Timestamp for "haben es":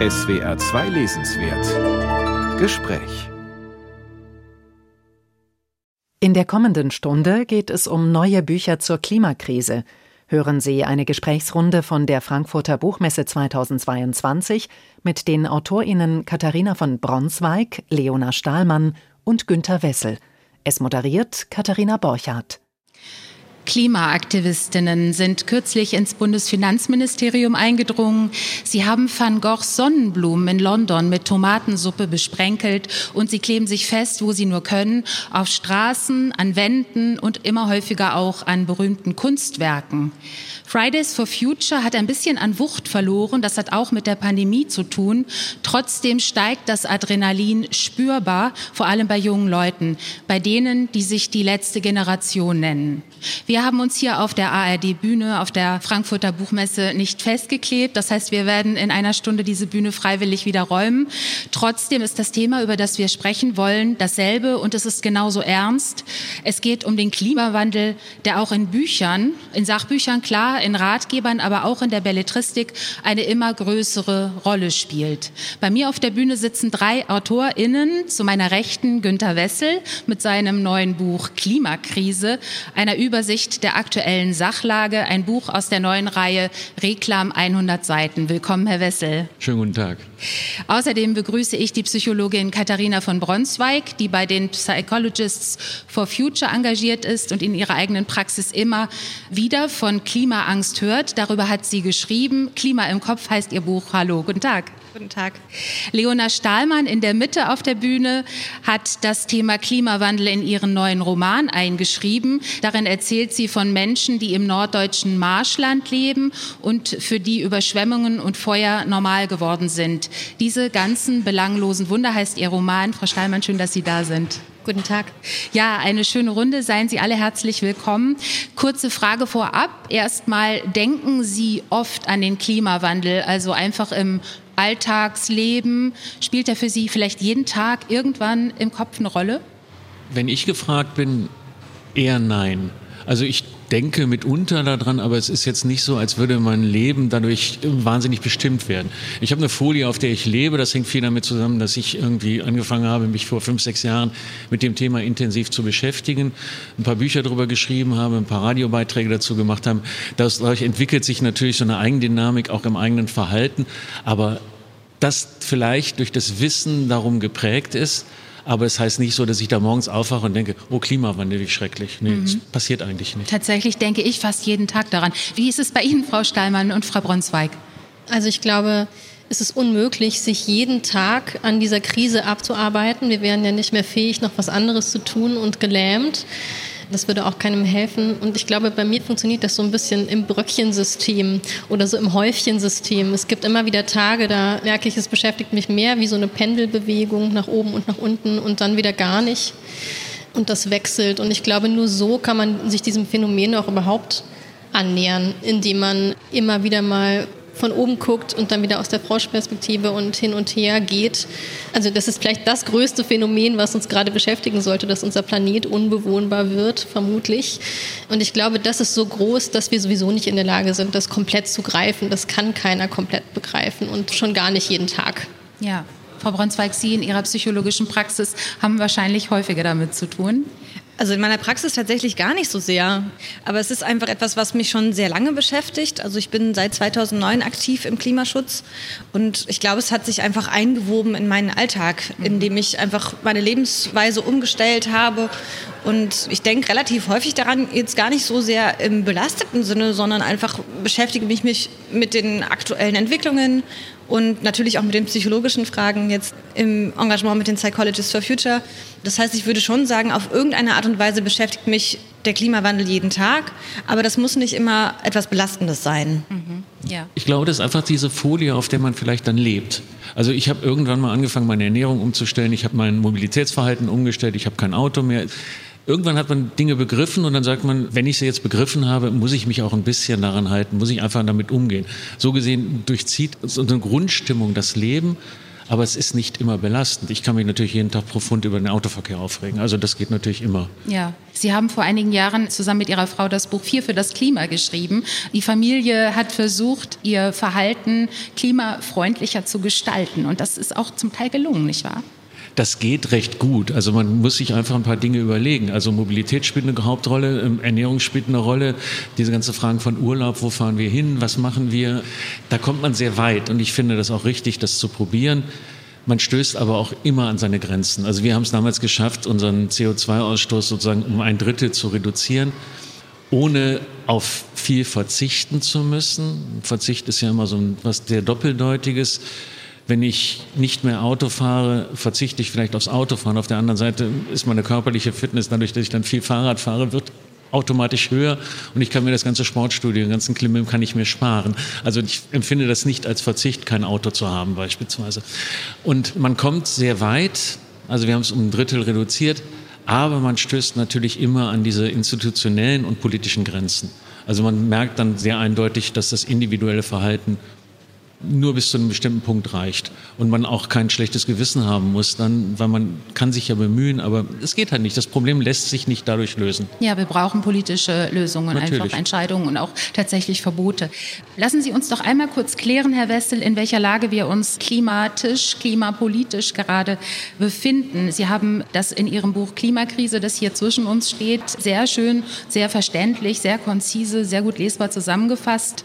318.34-318.50, 348.12-348.30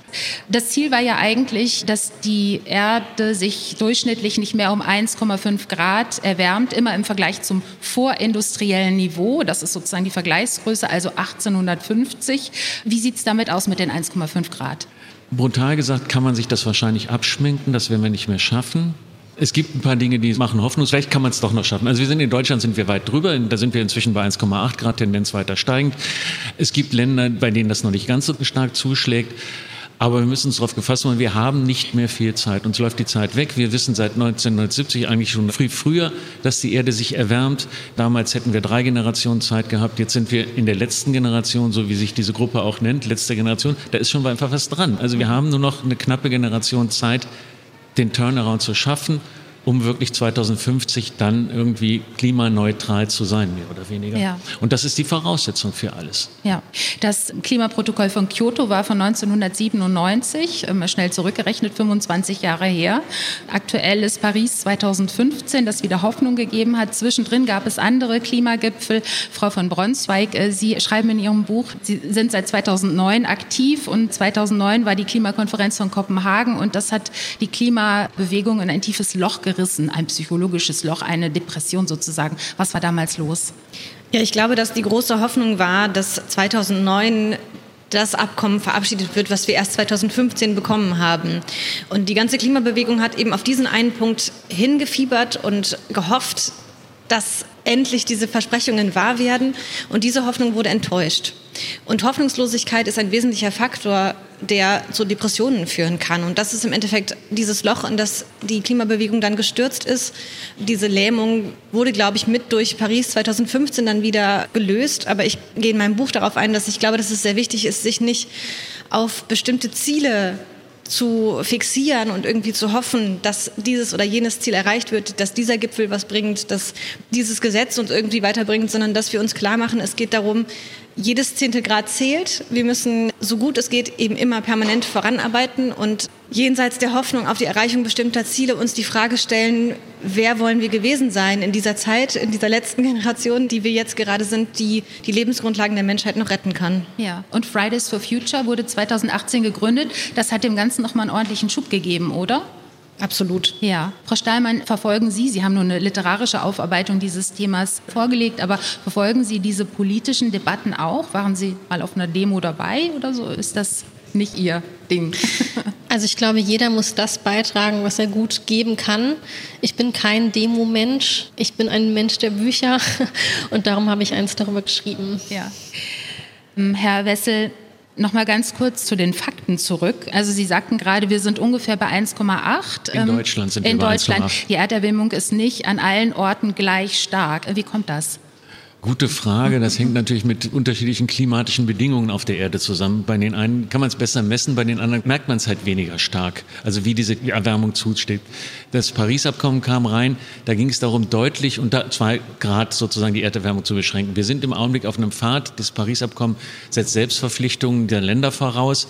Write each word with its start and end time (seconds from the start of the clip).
Das 0.50 0.70
Ziel 0.70 0.90
war 0.90 1.02
ja 1.02 1.18
eigentlich, 1.18 1.86
dass 1.86 2.12
die 2.24 2.62
Erde 2.66 3.36
sich 3.36 3.76
durchschnittlich 3.78 4.38
nicht 4.38 4.56
mehr 4.56 4.72
um 4.72 4.82
1,5 4.82 5.68
Grad 5.68 6.24
erwärmt, 6.24 6.74
immer 6.74 6.96
im 6.96 7.04
Vergleich 7.04 7.42
zum 7.42 7.62
vorindustriellen 7.82 8.96
Niveau. 8.96 9.44
Das 9.44 9.64
ist 9.64 9.74
sozusagen 9.74 10.04
die 10.04 10.10
Vergleichsgröße, 10.10 10.90
also 10.90 11.10
1850. 11.10 12.52
Wie 12.86 13.00
sieht 13.00 13.16
es 13.16 13.24
damit 13.24 13.50
aus 13.50 13.68
mit 13.68 13.80
den 13.80 13.92
1,5 13.92 14.52
Grad? 14.52 14.88
Brutal 15.32 15.76
gesagt 15.76 16.10
kann 16.10 16.24
man 16.24 16.36
sich 16.36 16.48
das 16.48 16.66
wahrscheinlich 16.66 17.10
abschminken, 17.10 17.74
das 17.74 17.90
werden 17.90 18.04
wir 18.04 18.10
nicht 18.10 18.28
mehr 18.28 18.40
schaffen. 18.40 18.94
Es 19.36 19.52
gibt 19.52 19.76
ein 19.76 19.82
paar 19.82 19.96
Dinge, 19.96 20.20
die 20.20 20.32
machen 20.36 20.62
Hoffnung. 20.62 20.86
Vielleicht 20.86 21.10
kann 21.10 21.24
man 21.24 21.32
es 21.32 21.40
doch 21.40 21.54
noch 21.54 21.66
schaffen. 21.66 21.88
Also 21.88 22.02
wir 22.02 22.08
sind 22.08 22.20
in 22.20 22.30
Deutschland 22.30 22.62
sind 22.62 22.78
wir 22.78 22.88
weit 22.88 23.10
drüber. 23.10 23.38
Da 23.40 23.58
sind 23.58 23.74
wir 23.74 23.82
inzwischen 23.82 24.14
bei 24.14 24.24
1,8 24.28 24.78
Grad, 24.78 24.98
Tendenz 24.98 25.34
weiter 25.34 25.56
steigend. 25.56 25.96
Es 26.60 26.72
gibt 26.72 26.94
Länder, 26.94 27.32
bei 27.32 27.50
denen 27.50 27.68
das 27.68 27.84
noch 27.84 27.90
nicht 27.90 28.06
ganz 28.06 28.28
so 28.28 28.36
stark 28.42 28.76
zuschlägt. 28.76 29.34
Aber 30.00 30.20
wir 30.20 30.26
müssen 30.26 30.48
uns 30.48 30.58
darauf 30.58 30.76
gefasst 30.76 31.06
machen, 31.06 31.20
wir 31.20 31.34
haben 31.34 31.64
nicht 31.64 31.94
mehr 31.94 32.10
viel 32.10 32.34
Zeit. 32.36 32.66
Uns 32.66 32.78
läuft 32.80 33.00
die 33.00 33.06
Zeit 33.06 33.36
weg. 33.36 33.56
Wir 33.56 33.72
wissen 33.72 33.96
seit 33.96 34.14
1970 34.14 35.08
eigentlich 35.08 35.32
schon 35.32 35.50
viel 35.52 35.70
früher, 35.70 36.12
dass 36.42 36.60
die 36.60 36.74
Erde 36.74 36.92
sich 36.92 37.16
erwärmt. 37.16 37.68
Damals 37.96 38.36
hätten 38.36 38.54
wir 38.54 38.62
drei 38.62 38.84
Generationen 38.84 39.40
Zeit 39.40 39.70
gehabt. 39.70 40.00
Jetzt 40.00 40.14
sind 40.14 40.32
wir 40.32 40.58
in 40.58 40.66
der 40.66 40.76
letzten 40.76 41.14
Generation, 41.14 41.72
so 41.72 41.88
wie 41.88 41.96
sich 41.96 42.14
diese 42.14 42.34
Gruppe 42.34 42.62
auch 42.62 42.82
nennt, 42.82 43.06
letzte 43.06 43.36
Generation. 43.36 43.78
Da 43.92 43.98
ist 43.98 44.10
schon 44.10 44.26
einfach 44.26 44.52
was 44.52 44.68
dran. 44.68 44.98
Also 45.00 45.20
wir 45.20 45.30
haben 45.30 45.50
nur 45.50 45.60
noch 45.60 45.84
eine 45.84 45.96
knappe 45.96 46.30
Generation 46.30 46.90
Zeit, 46.90 47.28
den 47.98 48.12
Turnaround 48.12 48.62
zu 48.62 48.74
schaffen 48.74 49.22
um 49.66 49.84
wirklich 49.84 50.14
2050 50.14 51.14
dann 51.18 51.50
irgendwie 51.50 52.02
klimaneutral 52.18 53.08
zu 53.08 53.24
sein, 53.24 53.56
mehr 53.56 53.70
oder 53.72 53.90
weniger. 53.90 54.18
Ja. 54.18 54.38
Und 54.60 54.74
das 54.74 54.84
ist 54.84 54.98
die 54.98 55.06
Voraussetzung 55.06 55.72
für 55.72 55.94
alles. 55.94 56.30
Ja, 56.44 56.62
das 57.00 57.34
Klimaprotokoll 57.42 58.10
von 58.10 58.28
Kyoto 58.28 58.70
war 58.70 58.84
von 58.84 59.02
1997, 59.02 60.68
ähm, 60.68 60.86
schnell 60.88 61.12
zurückgerechnet, 61.12 61.74
25 61.74 62.42
Jahre 62.42 62.66
her. 62.66 63.02
Aktuell 63.52 64.04
ist 64.04 64.22
Paris 64.22 64.60
2015, 64.62 65.66
das 65.66 65.82
wieder 65.82 66.02
Hoffnung 66.02 66.36
gegeben 66.36 66.78
hat. 66.78 66.94
Zwischendrin 66.94 67.46
gab 67.46 67.66
es 67.66 67.80
andere 67.80 68.20
Klimagipfel. 68.20 69.02
Frau 69.32 69.50
von 69.50 69.70
Bronsweig, 69.70 70.36
äh, 70.36 70.52
Sie 70.52 70.80
schreiben 70.82 71.10
in 71.10 71.20
Ihrem 71.20 71.44
Buch, 71.46 71.68
Sie 71.82 72.02
sind 72.10 72.32
seit 72.32 72.50
2009 72.50 73.26
aktiv 73.26 73.88
und 73.88 74.14
2009 74.14 74.86
war 74.86 74.96
die 74.96 75.06
Klimakonferenz 75.06 75.78
von 75.78 75.90
Kopenhagen 75.90 76.58
und 76.58 76.76
das 76.76 76.92
hat 76.92 77.12
die 77.40 77.48
Klimabewegung 77.48 78.60
in 78.60 78.70
ein 78.70 78.82
tiefes 78.82 79.14
Loch 79.16 79.42
gerissen 79.42 79.53
gerissen, 79.54 79.90
ein 79.90 80.08
psychologisches 80.08 80.84
Loch, 80.84 81.02
eine 81.02 81.30
Depression 81.30 81.88
sozusagen. 81.88 82.38
Was 82.58 82.74
war 82.74 82.82
damals 82.82 83.18
los? 83.18 83.54
Ja, 84.12 84.22
ich 84.22 84.32
glaube, 84.32 84.56
dass 84.56 84.74
die 84.74 84.82
große 84.82 85.20
Hoffnung 85.22 85.60
war, 85.60 85.90
dass 85.90 86.22
2009 86.28 87.38
das 87.90 88.16
Abkommen 88.16 88.60
verabschiedet 88.60 89.16
wird, 89.16 89.30
was 89.30 89.48
wir 89.48 89.56
erst 89.56 89.74
2015 89.74 90.56
bekommen 90.56 90.98
haben. 90.98 91.42
Und 91.90 92.10
die 92.10 92.14
ganze 92.14 92.38
Klimabewegung 92.38 93.02
hat 93.02 93.18
eben 93.18 93.34
auf 93.34 93.44
diesen 93.44 93.68
einen 93.68 93.92
Punkt 93.92 94.32
hingefiebert 94.50 95.44
und 95.44 95.78
gehofft, 95.90 96.54
dass 97.08 97.46
endlich 97.66 98.06
diese 98.06 98.28
Versprechungen 98.28 98.96
wahr 98.96 99.20
werden. 99.20 99.56
Und 99.90 100.04
diese 100.04 100.26
Hoffnung 100.26 100.56
wurde 100.56 100.70
enttäuscht. 100.70 101.34
Und 101.86 102.04
Hoffnungslosigkeit 102.04 102.88
ist 102.88 102.98
ein 102.98 103.12
wesentlicher 103.12 103.52
Faktor, 103.52 104.16
der 104.50 104.84
zu 104.92 105.06
Depressionen 105.06 105.68
führen 105.68 106.00
kann. 106.00 106.24
Und 106.24 106.38
das 106.38 106.54
ist 106.54 106.66
im 106.66 106.74
Endeffekt 106.74 107.16
dieses 107.30 107.64
Loch, 107.64 107.84
in 107.84 107.98
das 107.98 108.26
die 108.42 108.62
Klimabewegung 108.62 109.22
dann 109.22 109.36
gestürzt 109.36 109.86
ist. 109.86 110.14
Diese 110.58 110.88
Lähmung 110.88 111.54
wurde, 111.72 111.92
glaube 111.92 112.18
ich, 112.18 112.28
mit 112.28 112.52
durch 112.52 112.78
Paris 112.78 113.10
2015 113.10 113.86
dann 113.86 114.02
wieder 114.02 114.48
gelöst. 114.54 115.08
Aber 115.08 115.26
ich 115.26 115.38
gehe 115.56 115.72
in 115.72 115.78
meinem 115.78 115.96
Buch 115.96 116.12
darauf 116.12 116.38
ein, 116.38 116.54
dass 116.54 116.68
ich 116.68 116.80
glaube, 116.80 116.98
dass 116.98 117.12
es 117.12 117.22
sehr 117.22 117.36
wichtig 117.36 117.66
ist, 117.66 117.84
sich 117.84 118.02
nicht 118.02 118.30
auf 118.90 119.24
bestimmte 119.24 119.72
Ziele 119.72 120.38
zu 120.84 121.40
fixieren 121.44 122.12
und 122.12 122.26
irgendwie 122.26 122.54
zu 122.54 122.74
hoffen, 122.74 123.20
dass 123.22 123.52
dieses 123.58 123.94
oder 123.94 124.04
jenes 124.04 124.40
Ziel 124.40 124.54
erreicht 124.54 124.92
wird, 124.92 125.20
dass 125.20 125.34
dieser 125.34 125.58
Gipfel 125.58 125.90
was 125.90 126.06
bringt, 126.06 126.52
dass 126.52 126.74
dieses 127.12 127.42
Gesetz 127.42 127.78
uns 127.78 127.90
irgendwie 127.90 128.22
weiterbringt, 128.22 128.70
sondern 128.70 128.94
dass 128.94 129.14
wir 129.14 129.20
uns 129.20 129.34
klar 129.34 129.58
machen, 129.58 129.80
es 129.80 129.96
geht 129.96 130.14
darum, 130.14 130.46
jedes 130.96 131.36
Zehntel 131.36 131.62
Grad 131.62 131.90
zählt. 131.90 132.46
Wir 132.50 132.64
müssen 132.64 133.12
so 133.20 133.38
gut 133.38 133.58
es 133.58 133.70
geht 133.70 134.00
eben 134.00 134.16
immer 134.16 134.42
permanent 134.42 134.86
voranarbeiten 134.86 135.72
und 135.72 136.10
jenseits 136.32 136.78
der 136.78 136.94
Hoffnung 136.94 137.28
auf 137.28 137.38
die 137.38 137.46
Erreichung 137.46 137.84
bestimmter 137.84 138.26
Ziele 138.26 138.56
uns 138.56 138.74
die 138.74 138.84
Frage 138.84 139.18
stellen, 139.18 139.76
wer 140.02 140.40
wollen 140.40 140.62
wir 140.62 140.70
gewesen 140.70 141.12
sein 141.12 141.42
in 141.42 141.52
dieser 141.52 141.76
Zeit, 141.76 142.16
in 142.16 142.32
dieser 142.32 142.50
letzten 142.50 142.84
Generation, 142.84 143.48
die 143.48 143.64
wir 143.64 143.72
jetzt 143.72 143.96
gerade 143.96 144.26
sind, 144.26 144.60
die 144.60 144.84
die 145.06 145.12
Lebensgrundlagen 145.12 145.76
der 145.76 145.84
Menschheit 145.84 146.16
noch 146.16 146.30
retten 146.30 146.54
kann. 146.54 146.86
Ja, 146.98 147.24
und 147.32 147.46
Fridays 147.46 147.90
for 147.90 148.00
Future 148.00 148.46
wurde 148.46 148.66
2018 148.66 149.44
gegründet. 149.44 149.92
Das 150.16 150.32
hat 150.32 150.44
dem 150.44 150.56
Ganzen 150.56 150.82
noch 150.82 150.96
mal 150.96 151.04
einen 151.04 151.12
ordentlichen 151.12 151.50
Schub 151.50 151.70
gegeben, 151.70 152.12
oder? 152.12 152.44
Absolut. 153.00 153.56
Ja. 153.60 153.92
Frau 154.06 154.16
Stahlmann, 154.16 154.62
verfolgen 154.64 155.12
Sie, 155.12 155.30
Sie 155.30 155.44
haben 155.44 155.54
nur 155.54 155.64
eine 155.64 155.80
literarische 155.80 156.42
Aufarbeitung 156.44 157.00
dieses 157.00 157.34
Themas 157.34 157.82
vorgelegt, 157.88 158.40
aber 158.40 158.58
verfolgen 158.58 159.24
Sie 159.24 159.40
diese 159.40 159.66
politischen 159.66 160.32
Debatten 160.32 160.74
auch? 160.74 161.14
Waren 161.14 161.36
Sie 161.36 161.56
mal 161.70 161.82
auf 161.82 161.96
einer 161.96 162.08
Demo 162.08 162.40
dabei 162.40 162.92
oder 162.96 163.14
so? 163.14 163.28
Ist 163.30 163.56
das 163.56 163.84
nicht 164.14 164.38
Ihr 164.38 164.62
Ding? 164.90 165.16
Also 165.90 166.06
ich 166.06 166.18
glaube, 166.18 166.40
jeder 166.40 166.72
muss 166.72 166.96
das 166.96 167.20
beitragen, 167.20 167.84
was 167.84 168.00
er 168.00 168.08
gut 168.08 168.48
geben 168.48 168.78
kann. 168.78 169.14
Ich 169.62 169.76
bin 169.76 169.94
kein 169.94 170.32
Demo-Mensch, 170.32 171.28
ich 171.36 171.54
bin 171.54 171.70
ein 171.70 171.94
Mensch 171.94 172.18
der 172.18 172.32
Bücher 172.32 172.80
und 173.52 173.68
darum 173.68 173.92
habe 173.92 174.02
ich 174.02 174.12
eins 174.12 174.36
darüber 174.36 174.64
geschrieben. 174.64 175.22
Ja. 175.30 175.52
Herr 176.74 177.06
Wessel, 177.06 177.52
noch 177.96 178.14
mal 178.14 178.26
ganz 178.26 178.56
kurz 178.56 178.86
zu 178.86 178.96
den 178.96 179.14
Fakten 179.14 179.58
zurück. 179.58 180.08
Also 180.12 180.32
Sie 180.32 180.46
sagten 180.46 180.78
gerade, 180.78 181.10
wir 181.10 181.20
sind 181.20 181.40
ungefähr 181.40 181.78
bei 181.78 181.88
1,8. 181.88 182.92
In 182.92 183.02
ähm, 183.02 183.08
Deutschland 183.08 183.52
sind 183.52 183.66
in 183.66 183.78
wir 183.78 183.86
bei 183.86 183.92
Deutschland. 183.94 184.50
Die 184.50 184.56
Erderwärmung 184.56 185.12
ist 185.12 185.32
nicht 185.32 185.68
an 185.68 185.80
allen 185.80 186.14
Orten 186.14 186.56
gleich 186.56 187.02
stark. 187.02 187.56
Wie 187.56 187.64
kommt 187.64 187.90
das? 187.90 188.20
Gute 188.84 189.08
Frage. 189.08 189.62
Das 189.62 189.80
hängt 189.80 189.94
natürlich 189.94 190.26
mit 190.26 190.52
unterschiedlichen 190.52 191.08
klimatischen 191.08 191.66
Bedingungen 191.66 192.10
auf 192.10 192.26
der 192.26 192.38
Erde 192.38 192.60
zusammen. 192.60 193.06
Bei 193.08 193.18
den 193.18 193.34
einen 193.34 193.70
kann 193.70 193.80
man 193.80 193.88
es 193.88 193.96
besser 193.96 194.22
messen, 194.22 194.56
bei 194.56 194.66
den 194.66 194.82
anderen 194.82 195.04
merkt 195.06 195.30
man 195.30 195.38
es 195.38 195.48
halt 195.48 195.66
weniger 195.66 195.98
stark. 196.00 196.44
Also 196.66 196.84
wie 196.84 196.94
diese 196.94 197.16
Erwärmung 197.26 197.76
zusteht. 197.76 198.20
Das 198.72 198.92
Paris-Abkommen 198.92 199.62
kam 199.62 199.86
rein, 199.86 200.18
da 200.44 200.54
ging 200.54 200.68
es 200.68 200.82
darum, 200.82 201.10
deutlich 201.10 201.60
unter 201.60 201.90
zwei 201.92 202.20
Grad 202.42 202.74
sozusagen 202.74 203.14
die 203.14 203.24
Erderwärmung 203.24 203.64
zu 203.64 203.74
beschränken. 203.74 204.18
Wir 204.18 204.26
sind 204.26 204.44
im 204.44 204.52
Augenblick 204.52 204.86
auf 204.86 204.98
einem 204.98 205.14
Pfad. 205.14 205.58
Das 205.62 205.72
Paris-Abkommen 205.72 206.36
setzt 206.70 206.92
Selbstverpflichtungen 206.92 207.88
der 207.88 208.02
Länder 208.02 208.34
voraus. 208.34 208.90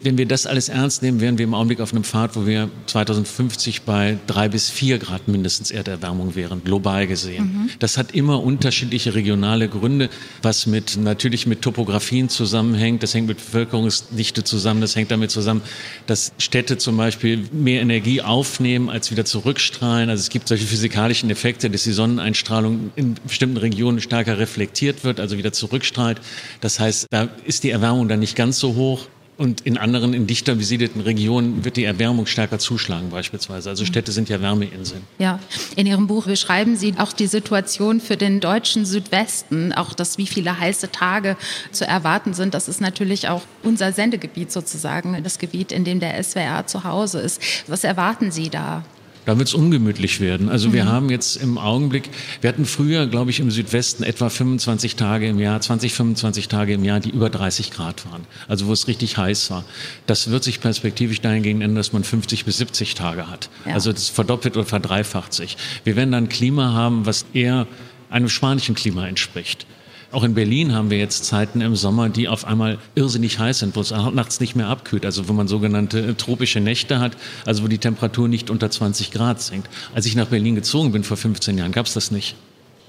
Wenn 0.00 0.18
wir 0.18 0.26
das 0.26 0.46
alles 0.46 0.68
ernst 0.68 1.02
nehmen, 1.02 1.20
wären 1.20 1.38
wir 1.38 1.44
im 1.44 1.54
Augenblick 1.54 1.80
auf 1.80 1.92
einem 1.92 2.04
Pfad, 2.04 2.36
wo 2.36 2.46
wir 2.46 2.68
2050 2.86 3.82
bei 3.82 4.18
drei 4.26 4.48
bis 4.48 4.68
vier 4.70 4.98
Grad 4.98 5.28
mindestens 5.28 5.70
Erderwärmung 5.70 6.34
wären, 6.34 6.62
global 6.62 7.06
gesehen. 7.06 7.44
Mhm. 7.44 7.70
Das 7.78 7.96
hat 7.96 8.12
immer 8.12 8.42
unterschiedliche 8.42 9.14
regionale 9.14 9.68
Gründe, 9.68 10.10
was 10.42 10.66
mit, 10.66 10.96
natürlich 10.96 11.46
mit 11.46 11.62
Topografien 11.62 12.28
zusammenhängt. 12.28 13.02
Das 13.02 13.14
hängt 13.14 13.28
mit 13.28 13.38
Bevölkerungsdichte 13.38 14.44
zusammen. 14.44 14.80
Das 14.80 14.96
hängt 14.96 15.10
damit 15.10 15.30
zusammen, 15.30 15.62
dass 16.06 16.32
Städte 16.38 16.78
zum 16.78 16.96
Beispiel 16.96 17.44
mehr 17.52 17.80
Energie 17.80 18.20
aufnehmen, 18.22 18.90
als 18.90 19.10
wieder 19.10 19.24
zurückstrahlen. 19.24 20.10
Also 20.10 20.20
es 20.20 20.30
gibt 20.30 20.48
solche 20.48 20.66
physikalischen 20.66 21.30
Effekte, 21.30 21.70
dass 21.70 21.84
die 21.84 21.92
Sonneneinstrahlung 21.92 22.90
in 22.96 23.14
bestimmten 23.26 23.56
Regionen 23.56 24.00
stärker 24.00 24.38
reflektiert 24.38 25.04
wird, 25.04 25.20
also 25.20 25.38
wieder 25.38 25.52
zurückstrahlt. 25.52 26.20
Das 26.60 26.78
heißt, 26.80 27.06
da 27.10 27.28
ist 27.44 27.64
die 27.64 27.70
Erwärmung 27.70 28.08
dann 28.08 28.20
nicht 28.20 28.36
ganz 28.36 28.58
so 28.58 28.74
hoch. 28.74 29.06
Und 29.38 29.60
in 29.62 29.76
anderen, 29.76 30.14
in 30.14 30.26
dichter 30.26 30.54
besiedelten 30.54 31.02
Regionen 31.02 31.64
wird 31.64 31.76
die 31.76 31.84
Erwärmung 31.84 32.24
stärker 32.24 32.58
zuschlagen 32.58 33.10
beispielsweise. 33.10 33.68
Also 33.68 33.84
Städte 33.84 34.10
sind 34.10 34.30
ja 34.30 34.40
Wärmeinseln. 34.40 35.02
Ja, 35.18 35.40
in 35.76 35.86
Ihrem 35.86 36.06
Buch 36.06 36.24
beschreiben 36.24 36.76
Sie 36.76 36.94
auch 36.96 37.12
die 37.12 37.26
Situation 37.26 38.00
für 38.00 38.16
den 38.16 38.40
deutschen 38.40 38.86
Südwesten, 38.86 39.74
auch 39.74 39.92
das, 39.92 40.16
wie 40.16 40.26
viele 40.26 40.58
heiße 40.58 40.90
Tage 40.90 41.36
zu 41.70 41.86
erwarten 41.86 42.32
sind. 42.32 42.54
Das 42.54 42.66
ist 42.66 42.80
natürlich 42.80 43.28
auch 43.28 43.42
unser 43.62 43.92
Sendegebiet 43.92 44.50
sozusagen, 44.50 45.22
das 45.22 45.38
Gebiet, 45.38 45.70
in 45.70 45.84
dem 45.84 46.00
der 46.00 46.22
SWR 46.22 46.66
zu 46.66 46.84
Hause 46.84 47.20
ist. 47.20 47.42
Was 47.66 47.84
erwarten 47.84 48.30
Sie 48.30 48.48
da? 48.48 48.84
Da 49.26 49.36
wird 49.38 49.48
es 49.48 49.54
ungemütlich 49.54 50.20
werden. 50.20 50.48
Also 50.48 50.68
mhm. 50.68 50.72
wir 50.72 50.86
haben 50.86 51.10
jetzt 51.10 51.36
im 51.36 51.58
Augenblick, 51.58 52.08
wir 52.40 52.48
hatten 52.48 52.64
früher, 52.64 53.06
glaube 53.06 53.30
ich, 53.30 53.40
im 53.40 53.50
Südwesten 53.50 54.04
etwa 54.04 54.30
25 54.30 54.96
Tage 54.96 55.28
im 55.28 55.38
Jahr, 55.38 55.60
20, 55.60 55.92
25 55.92 56.48
Tage 56.48 56.72
im 56.72 56.84
Jahr, 56.84 57.00
die 57.00 57.10
über 57.10 57.28
30 57.28 57.72
Grad 57.72 58.06
waren. 58.10 58.24
Also 58.48 58.68
wo 58.68 58.72
es 58.72 58.86
richtig 58.86 59.18
heiß 59.18 59.50
war. 59.50 59.64
Das 60.06 60.30
wird 60.30 60.44
sich 60.44 60.60
perspektivisch 60.60 61.20
dahingehend 61.20 61.62
ändern, 61.62 61.76
dass 61.76 61.92
man 61.92 62.04
50 62.04 62.44
bis 62.44 62.58
70 62.58 62.94
Tage 62.94 63.28
hat. 63.28 63.50
Ja. 63.66 63.74
Also 63.74 63.92
das 63.92 64.08
verdoppelt 64.08 64.56
oder 64.56 64.64
verdreifacht 64.64 65.34
sich. 65.34 65.56
Wir 65.84 65.96
werden 65.96 66.12
dann 66.12 66.24
ein 66.24 66.28
Klima 66.28 66.72
haben, 66.72 67.04
was 67.04 67.26
eher 67.34 67.66
einem 68.08 68.28
spanischen 68.28 68.76
Klima 68.76 69.08
entspricht. 69.08 69.66
Auch 70.12 70.22
in 70.22 70.34
Berlin 70.34 70.72
haben 70.72 70.90
wir 70.90 70.98
jetzt 70.98 71.24
Zeiten 71.24 71.60
im 71.60 71.76
Sommer, 71.76 72.08
die 72.08 72.28
auf 72.28 72.44
einmal 72.44 72.78
irrsinnig 72.94 73.38
heiß 73.38 73.58
sind, 73.58 73.76
wo 73.76 73.80
es 73.80 73.90
nachts 73.90 74.40
nicht 74.40 74.54
mehr 74.56 74.68
abkühlt. 74.68 75.04
Also 75.04 75.28
wo 75.28 75.32
man 75.32 75.48
sogenannte 75.48 76.00
äh, 76.00 76.14
tropische 76.14 76.60
Nächte 76.60 77.00
hat, 77.00 77.16
also 77.44 77.62
wo 77.64 77.68
die 77.68 77.78
Temperatur 77.78 78.28
nicht 78.28 78.50
unter 78.50 78.70
20 78.70 79.10
Grad 79.10 79.40
sinkt. 79.40 79.68
Als 79.94 80.06
ich 80.06 80.14
nach 80.14 80.26
Berlin 80.26 80.54
gezogen 80.54 80.92
bin 80.92 81.04
vor 81.04 81.16
15 81.16 81.58
Jahren, 81.58 81.72
gab 81.72 81.86
es 81.86 81.94
das 81.94 82.10
nicht. 82.10 82.36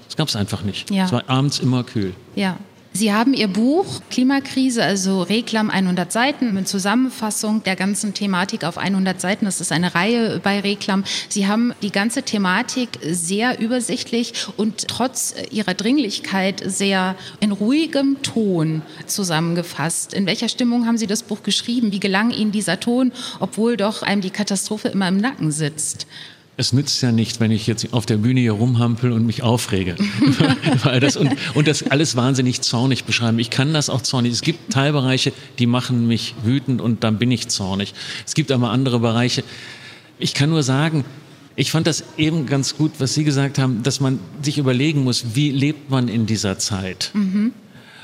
Das 0.06 0.16
gab 0.16 0.28
es 0.28 0.36
einfach 0.36 0.62
nicht. 0.62 0.90
Ja. 0.90 1.04
Es 1.06 1.12
war 1.12 1.24
abends 1.28 1.58
immer 1.58 1.84
kühl. 1.84 2.14
Ja. 2.34 2.56
Sie 2.98 3.12
haben 3.12 3.32
Ihr 3.32 3.46
Buch 3.46 4.00
Klimakrise, 4.10 4.82
also 4.82 5.22
Reklam 5.22 5.70
100 5.70 6.10
Seiten, 6.10 6.52
mit 6.52 6.66
Zusammenfassung 6.66 7.62
der 7.62 7.76
ganzen 7.76 8.12
Thematik 8.12 8.64
auf 8.64 8.76
100 8.76 9.20
Seiten. 9.20 9.44
Das 9.44 9.60
ist 9.60 9.70
eine 9.70 9.94
Reihe 9.94 10.40
bei 10.40 10.58
Reklam. 10.58 11.04
Sie 11.28 11.46
haben 11.46 11.72
die 11.80 11.92
ganze 11.92 12.24
Thematik 12.24 12.98
sehr 13.08 13.60
übersichtlich 13.60 14.32
und 14.56 14.88
trotz 14.88 15.32
ihrer 15.52 15.74
Dringlichkeit 15.74 16.60
sehr 16.66 17.14
in 17.38 17.52
ruhigem 17.52 18.20
Ton 18.22 18.82
zusammengefasst. 19.06 20.12
In 20.12 20.26
welcher 20.26 20.48
Stimmung 20.48 20.84
haben 20.84 20.98
Sie 20.98 21.06
das 21.06 21.22
Buch 21.22 21.44
geschrieben? 21.44 21.92
Wie 21.92 22.00
gelang 22.00 22.32
Ihnen 22.32 22.50
dieser 22.50 22.80
Ton, 22.80 23.12
obwohl 23.38 23.76
doch 23.76 24.02
einem 24.02 24.22
die 24.22 24.30
Katastrophe 24.30 24.88
immer 24.88 25.06
im 25.06 25.18
Nacken 25.18 25.52
sitzt? 25.52 26.08
Es 26.58 26.72
nützt 26.72 27.00
ja 27.02 27.12
nicht, 27.12 27.38
wenn 27.38 27.52
ich 27.52 27.68
jetzt 27.68 27.94
auf 27.94 28.04
der 28.04 28.16
Bühne 28.16 28.40
hier 28.40 28.52
rumhampel 28.52 29.12
und 29.12 29.24
mich 29.24 29.44
aufrege. 29.44 29.94
Weil 30.82 30.98
das, 30.98 31.16
und, 31.16 31.36
und 31.54 31.68
das 31.68 31.84
alles 31.84 32.16
wahnsinnig 32.16 32.62
zornig 32.62 33.04
beschreiben. 33.04 33.38
Ich 33.38 33.48
kann 33.48 33.72
das 33.72 33.88
auch 33.88 34.02
zornig. 34.02 34.32
Es 34.32 34.42
gibt 34.42 34.72
Teilbereiche, 34.72 35.32
die 35.60 35.66
machen 35.66 36.08
mich 36.08 36.34
wütend 36.42 36.80
und 36.80 37.04
dann 37.04 37.16
bin 37.18 37.30
ich 37.30 37.46
zornig. 37.46 37.94
Es 38.26 38.34
gibt 38.34 38.50
aber 38.50 38.70
andere 38.70 38.98
Bereiche. 38.98 39.44
Ich 40.18 40.34
kann 40.34 40.50
nur 40.50 40.64
sagen, 40.64 41.04
ich 41.54 41.70
fand 41.70 41.86
das 41.86 42.02
eben 42.16 42.46
ganz 42.46 42.76
gut, 42.76 42.90
was 42.98 43.14
Sie 43.14 43.22
gesagt 43.22 43.60
haben, 43.60 43.84
dass 43.84 44.00
man 44.00 44.18
sich 44.42 44.58
überlegen 44.58 45.04
muss, 45.04 45.36
wie 45.36 45.52
lebt 45.52 45.90
man 45.90 46.08
in 46.08 46.26
dieser 46.26 46.58
Zeit? 46.58 47.12
Mhm. 47.14 47.52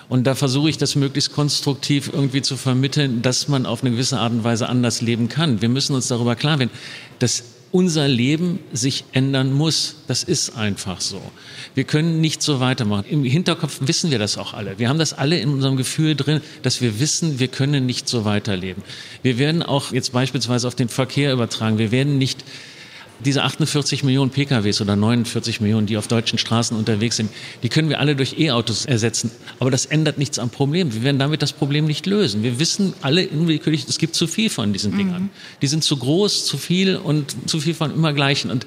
Und 0.08 0.28
da 0.28 0.36
versuche 0.36 0.70
ich 0.70 0.78
das 0.78 0.94
möglichst 0.94 1.32
konstruktiv 1.32 2.08
irgendwie 2.12 2.42
zu 2.42 2.56
vermitteln, 2.56 3.20
dass 3.20 3.48
man 3.48 3.66
auf 3.66 3.82
eine 3.82 3.90
gewisse 3.90 4.20
Art 4.20 4.32
und 4.32 4.44
Weise 4.44 4.68
anders 4.68 5.00
leben 5.00 5.28
kann. 5.28 5.60
Wir 5.60 5.68
müssen 5.68 5.96
uns 5.96 6.06
darüber 6.06 6.36
klar 6.36 6.60
werden, 6.60 6.70
dass 7.18 7.42
unser 7.74 8.06
Leben 8.06 8.60
sich 8.72 9.04
ändern 9.10 9.52
muss. 9.52 9.96
Das 10.06 10.22
ist 10.22 10.56
einfach 10.56 11.00
so. 11.00 11.20
Wir 11.74 11.82
können 11.82 12.20
nicht 12.20 12.40
so 12.40 12.60
weitermachen. 12.60 13.04
Im 13.10 13.24
Hinterkopf 13.24 13.78
wissen 13.80 14.12
wir 14.12 14.20
das 14.20 14.38
auch 14.38 14.54
alle. 14.54 14.78
Wir 14.78 14.88
haben 14.88 15.00
das 15.00 15.12
alle 15.12 15.40
in 15.40 15.48
unserem 15.48 15.76
Gefühl 15.76 16.14
drin, 16.14 16.40
dass 16.62 16.80
wir 16.80 17.00
wissen, 17.00 17.40
wir 17.40 17.48
können 17.48 17.84
nicht 17.84 18.08
so 18.08 18.24
weiterleben. 18.24 18.84
Wir 19.22 19.38
werden 19.38 19.64
auch 19.64 19.90
jetzt 19.90 20.12
beispielsweise 20.12 20.68
auf 20.68 20.76
den 20.76 20.88
Verkehr 20.88 21.32
übertragen. 21.32 21.76
Wir 21.78 21.90
werden 21.90 22.16
nicht 22.16 22.44
diese 23.20 23.42
48 23.42 24.02
Millionen 24.02 24.30
PKWs 24.30 24.80
oder 24.80 24.96
49 24.96 25.60
Millionen, 25.60 25.86
die 25.86 25.96
auf 25.96 26.08
deutschen 26.08 26.38
Straßen 26.38 26.76
unterwegs 26.76 27.16
sind, 27.16 27.30
die 27.62 27.68
können 27.68 27.88
wir 27.88 28.00
alle 28.00 28.16
durch 28.16 28.38
E-Autos 28.38 28.86
ersetzen. 28.86 29.30
Aber 29.60 29.70
das 29.70 29.86
ändert 29.86 30.18
nichts 30.18 30.38
am 30.38 30.50
Problem. 30.50 30.92
Wir 30.92 31.02
werden 31.02 31.18
damit 31.18 31.42
das 31.42 31.52
Problem 31.52 31.86
nicht 31.86 32.06
lösen. 32.06 32.42
Wir 32.42 32.58
wissen 32.58 32.94
alle 33.02 33.28
unwillkürlich, 33.28 33.86
es 33.88 33.98
gibt 33.98 34.14
zu 34.14 34.26
viel 34.26 34.50
von 34.50 34.72
diesen 34.72 34.92
mhm. 34.92 34.98
Dingern. 34.98 35.30
Die 35.62 35.66
sind 35.66 35.84
zu 35.84 35.96
groß, 35.96 36.44
zu 36.46 36.58
viel 36.58 36.96
und 36.96 37.48
zu 37.48 37.60
viel 37.60 37.74
von 37.74 37.94
immer 37.94 38.12
gleichen. 38.12 38.50
Und, 38.50 38.66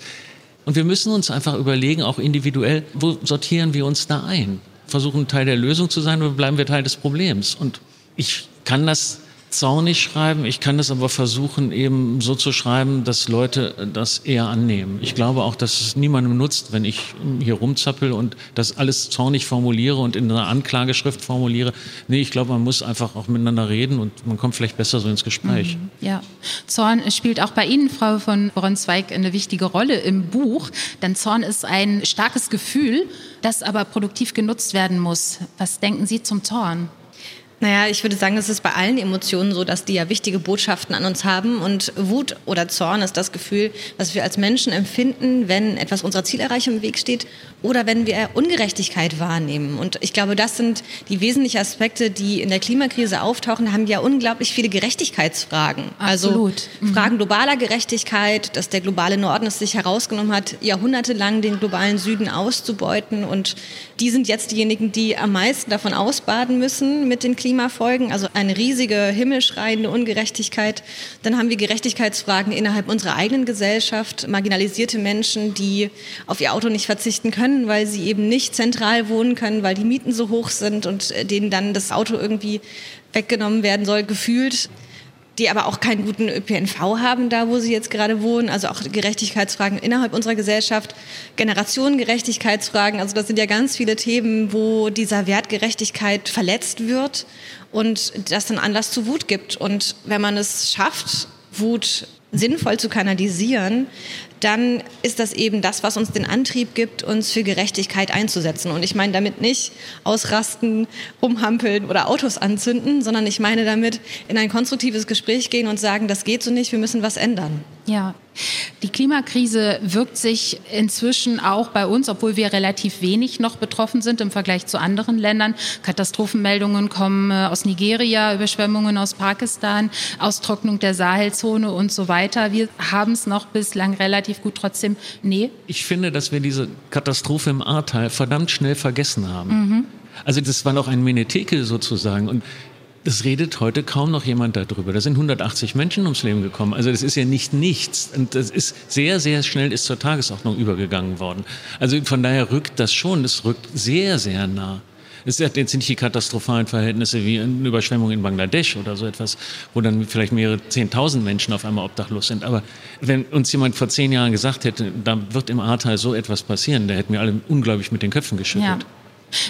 und 0.65 0.75
wir 0.75 0.83
müssen 0.83 1.11
uns 1.11 1.29
einfach 1.29 1.55
überlegen, 1.55 2.01
auch 2.01 2.19
individuell, 2.19 2.83
wo 2.93 3.17
sortieren 3.23 3.73
wir 3.73 3.85
uns 3.85 4.07
da 4.07 4.23
ein? 4.23 4.59
Versuchen 4.87 5.27
Teil 5.27 5.45
der 5.45 5.57
Lösung 5.57 5.89
zu 5.89 5.99
sein 5.99 6.21
oder 6.21 6.31
bleiben 6.31 6.57
wir 6.57 6.65
Teil 6.65 6.83
des 6.83 6.95
Problems? 6.95 7.55
Und 7.55 7.81
ich 8.15 8.47
kann 8.63 8.87
das 8.87 9.19
zornig 9.49 10.01
schreiben. 10.01 10.45
Ich 10.45 10.59
kann 10.59 10.77
das 10.77 10.91
aber 10.91 11.09
versuchen, 11.09 11.71
eben 11.71 12.21
so 12.21 12.35
zu 12.35 12.51
schreiben, 12.51 13.03
dass 13.03 13.27
Leute 13.27 13.89
das 13.93 14.19
eher 14.19 14.47
annehmen. 14.47 14.99
Ich 15.01 15.15
glaube 15.15 15.43
auch, 15.43 15.55
dass 15.55 15.81
es 15.81 15.95
niemandem 15.95 16.37
nutzt, 16.37 16.71
wenn 16.73 16.85
ich 16.85 17.15
hier 17.39 17.55
rumzappel 17.55 18.11
und 18.11 18.35
das 18.55 18.77
alles 18.77 19.09
zornig 19.09 19.45
formuliere 19.45 19.97
und 19.97 20.15
in 20.15 20.29
einer 20.29 20.47
Anklageschrift 20.47 21.21
formuliere. 21.21 21.73
Nee, 22.07 22.21
ich 22.21 22.31
glaube, 22.31 22.51
man 22.51 22.63
muss 22.63 22.81
einfach 22.81 23.15
auch 23.15 23.27
miteinander 23.27 23.69
reden 23.69 23.99
und 23.99 24.27
man 24.27 24.37
kommt 24.37 24.55
vielleicht 24.55 24.77
besser 24.77 24.99
so 24.99 25.09
ins 25.09 25.23
Gespräch. 25.23 25.77
Mhm, 25.77 25.89
ja, 26.01 26.21
Zorn 26.67 27.09
spielt 27.11 27.41
auch 27.41 27.51
bei 27.51 27.65
Ihnen, 27.65 27.89
Frau 27.89 28.19
von 28.19 28.51
Bronzweig, 28.53 29.11
eine 29.11 29.33
wichtige 29.33 29.65
Rolle 29.65 29.95
im 29.95 30.27
Buch, 30.27 30.69
denn 31.01 31.15
Zorn 31.15 31.43
ist 31.43 31.65
ein 31.65 32.05
starkes 32.05 32.49
Gefühl, 32.49 33.07
das 33.41 33.63
aber 33.63 33.85
produktiv 33.85 34.33
genutzt 34.33 34.73
werden 34.73 34.99
muss. 34.99 35.39
Was 35.57 35.79
denken 35.79 36.05
Sie 36.05 36.21
zum 36.21 36.43
Zorn? 36.43 36.89
Naja, 37.59 37.89
ich 37.89 38.03
würde 38.03 38.15
sagen, 38.15 38.37
es 38.37 38.49
ist 38.49 38.61
bei 38.61 38.73
allen 38.73 38.99
Emotionen 38.99 39.51
so, 39.51 39.63
dass 39.63 39.83
die 39.83 39.95
ja 39.95 40.09
wichtige 40.09 40.37
Botschaften 40.37 40.93
an 40.93 41.05
uns 41.05 41.25
haben. 41.25 41.59
Und 41.59 41.91
Wut 41.95 42.35
oder 42.45 42.67
Zorn 42.67 43.01
ist 43.01 43.17
das 43.17 43.31
Gefühl, 43.31 43.71
was 43.97 44.13
wir 44.13 44.21
als 44.21 44.37
Menschen 44.37 44.71
empfinden, 44.71 45.47
wenn 45.47 45.75
etwas 45.77 46.03
unserer 46.03 46.23
Zielerreichung 46.23 46.75
im 46.75 46.81
Weg 46.83 46.99
steht 46.99 47.25
oder 47.61 47.85
wenn 47.85 48.05
wir 48.05 48.29
Ungerechtigkeit 48.33 49.19
wahrnehmen. 49.19 49.79
Und 49.79 49.97
ich 50.01 50.13
glaube, 50.13 50.35
das 50.35 50.57
sind 50.57 50.83
die 51.09 51.21
wesentlichen 51.21 51.57
Aspekte, 51.57 52.09
die 52.11 52.41
in 52.41 52.49
der 52.49 52.59
Klimakrise 52.59 53.21
auftauchen. 53.21 53.65
Da 53.65 53.71
haben 53.71 53.87
wir 53.87 53.93
ja 53.93 53.99
unglaublich 53.99 54.51
viele 54.51 54.69
Gerechtigkeitsfragen. 54.69 55.85
Also 55.97 56.27
Absolut. 56.27 56.53
Also 56.53 56.67
mhm. 56.81 56.93
Fragen 56.93 57.17
globaler 57.17 57.57
Gerechtigkeit, 57.57 58.55
dass 58.55 58.69
der 58.69 58.81
globale 58.81 59.17
Norden 59.17 59.47
es 59.47 59.59
sich 59.59 59.73
herausgenommen 59.73 60.35
hat, 60.35 60.57
jahrhundertelang 60.61 61.41
den 61.41 61.59
globalen 61.59 61.97
Süden 61.97 62.29
auszubeuten. 62.29 63.23
Und 63.23 63.55
die 63.99 64.09
sind 64.09 64.27
jetzt 64.27 64.51
diejenigen, 64.51 64.91
die 64.91 65.17
am 65.17 65.31
meisten 65.31 65.71
davon 65.71 65.93
ausbaden 65.93 66.59
müssen 66.59 67.07
mit 67.07 67.23
den. 67.23 67.37
Klimafolgen, 67.37 68.11
also 68.11 68.27
eine 68.33 68.57
riesige 68.57 69.05
himmelschreiende 69.05 69.89
Ungerechtigkeit. 69.89 70.83
Dann 71.23 71.37
haben 71.37 71.49
wir 71.49 71.55
Gerechtigkeitsfragen 71.55 72.51
innerhalb 72.51 72.89
unserer 72.89 73.15
eigenen 73.15 73.45
Gesellschaft, 73.45 74.27
marginalisierte 74.27 74.97
Menschen, 74.97 75.53
die 75.53 75.89
auf 76.25 76.41
ihr 76.41 76.53
Auto 76.53 76.67
nicht 76.67 76.87
verzichten 76.87 77.31
können, 77.31 77.46
weil 77.67 77.87
sie 77.87 78.07
eben 78.07 78.27
nicht 78.27 78.55
zentral 78.55 79.09
wohnen 79.09 79.35
können, 79.35 79.63
weil 79.63 79.75
die 79.75 79.83
Mieten 79.83 80.11
so 80.11 80.29
hoch 80.29 80.49
sind 80.49 80.85
und 80.85 81.11
äh, 81.11 81.25
denen 81.25 81.49
dann 81.49 81.73
das 81.73 81.91
Auto 81.91 82.15
irgendwie 82.15 82.61
weggenommen 83.13 83.63
werden 83.63 83.85
soll, 83.85 84.03
gefühlt 84.03 84.69
die 85.37 85.49
aber 85.49 85.67
auch 85.67 85.79
keinen 85.79 86.05
guten 86.05 86.29
ÖPNV 86.29 86.79
haben, 86.79 87.29
da 87.29 87.47
wo 87.47 87.59
sie 87.59 87.71
jetzt 87.71 87.91
gerade 87.91 88.21
wohnen. 88.21 88.49
Also 88.49 88.69
auch 88.69 88.81
Gerechtigkeitsfragen 88.81 89.77
innerhalb 89.77 90.13
unserer 90.13 90.35
Gesellschaft, 90.35 90.95
Generationengerechtigkeitsfragen. 91.35 92.99
Also 92.99 93.13
das 93.13 93.27
sind 93.27 93.37
ja 93.37 93.45
ganz 93.45 93.75
viele 93.75 93.95
Themen, 93.95 94.51
wo 94.51 94.89
dieser 94.89 95.27
Wert 95.27 95.49
Gerechtigkeit 95.49 96.27
verletzt 96.27 96.87
wird 96.87 97.27
und 97.71 98.31
das 98.31 98.47
dann 98.47 98.57
Anlass 98.57 98.91
zu 98.91 99.05
Wut 99.05 99.27
gibt. 99.27 99.57
Und 99.57 99.95
wenn 100.05 100.21
man 100.21 100.37
es 100.37 100.73
schafft, 100.73 101.27
Wut 101.51 102.07
sinnvoll 102.31 102.77
zu 102.77 102.89
kanalisieren, 102.89 103.87
dann 104.39 104.83
ist 105.01 105.19
das 105.19 105.33
eben 105.33 105.61
das, 105.61 105.83
was 105.83 105.97
uns 105.97 106.11
den 106.11 106.25
Antrieb 106.25 106.75
gibt, 106.75 107.03
uns 107.03 107.31
für 107.31 107.43
Gerechtigkeit 107.43 108.11
einzusetzen. 108.11 108.71
Und 108.71 108.83
ich 108.83 108.95
meine 108.95 109.13
damit 109.13 109.41
nicht 109.41 109.71
ausrasten, 110.03 110.87
rumhampeln 111.21 111.85
oder 111.85 112.09
Autos 112.09 112.37
anzünden, 112.37 113.01
sondern 113.01 113.25
ich 113.25 113.39
meine 113.39 113.65
damit 113.65 113.99
in 114.27 114.37
ein 114.37 114.49
konstruktives 114.49 115.07
Gespräch 115.07 115.49
gehen 115.49 115.67
und 115.67 115.79
sagen, 115.79 116.07
das 116.07 116.23
geht 116.23 116.43
so 116.43 116.51
nicht, 116.51 116.71
wir 116.71 116.79
müssen 116.79 117.01
was 117.01 117.17
ändern. 117.17 117.63
Ja, 117.87 118.15
die 118.83 118.89
Klimakrise 118.89 119.79
wirkt 119.81 120.17
sich 120.17 120.59
inzwischen 120.71 121.39
auch 121.39 121.69
bei 121.69 121.87
uns, 121.87 122.09
obwohl 122.09 122.35
wir 122.35 122.51
relativ 122.51 123.01
wenig 123.01 123.39
noch 123.39 123.55
betroffen 123.55 124.01
sind 124.01 124.19
im 124.19 124.29
Vergleich 124.29 124.67
zu 124.67 124.77
anderen 124.77 125.17
Ländern. 125.17 125.55
Katastrophenmeldungen 125.83 126.89
kommen 126.89 127.31
äh, 127.31 127.47
aus 127.49 127.63
Nigeria, 127.63 128.35
Überschwemmungen 128.35 128.97
aus 128.97 129.13
Pakistan, 129.13 129.89
Austrocknung 130.19 130.79
der 130.79 130.93
Sahelzone 130.93 131.71
und 131.71 131.91
so 131.91 132.09
weiter. 132.09 132.51
Wir 132.51 132.67
haben 132.91 133.13
es 133.13 133.25
noch 133.25 133.45
bislang 133.47 133.93
relativ 133.93 134.41
gut. 134.41 134.55
Trotzdem, 134.55 134.97
nee. 135.23 135.49
Ich 135.65 135.85
finde, 135.85 136.11
dass 136.11 136.33
wir 136.33 136.41
diese 136.41 136.67
Katastrophe 136.91 137.49
im 137.49 137.61
Ahrtal 137.61 138.09
verdammt 138.09 138.51
schnell 138.51 138.75
vergessen 138.75 139.29
haben. 139.29 139.49
Mhm. 139.49 139.85
Also 140.25 140.41
das 140.41 140.65
war 140.65 140.73
noch 140.73 140.87
ein 140.87 141.03
Menetheke 141.03 141.63
sozusagen. 141.63 142.27
Und 142.27 142.43
es 143.07 143.23
redet 143.23 143.61
heute 143.61 143.83
kaum 143.83 144.11
noch 144.11 144.25
jemand 144.25 144.57
darüber. 144.57 144.91
Da 144.91 144.99
sind 144.99 145.13
180 145.13 145.75
Menschen 145.75 146.03
ums 146.03 146.23
Leben 146.23 146.41
gekommen. 146.41 146.73
Also 146.73 146.91
das 146.91 147.03
ist 147.03 147.15
ja 147.15 147.23
nicht 147.23 147.53
nichts. 147.53 148.11
Und 148.13 148.35
das 148.35 148.49
ist 148.49 148.91
sehr, 148.91 149.21
sehr 149.21 149.43
schnell 149.43 149.71
ist 149.71 149.85
zur 149.85 149.97
Tagesordnung 149.97 150.57
übergegangen 150.57 151.19
worden. 151.19 151.45
Also 151.79 151.99
von 152.03 152.21
daher 152.21 152.51
rückt 152.51 152.79
das 152.79 152.93
schon, 152.93 153.23
das 153.23 153.45
rückt 153.45 153.65
sehr, 153.73 154.19
sehr 154.19 154.45
nah. 154.45 154.81
Es 155.23 155.37
sind 155.37 155.57
jetzt 155.57 155.73
nicht 155.73 155.89
die 155.89 155.95
katastrophalen 155.95 156.67
Verhältnisse 156.67 157.25
wie 157.25 157.39
eine 157.39 157.67
Überschwemmung 157.67 158.11
in 158.11 158.21
Bangladesch 158.21 158.77
oder 158.77 158.95
so 158.95 159.05
etwas, 159.05 159.37
wo 159.73 159.81
dann 159.81 160.05
vielleicht 160.05 160.31
mehrere 160.31 160.59
Zehntausend 160.69 161.23
Menschen 161.23 161.53
auf 161.53 161.65
einmal 161.65 161.85
obdachlos 161.85 162.27
sind. 162.27 162.43
Aber 162.43 162.61
wenn 163.01 163.23
uns 163.25 163.51
jemand 163.51 163.75
vor 163.75 163.89
zehn 163.89 164.11
Jahren 164.11 164.31
gesagt 164.31 164.63
hätte, 164.63 164.91
da 165.03 165.17
wird 165.31 165.49
im 165.49 165.59
Ahrtal 165.59 165.97
so 165.97 166.13
etwas 166.13 166.43
passieren, 166.43 166.87
da 166.87 166.93
hätten 166.93 167.13
wir 167.13 167.21
alle 167.21 167.41
unglaublich 167.47 167.91
mit 167.91 168.03
den 168.03 168.11
Köpfen 168.11 168.37
geschüttelt. 168.37 168.83
Ja. 168.83 168.96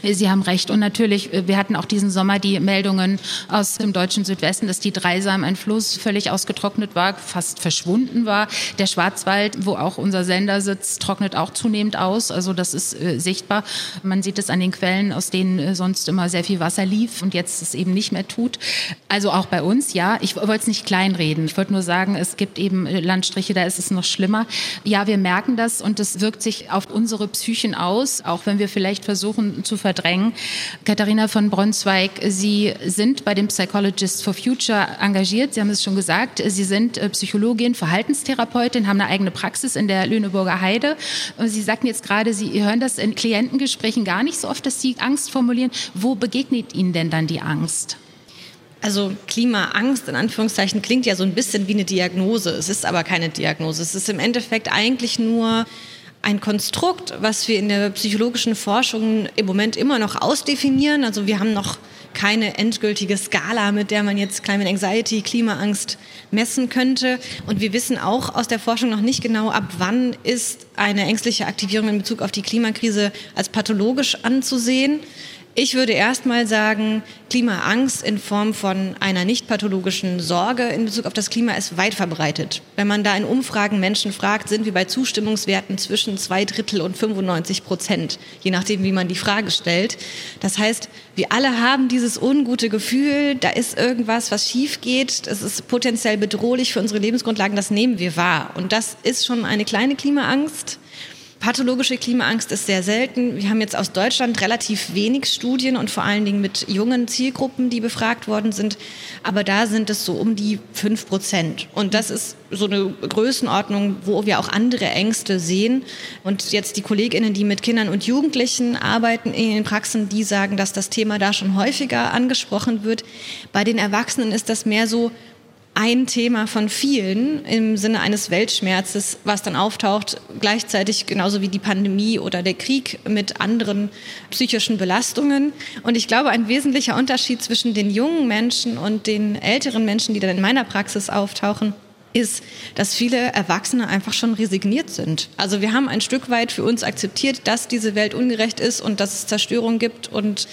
Sie 0.03 0.29
haben 0.29 0.41
recht. 0.41 0.71
Und 0.71 0.79
natürlich, 0.79 1.33
äh, 1.33 1.47
wir 1.47 1.57
hatten 1.57 1.75
auch 1.75 1.85
diesen 1.85 2.09
Sommer 2.09 2.39
die 2.39 2.59
Meldungen 2.59 3.19
aus 3.49 3.77
dem 3.77 3.93
deutschen 3.93 4.25
Südwesten, 4.25 4.67
dass 4.67 4.79
die 4.79 4.91
Dreisam, 4.91 5.43
ein 5.43 5.55
Fluss, 5.55 5.95
völlig 5.95 6.31
ausgetrocknet 6.31 6.95
war, 6.95 7.15
fast 7.15 7.59
verschwunden 7.59 8.25
war. 8.25 8.47
Der 8.79 8.87
Schwarzwald, 8.87 9.65
wo 9.65 9.75
auch 9.75 9.97
unser 9.97 10.23
Sender 10.23 10.61
sitzt, 10.61 11.01
trocknet 11.01 11.35
auch 11.35 11.51
zunehmend 11.51 11.97
aus. 11.97 12.31
Also 12.31 12.53
das 12.53 12.73
ist 12.73 12.99
äh, 12.99 13.19
sichtbar. 13.19 13.63
Man 14.03 14.23
sieht 14.23 14.39
es 14.39 14.49
an 14.49 14.59
den 14.59 14.71
Quellen, 14.71 15.13
aus 15.13 15.29
denen 15.29 15.59
äh, 15.59 15.75
sonst 15.75 16.09
immer 16.09 16.29
sehr 16.29 16.43
viel 16.43 16.59
Wasser 16.59 16.85
lief 16.85 17.21
und 17.21 17.33
jetzt 17.33 17.61
es 17.61 17.73
eben 17.73 17.93
nicht 17.93 18.11
mehr 18.11 18.27
tut. 18.27 18.59
Also 19.09 19.31
auch 19.31 19.45
bei 19.45 19.61
uns, 19.61 19.93
ja. 19.93 20.17
Ich 20.21 20.35
wollte 20.35 20.53
es 20.53 20.67
nicht 20.67 20.85
kleinreden. 20.85 21.45
Ich 21.45 21.57
wollte 21.57 21.73
nur 21.73 21.81
sagen, 21.81 22.15
es 22.15 22.37
gibt 22.37 22.57
eben 22.57 22.87
äh, 22.87 22.99
Landstriche, 22.99 23.53
da 23.53 23.63
ist 23.63 23.79
es 23.79 23.91
noch 23.91 24.03
schlimmer. 24.03 24.47
Ja, 24.83 25.07
wir 25.07 25.17
merken 25.17 25.55
das 25.55 25.81
und 25.81 25.99
es 25.99 26.19
wirkt 26.19 26.41
sich 26.41 26.71
auf 26.71 26.87
unsere 26.91 27.27
Psychen 27.27 27.75
aus, 27.75 28.23
auch 28.23 28.45
wenn 28.45 28.59
wir 28.59 28.69
vielleicht 28.69 29.05
versuchen, 29.05 29.63
zu 29.67 29.77
verdrängen. 29.77 30.33
Katharina 30.85 31.27
von 31.27 31.49
Bronsweig, 31.49 32.11
Sie 32.27 32.73
sind 32.85 33.25
bei 33.25 33.35
dem 33.35 33.49
Psychologists 33.49 34.21
for 34.21 34.33
Future 34.33 34.87
engagiert. 34.99 35.53
Sie 35.53 35.61
haben 35.61 35.69
es 35.69 35.83
schon 35.83 35.95
gesagt. 35.95 36.41
Sie 36.45 36.63
sind 36.63 36.97
äh, 36.97 37.09
Psychologin, 37.09 37.75
Verhaltenstherapeutin, 37.75 38.87
haben 38.87 38.99
eine 39.01 39.09
eigene 39.09 39.31
Praxis 39.31 39.75
in 39.75 39.87
der 39.87 40.07
Lüneburger 40.07 40.61
Heide. 40.61 40.95
Sie 41.45 41.61
sagten 41.61 41.87
jetzt 41.87 42.03
gerade, 42.03 42.33
Sie 42.33 42.63
hören 42.63 42.79
das 42.79 42.97
in 42.97 43.13
Klientengesprächen 43.13 44.05
gar 44.05 44.23
nicht 44.23 44.39
so 44.39 44.49
oft, 44.49 44.65
dass 44.65 44.81
Sie 44.81 44.95
Angst 44.99 45.29
formulieren. 45.29 45.71
Wo 45.93 46.15
begegnet 46.15 46.73
Ihnen 46.73 46.93
denn 46.93 47.09
dann 47.09 47.27
die 47.27 47.41
Angst? 47.41 47.97
Also 48.81 49.11
Klimaangst 49.27 50.07
in 50.07 50.15
Anführungszeichen 50.15 50.81
klingt 50.81 51.05
ja 51.05 51.15
so 51.15 51.23
ein 51.23 51.33
bisschen 51.33 51.67
wie 51.67 51.73
eine 51.73 51.83
Diagnose. 51.83 52.51
Es 52.51 52.69
ist 52.69 52.85
aber 52.85 53.03
keine 53.03 53.29
Diagnose. 53.29 53.81
Es 53.81 53.95
ist 53.95 54.07
im 54.07 54.19
Endeffekt 54.19 54.71
eigentlich 54.71 55.19
nur 55.19 55.65
ein 56.27 56.41
Konstrukt, 56.41 57.13
was 57.21 57.47
wir 57.47 57.57
in 57.57 57.69
der 57.69 57.89
psychologischen 57.91 58.53
Forschung 58.53 59.29
im 59.37 59.45
Moment 59.45 59.77
immer 59.77 59.97
noch 59.97 60.21
ausdefinieren. 60.21 61.05
Also 61.05 61.25
wir 61.25 61.39
haben 61.39 61.53
noch 61.53 61.77
keine 62.13 62.57
endgültige 62.57 63.15
Skala, 63.15 63.71
mit 63.71 63.91
der 63.91 64.03
man 64.03 64.17
jetzt 64.17 64.43
Climate 64.43 64.69
Anxiety, 64.69 65.21
Klimaangst 65.21 65.97
messen 66.31 66.67
könnte. 66.67 67.19
Und 67.45 67.61
wir 67.61 67.71
wissen 67.71 67.97
auch 67.97 68.35
aus 68.35 68.49
der 68.49 68.59
Forschung 68.59 68.89
noch 68.89 68.99
nicht 68.99 69.23
genau, 69.23 69.51
ab 69.51 69.71
wann 69.77 70.17
ist 70.23 70.65
eine 70.75 71.03
ängstliche 71.03 71.45
Aktivierung 71.45 71.87
in 71.87 71.99
Bezug 71.99 72.21
auf 72.21 72.33
die 72.33 72.41
Klimakrise 72.41 73.13
als 73.33 73.47
pathologisch 73.47 74.17
anzusehen. 74.23 74.99
Ich 75.59 75.73
würde 75.73 75.93
erstmal 75.93 76.45
sagen, 76.45 77.01
Klimaangst 77.31 78.03
in 78.03 78.19
Form 78.19 78.53
von 78.53 78.95
einer 78.99 79.25
nicht 79.25 79.47
pathologischen 79.47 80.19
Sorge 80.19 80.67
in 80.67 80.85
Bezug 80.85 81.07
auf 81.07 81.13
das 81.13 81.31
Klima 81.31 81.53
ist 81.53 81.77
weit 81.77 81.95
verbreitet. 81.95 82.61
Wenn 82.75 82.85
man 82.85 83.03
da 83.03 83.17
in 83.17 83.23
Umfragen 83.23 83.79
Menschen 83.79 84.11
fragt, 84.11 84.49
sind 84.49 84.65
wir 84.65 84.71
bei 84.71 84.85
Zustimmungswerten 84.85 85.79
zwischen 85.79 86.19
zwei 86.19 86.45
Drittel 86.45 86.79
und 86.79 86.95
95 86.95 87.63
Prozent, 87.63 88.19
je 88.43 88.51
nachdem, 88.51 88.83
wie 88.83 88.91
man 88.91 89.07
die 89.07 89.15
Frage 89.15 89.49
stellt. 89.49 89.97
Das 90.41 90.59
heißt, 90.59 90.89
wir 91.15 91.31
alle 91.31 91.59
haben 91.59 91.87
dieses 91.87 92.21
ungute 92.21 92.69
Gefühl, 92.69 93.33
da 93.33 93.49
ist 93.49 93.79
irgendwas, 93.79 94.29
was 94.29 94.47
schief 94.47 94.81
geht, 94.81 95.25
das 95.25 95.41
ist 95.41 95.67
potenziell 95.67 96.17
bedrohlich 96.19 96.71
für 96.71 96.81
unsere 96.81 96.99
Lebensgrundlagen, 96.99 97.55
das 97.55 97.71
nehmen 97.71 97.97
wir 97.97 98.15
wahr. 98.15 98.51
Und 98.57 98.73
das 98.73 98.95
ist 99.01 99.25
schon 99.25 99.43
eine 99.43 99.65
kleine 99.65 99.95
Klimaangst. 99.95 100.77
Pathologische 101.39 101.97
Klimaangst 101.97 102.51
ist 102.51 102.65
sehr 102.65 102.81
selten. 102.81 103.37
Wir 103.37 103.49
haben 103.49 103.61
jetzt 103.61 103.75
aus 103.75 103.91
Deutschland 103.91 104.41
relativ 104.41 104.95
wenig 104.95 105.27
Studien 105.27 105.77
und 105.77 105.91
vor 105.91 106.03
allen 106.03 106.25
Dingen 106.25 106.41
mit 106.41 106.67
jungen 106.67 107.07
Zielgruppen, 107.07 107.69
die 107.69 107.79
befragt 107.79 108.27
worden 108.27 108.51
sind. 108.51 108.77
Aber 109.21 109.43
da 109.43 109.67
sind 109.67 109.89
es 109.91 110.03
so 110.03 110.13
um 110.13 110.35
die 110.35 110.59
fünf 110.73 111.07
Prozent. 111.07 111.67
Und 111.75 111.93
das 111.93 112.09
ist 112.09 112.37
so 112.49 112.65
eine 112.65 112.89
Größenordnung, 113.07 113.97
wo 114.03 114.25
wir 114.25 114.39
auch 114.39 114.49
andere 114.49 114.85
Ängste 114.85 115.39
sehen. 115.39 115.83
Und 116.23 116.51
jetzt 116.51 116.75
die 116.75 116.81
Kolleginnen, 116.81 117.33
die 117.33 117.43
mit 117.43 117.61
Kindern 117.61 117.89
und 117.89 118.07
Jugendlichen 118.07 118.75
arbeiten 118.75 119.33
in 119.33 119.51
den 119.51 119.63
Praxen, 119.63 120.09
die 120.09 120.23
sagen, 120.23 120.57
dass 120.57 120.73
das 120.73 120.89
Thema 120.89 121.19
da 121.19 121.33
schon 121.33 121.55
häufiger 121.55 122.13
angesprochen 122.13 122.83
wird. 122.83 123.03
Bei 123.51 123.63
den 123.63 123.77
Erwachsenen 123.77 124.31
ist 124.31 124.49
das 124.49 124.65
mehr 124.65 124.87
so 124.87 125.11
ein 125.79 126.07
Thema 126.07 126.47
von 126.47 126.69
vielen 126.69 127.45
im 127.45 127.77
Sinne 127.77 127.99
eines 127.99 128.31
Weltschmerzes, 128.31 129.19
was 129.25 129.43
dann 129.43 129.55
auftaucht, 129.55 130.19
gleichzeitig 130.39 131.05
genauso 131.05 131.39
wie 131.41 131.49
die 131.49 131.59
Pandemie 131.59 132.17
oder 132.17 132.41
der 132.41 132.55
Krieg 132.55 132.99
mit 133.07 133.39
anderen 133.39 133.89
psychischen 134.31 134.79
Belastungen. 134.79 135.53
Und 135.83 135.95
ich 135.95 136.07
glaube, 136.07 136.29
ein 136.29 136.47
wesentlicher 136.47 136.97
Unterschied 136.97 137.43
zwischen 137.43 137.75
den 137.75 137.91
jungen 137.91 138.27
Menschen 138.27 138.79
und 138.79 139.05
den 139.05 139.35
älteren 139.35 139.85
Menschen, 139.85 140.15
die 140.15 140.19
dann 140.19 140.31
in 140.31 140.41
meiner 140.41 140.63
Praxis 140.63 141.11
auftauchen, 141.11 141.73
ist, 142.11 142.43
dass 142.73 142.95
viele 142.95 143.31
Erwachsene 143.33 143.87
einfach 143.87 144.13
schon 144.13 144.33
resigniert 144.33 144.89
sind. 144.89 145.29
Also 145.37 145.61
wir 145.61 145.73
haben 145.73 145.89
ein 145.89 146.01
Stück 146.01 146.31
weit 146.31 146.51
für 146.51 146.63
uns 146.63 146.81
akzeptiert, 146.81 147.41
dass 147.43 147.67
diese 147.67 147.93
Welt 147.93 148.15
ungerecht 148.15 148.59
ist 148.59 148.81
und 148.81 148.99
dass 148.99 149.13
es 149.13 149.27
Zerstörung 149.27 149.77
gibt 149.77 150.11
und 150.11 150.47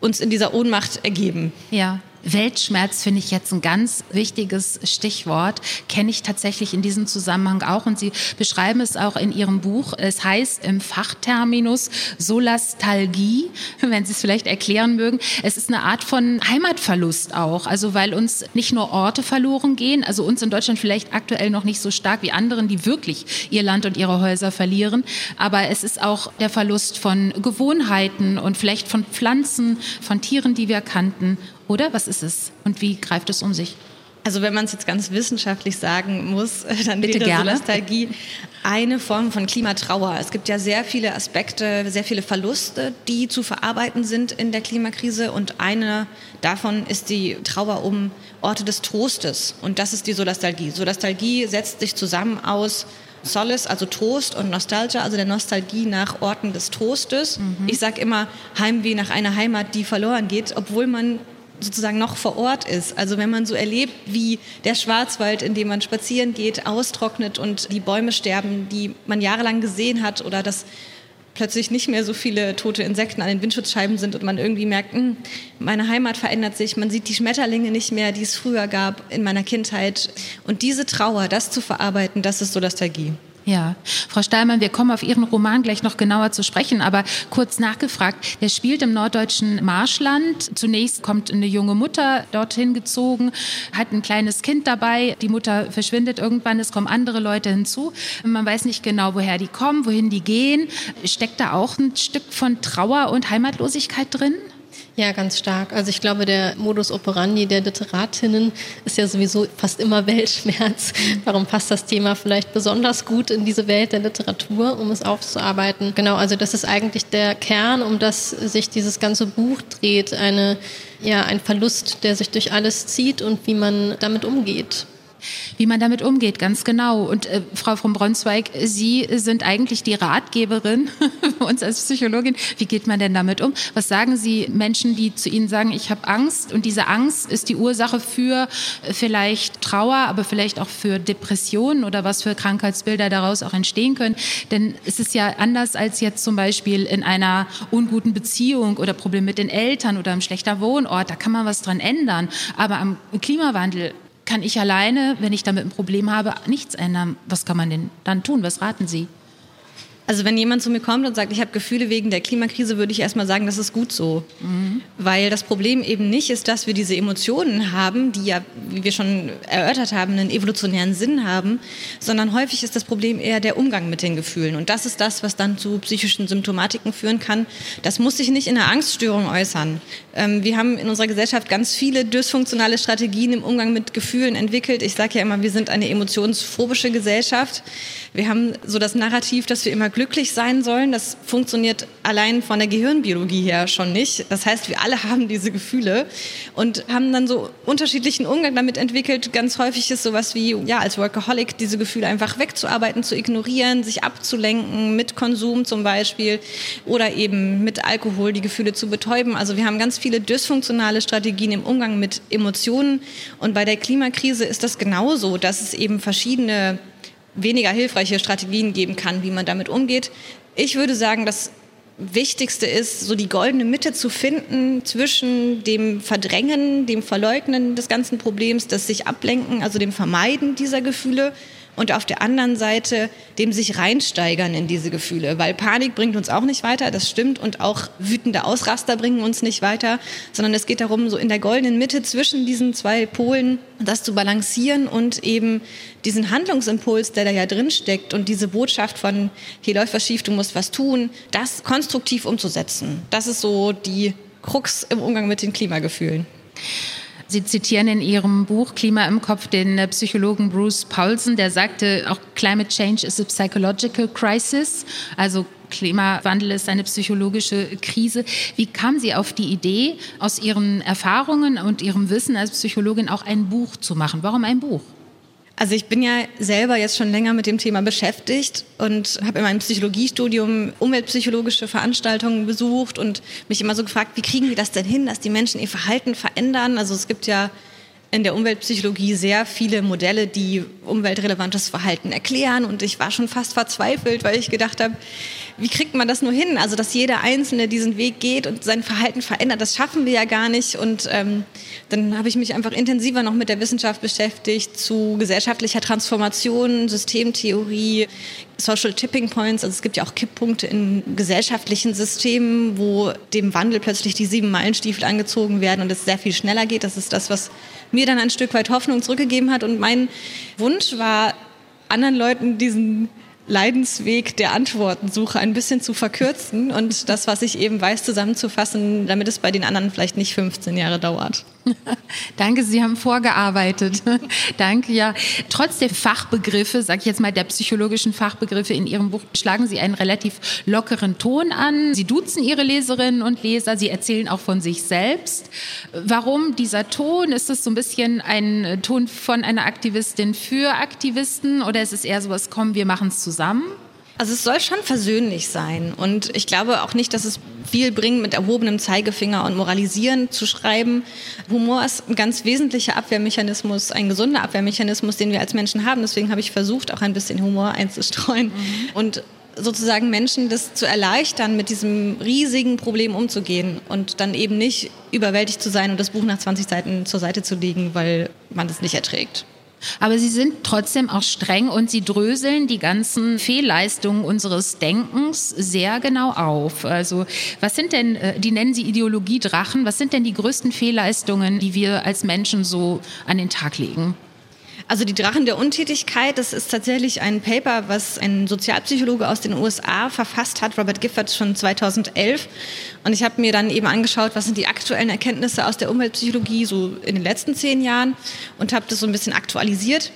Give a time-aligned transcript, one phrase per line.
[0.00, 1.52] uns in dieser Ohnmacht ergeben.
[1.70, 7.62] Ja, Weltschmerz finde ich jetzt ein ganz wichtiges Stichwort, kenne ich tatsächlich in diesem Zusammenhang
[7.62, 9.94] auch und Sie beschreiben es auch in Ihrem Buch.
[9.96, 13.50] Es heißt im Fachterminus Solastalgie,
[13.80, 15.18] wenn Sie es vielleicht erklären mögen.
[15.42, 20.04] Es ist eine Art von Heimatverlust auch, also weil uns nicht nur Orte verloren gehen,
[20.04, 23.62] also uns in Deutschland vielleicht aktuell noch nicht so stark wie anderen, die wirklich ihr
[23.62, 25.04] Land und ihre Häuser verlieren,
[25.36, 30.68] aber es ist auch der Verlust von Gewohnheiten und vielleicht von Pflanzen, von Tieren, die
[30.68, 33.76] wir kannten oder was ist es und wie greift es um sich?
[34.24, 37.52] Also wenn man es jetzt ganz wissenschaftlich sagen muss, dann Bitte wäre gerne.
[37.52, 38.08] Nostalgie
[38.62, 40.16] eine Form von Klimatrauer.
[40.20, 44.60] Es gibt ja sehr viele Aspekte, sehr viele Verluste, die zu verarbeiten sind in der
[44.60, 46.06] Klimakrise und eine
[46.40, 48.10] davon ist die Trauer um
[48.42, 50.70] Orte des Trostes und das ist die Solastalgie.
[50.72, 52.86] Solastalgie setzt sich zusammen aus
[53.22, 57.38] Solace, also Trost und Nostalgia, also der Nostalgie nach Orten des Trostes.
[57.38, 57.56] Mhm.
[57.66, 58.28] Ich sage immer
[58.58, 61.18] Heimweh nach einer Heimat, die verloren geht, obwohl man
[61.60, 62.98] sozusagen noch vor Ort ist.
[62.98, 67.72] Also wenn man so erlebt, wie der Schwarzwald, in dem man spazieren geht, austrocknet und
[67.72, 70.64] die Bäume sterben, die man jahrelang gesehen hat oder dass
[71.34, 74.92] plötzlich nicht mehr so viele tote Insekten an den Windschutzscheiben sind und man irgendwie merkt,
[74.92, 75.16] mh, hm,
[75.60, 79.22] meine Heimat verändert sich, man sieht die Schmetterlinge nicht mehr, die es früher gab in
[79.22, 80.10] meiner Kindheit.
[80.46, 83.12] Und diese Trauer, das zu verarbeiten, das ist so Nostalgie.
[83.48, 83.76] Ja,
[84.10, 88.42] Frau Steilmann, wir kommen auf Ihren Roman gleich noch genauer zu sprechen, aber kurz nachgefragt,
[88.42, 90.50] der spielt im norddeutschen Marschland.
[90.58, 93.32] Zunächst kommt eine junge Mutter dorthin gezogen,
[93.72, 97.94] hat ein kleines Kind dabei, die Mutter verschwindet irgendwann, es kommen andere Leute hinzu.
[98.22, 100.68] Man weiß nicht genau, woher die kommen, wohin die gehen.
[101.04, 104.34] Steckt da auch ein Stück von Trauer und Heimatlosigkeit drin?
[104.98, 105.72] Ja, ganz stark.
[105.72, 108.50] Also ich glaube, der Modus operandi der Literatinnen
[108.84, 110.92] ist ja sowieso fast immer Weltschmerz.
[111.24, 115.92] Darum passt das Thema vielleicht besonders gut in diese Welt der Literatur, um es aufzuarbeiten.
[115.94, 120.12] Genau, also das ist eigentlich der Kern, um das sich dieses ganze Buch dreht.
[120.14, 120.56] Eine,
[121.00, 124.88] ja, ein Verlust, der sich durch alles zieht und wie man damit umgeht
[125.56, 127.04] wie man damit umgeht, ganz genau.
[127.04, 130.88] Und äh, Frau von Braunzweig, Sie sind eigentlich die Ratgeberin
[131.38, 132.36] für uns als Psychologin.
[132.58, 133.52] Wie geht man denn damit um?
[133.74, 137.48] Was sagen Sie Menschen, die zu Ihnen sagen, ich habe Angst und diese Angst ist
[137.48, 138.48] die Ursache für
[138.82, 143.94] äh, vielleicht Trauer, aber vielleicht auch für Depressionen oder was für Krankheitsbilder daraus auch entstehen
[143.94, 144.16] können?
[144.50, 149.24] Denn es ist ja anders als jetzt zum Beispiel in einer unguten Beziehung oder Problem
[149.24, 151.10] mit den Eltern oder einem schlechter Wohnort.
[151.10, 152.28] Da kann man was dran ändern.
[152.56, 153.92] Aber am Klimawandel
[154.28, 157.16] kann ich alleine, wenn ich damit ein Problem habe, nichts ändern.
[157.26, 158.42] Was kann man denn dann tun?
[158.42, 159.08] Was raten Sie?
[160.08, 162.92] Also wenn jemand zu mir kommt und sagt, ich habe Gefühle wegen der Klimakrise, würde
[162.92, 164.24] ich erstmal sagen, das ist gut so.
[164.40, 164.80] Mhm.
[164.96, 168.40] Weil das Problem eben nicht ist, dass wir diese Emotionen haben, die ja,
[168.70, 171.60] wie wir schon erörtert haben, einen evolutionären Sinn haben,
[172.00, 174.56] sondern häufig ist das Problem eher der Umgang mit den Gefühlen.
[174.56, 177.44] Und das ist das, was dann zu psychischen Symptomatiken führen kann.
[177.82, 179.82] Das muss sich nicht in einer Angststörung äußern.
[180.14, 184.82] Ähm, wir haben in unserer Gesellschaft ganz viele dysfunktionale Strategien im Umgang mit Gefühlen entwickelt.
[184.82, 187.62] Ich sage ja immer, wir sind eine emotionsphobische Gesellschaft.
[188.14, 190.92] Wir haben so das Narrativ, dass wir immer glücklich sein sollen.
[190.92, 194.26] Das funktioniert allein von der Gehirnbiologie her schon nicht.
[194.28, 196.06] Das heißt, wir alle haben diese Gefühle
[196.54, 199.32] und haben dann so unterschiedlichen Umgang damit entwickelt.
[199.32, 204.04] Ganz häufig ist sowas wie, ja, als Workaholic diese Gefühle einfach wegzuarbeiten, zu ignorieren, sich
[204.04, 206.38] abzulenken mit Konsum zum Beispiel
[206.86, 209.34] oder eben mit Alkohol die Gefühle zu betäuben.
[209.34, 213.02] Also wir haben ganz viele dysfunktionale Strategien im Umgang mit Emotionen
[213.40, 216.78] und bei der Klimakrise ist das genauso, dass es eben verschiedene
[217.34, 220.10] weniger hilfreiche Strategien geben kann, wie man damit umgeht.
[220.56, 221.50] Ich würde sagen, das
[221.98, 228.18] Wichtigste ist, so die goldene Mitte zu finden zwischen dem Verdrängen, dem Verleugnen des ganzen
[228.18, 231.32] Problems, das sich ablenken, also dem Vermeiden dieser Gefühle
[231.78, 236.28] und auf der anderen Seite dem sich reinsteigern in diese Gefühle, weil Panik bringt uns
[236.28, 240.00] auch nicht weiter, das stimmt, und auch wütende Ausraster bringen uns nicht weiter,
[240.32, 244.14] sondern es geht darum, so in der goldenen Mitte zwischen diesen zwei Polen das zu
[244.14, 245.60] balancieren und eben
[246.04, 250.22] diesen Handlungsimpuls, der da ja drin steckt und diese Botschaft von hier läuft was schief,
[250.22, 253.02] du musst was tun, das konstruktiv umzusetzen.
[253.10, 256.26] Das ist so die Krux im Umgang mit den Klimagefühlen.
[257.30, 262.06] Sie zitieren in Ihrem Buch Klima im Kopf den äh, Psychologen Bruce Paulson, der sagte,
[262.08, 268.24] auch Climate Change is a psychological crisis, also Klimawandel ist eine psychologische Krise.
[268.56, 273.26] Wie kam Sie auf die Idee, aus Ihren Erfahrungen und Ihrem Wissen als Psychologin auch
[273.26, 274.20] ein Buch zu machen?
[274.22, 274.80] Warum ein Buch?
[275.60, 279.44] Also ich bin ja selber jetzt schon länger mit dem Thema beschäftigt und habe in
[279.44, 284.84] meinem Psychologiestudium umweltpsychologische Veranstaltungen besucht und mich immer so gefragt, wie kriegen wir das denn
[284.84, 286.78] hin, dass die Menschen ihr Verhalten verändern?
[286.78, 287.50] Also es gibt ja
[288.12, 292.64] in der Umweltpsychologie sehr viele Modelle, die umweltrelevantes Verhalten erklären.
[292.64, 294.94] Und ich war schon fast verzweifelt, weil ich gedacht habe,
[295.58, 296.56] wie kriegt man das nur hin?
[296.56, 300.24] Also, dass jeder Einzelne diesen Weg geht und sein Verhalten verändert, das schaffen wir ja
[300.24, 300.76] gar nicht.
[300.76, 301.44] Und ähm,
[301.88, 308.06] dann habe ich mich einfach intensiver noch mit der Wissenschaft beschäftigt zu gesellschaftlicher Transformation, Systemtheorie,
[308.56, 309.64] Social Tipping Points.
[309.64, 314.52] Also es gibt ja auch Kipppunkte in gesellschaftlichen Systemen, wo dem Wandel plötzlich die sieben
[314.52, 316.84] Meilenstiefel angezogen werden und es sehr viel schneller geht.
[316.84, 317.50] Das ist das, was
[317.90, 319.64] mir dann ein Stück weit Hoffnung zurückgegeben hat.
[319.64, 320.08] Und mein
[320.56, 321.34] Wunsch war,
[321.88, 323.08] anderen Leuten diesen
[323.48, 329.26] Leidensweg der Antwortensuche ein bisschen zu verkürzen und das, was ich eben weiß, zusammenzufassen, damit
[329.26, 331.44] es bei den anderen vielleicht nicht 15 Jahre dauert.
[332.36, 334.02] Danke, Sie haben vorgearbeitet.
[334.56, 335.14] Danke, ja.
[335.48, 339.80] Trotz der Fachbegriffe, sage ich jetzt mal, der psychologischen Fachbegriffe in Ihrem Buch, schlagen Sie
[339.80, 341.94] einen relativ lockeren Ton an.
[341.94, 345.50] Sie duzen Ihre Leserinnen und Leser, Sie erzählen auch von sich selbst.
[345.92, 347.32] Warum dieser Ton?
[347.32, 352.04] Ist es so ein bisschen ein Ton von einer Aktivistin für Aktivisten oder ist es
[352.04, 353.62] eher so was, komm, wir machen es zusammen?
[354.20, 355.94] Also es soll schon versöhnlich sein.
[355.96, 357.38] Und ich glaube auch nicht, dass es
[357.70, 361.04] viel bringt, mit erhobenem Zeigefinger und Moralisieren zu schreiben.
[361.48, 366.00] Humor ist ein ganz wesentlicher Abwehrmechanismus, ein gesunder Abwehrmechanismus, den wir als Menschen haben.
[366.00, 368.46] Deswegen habe ich versucht, auch ein bisschen Humor einzustreuen.
[368.48, 368.90] Mhm.
[368.94, 369.22] Und
[369.54, 375.62] sozusagen Menschen das zu erleichtern, mit diesem riesigen Problem umzugehen und dann eben nicht überwältigt
[375.62, 378.82] zu sein und das Buch nach 20 Seiten zur Seite zu legen, weil man das
[378.82, 379.44] nicht erträgt.
[380.00, 386.00] Aber Sie sind trotzdem auch streng und Sie dröseln die ganzen Fehlleistungen unseres Denkens sehr
[386.00, 386.84] genau auf.
[386.84, 387.26] Also
[387.60, 391.74] was sind denn, äh, die nennen Sie Ideologiedrachen, was sind denn die größten Fehlleistungen, die
[391.74, 394.14] wir als Menschen so an den Tag legen?
[394.90, 399.52] Also die Drachen der Untätigkeit, das ist tatsächlich ein Paper, was ein Sozialpsychologe aus den
[399.52, 402.48] USA verfasst hat, Robert Gifford schon 2011.
[403.04, 406.64] Und ich habe mir dann eben angeschaut, was sind die aktuellen Erkenntnisse aus der Umweltpsychologie
[406.64, 408.16] so in den letzten zehn Jahren
[408.56, 410.10] und habe das so ein bisschen aktualisiert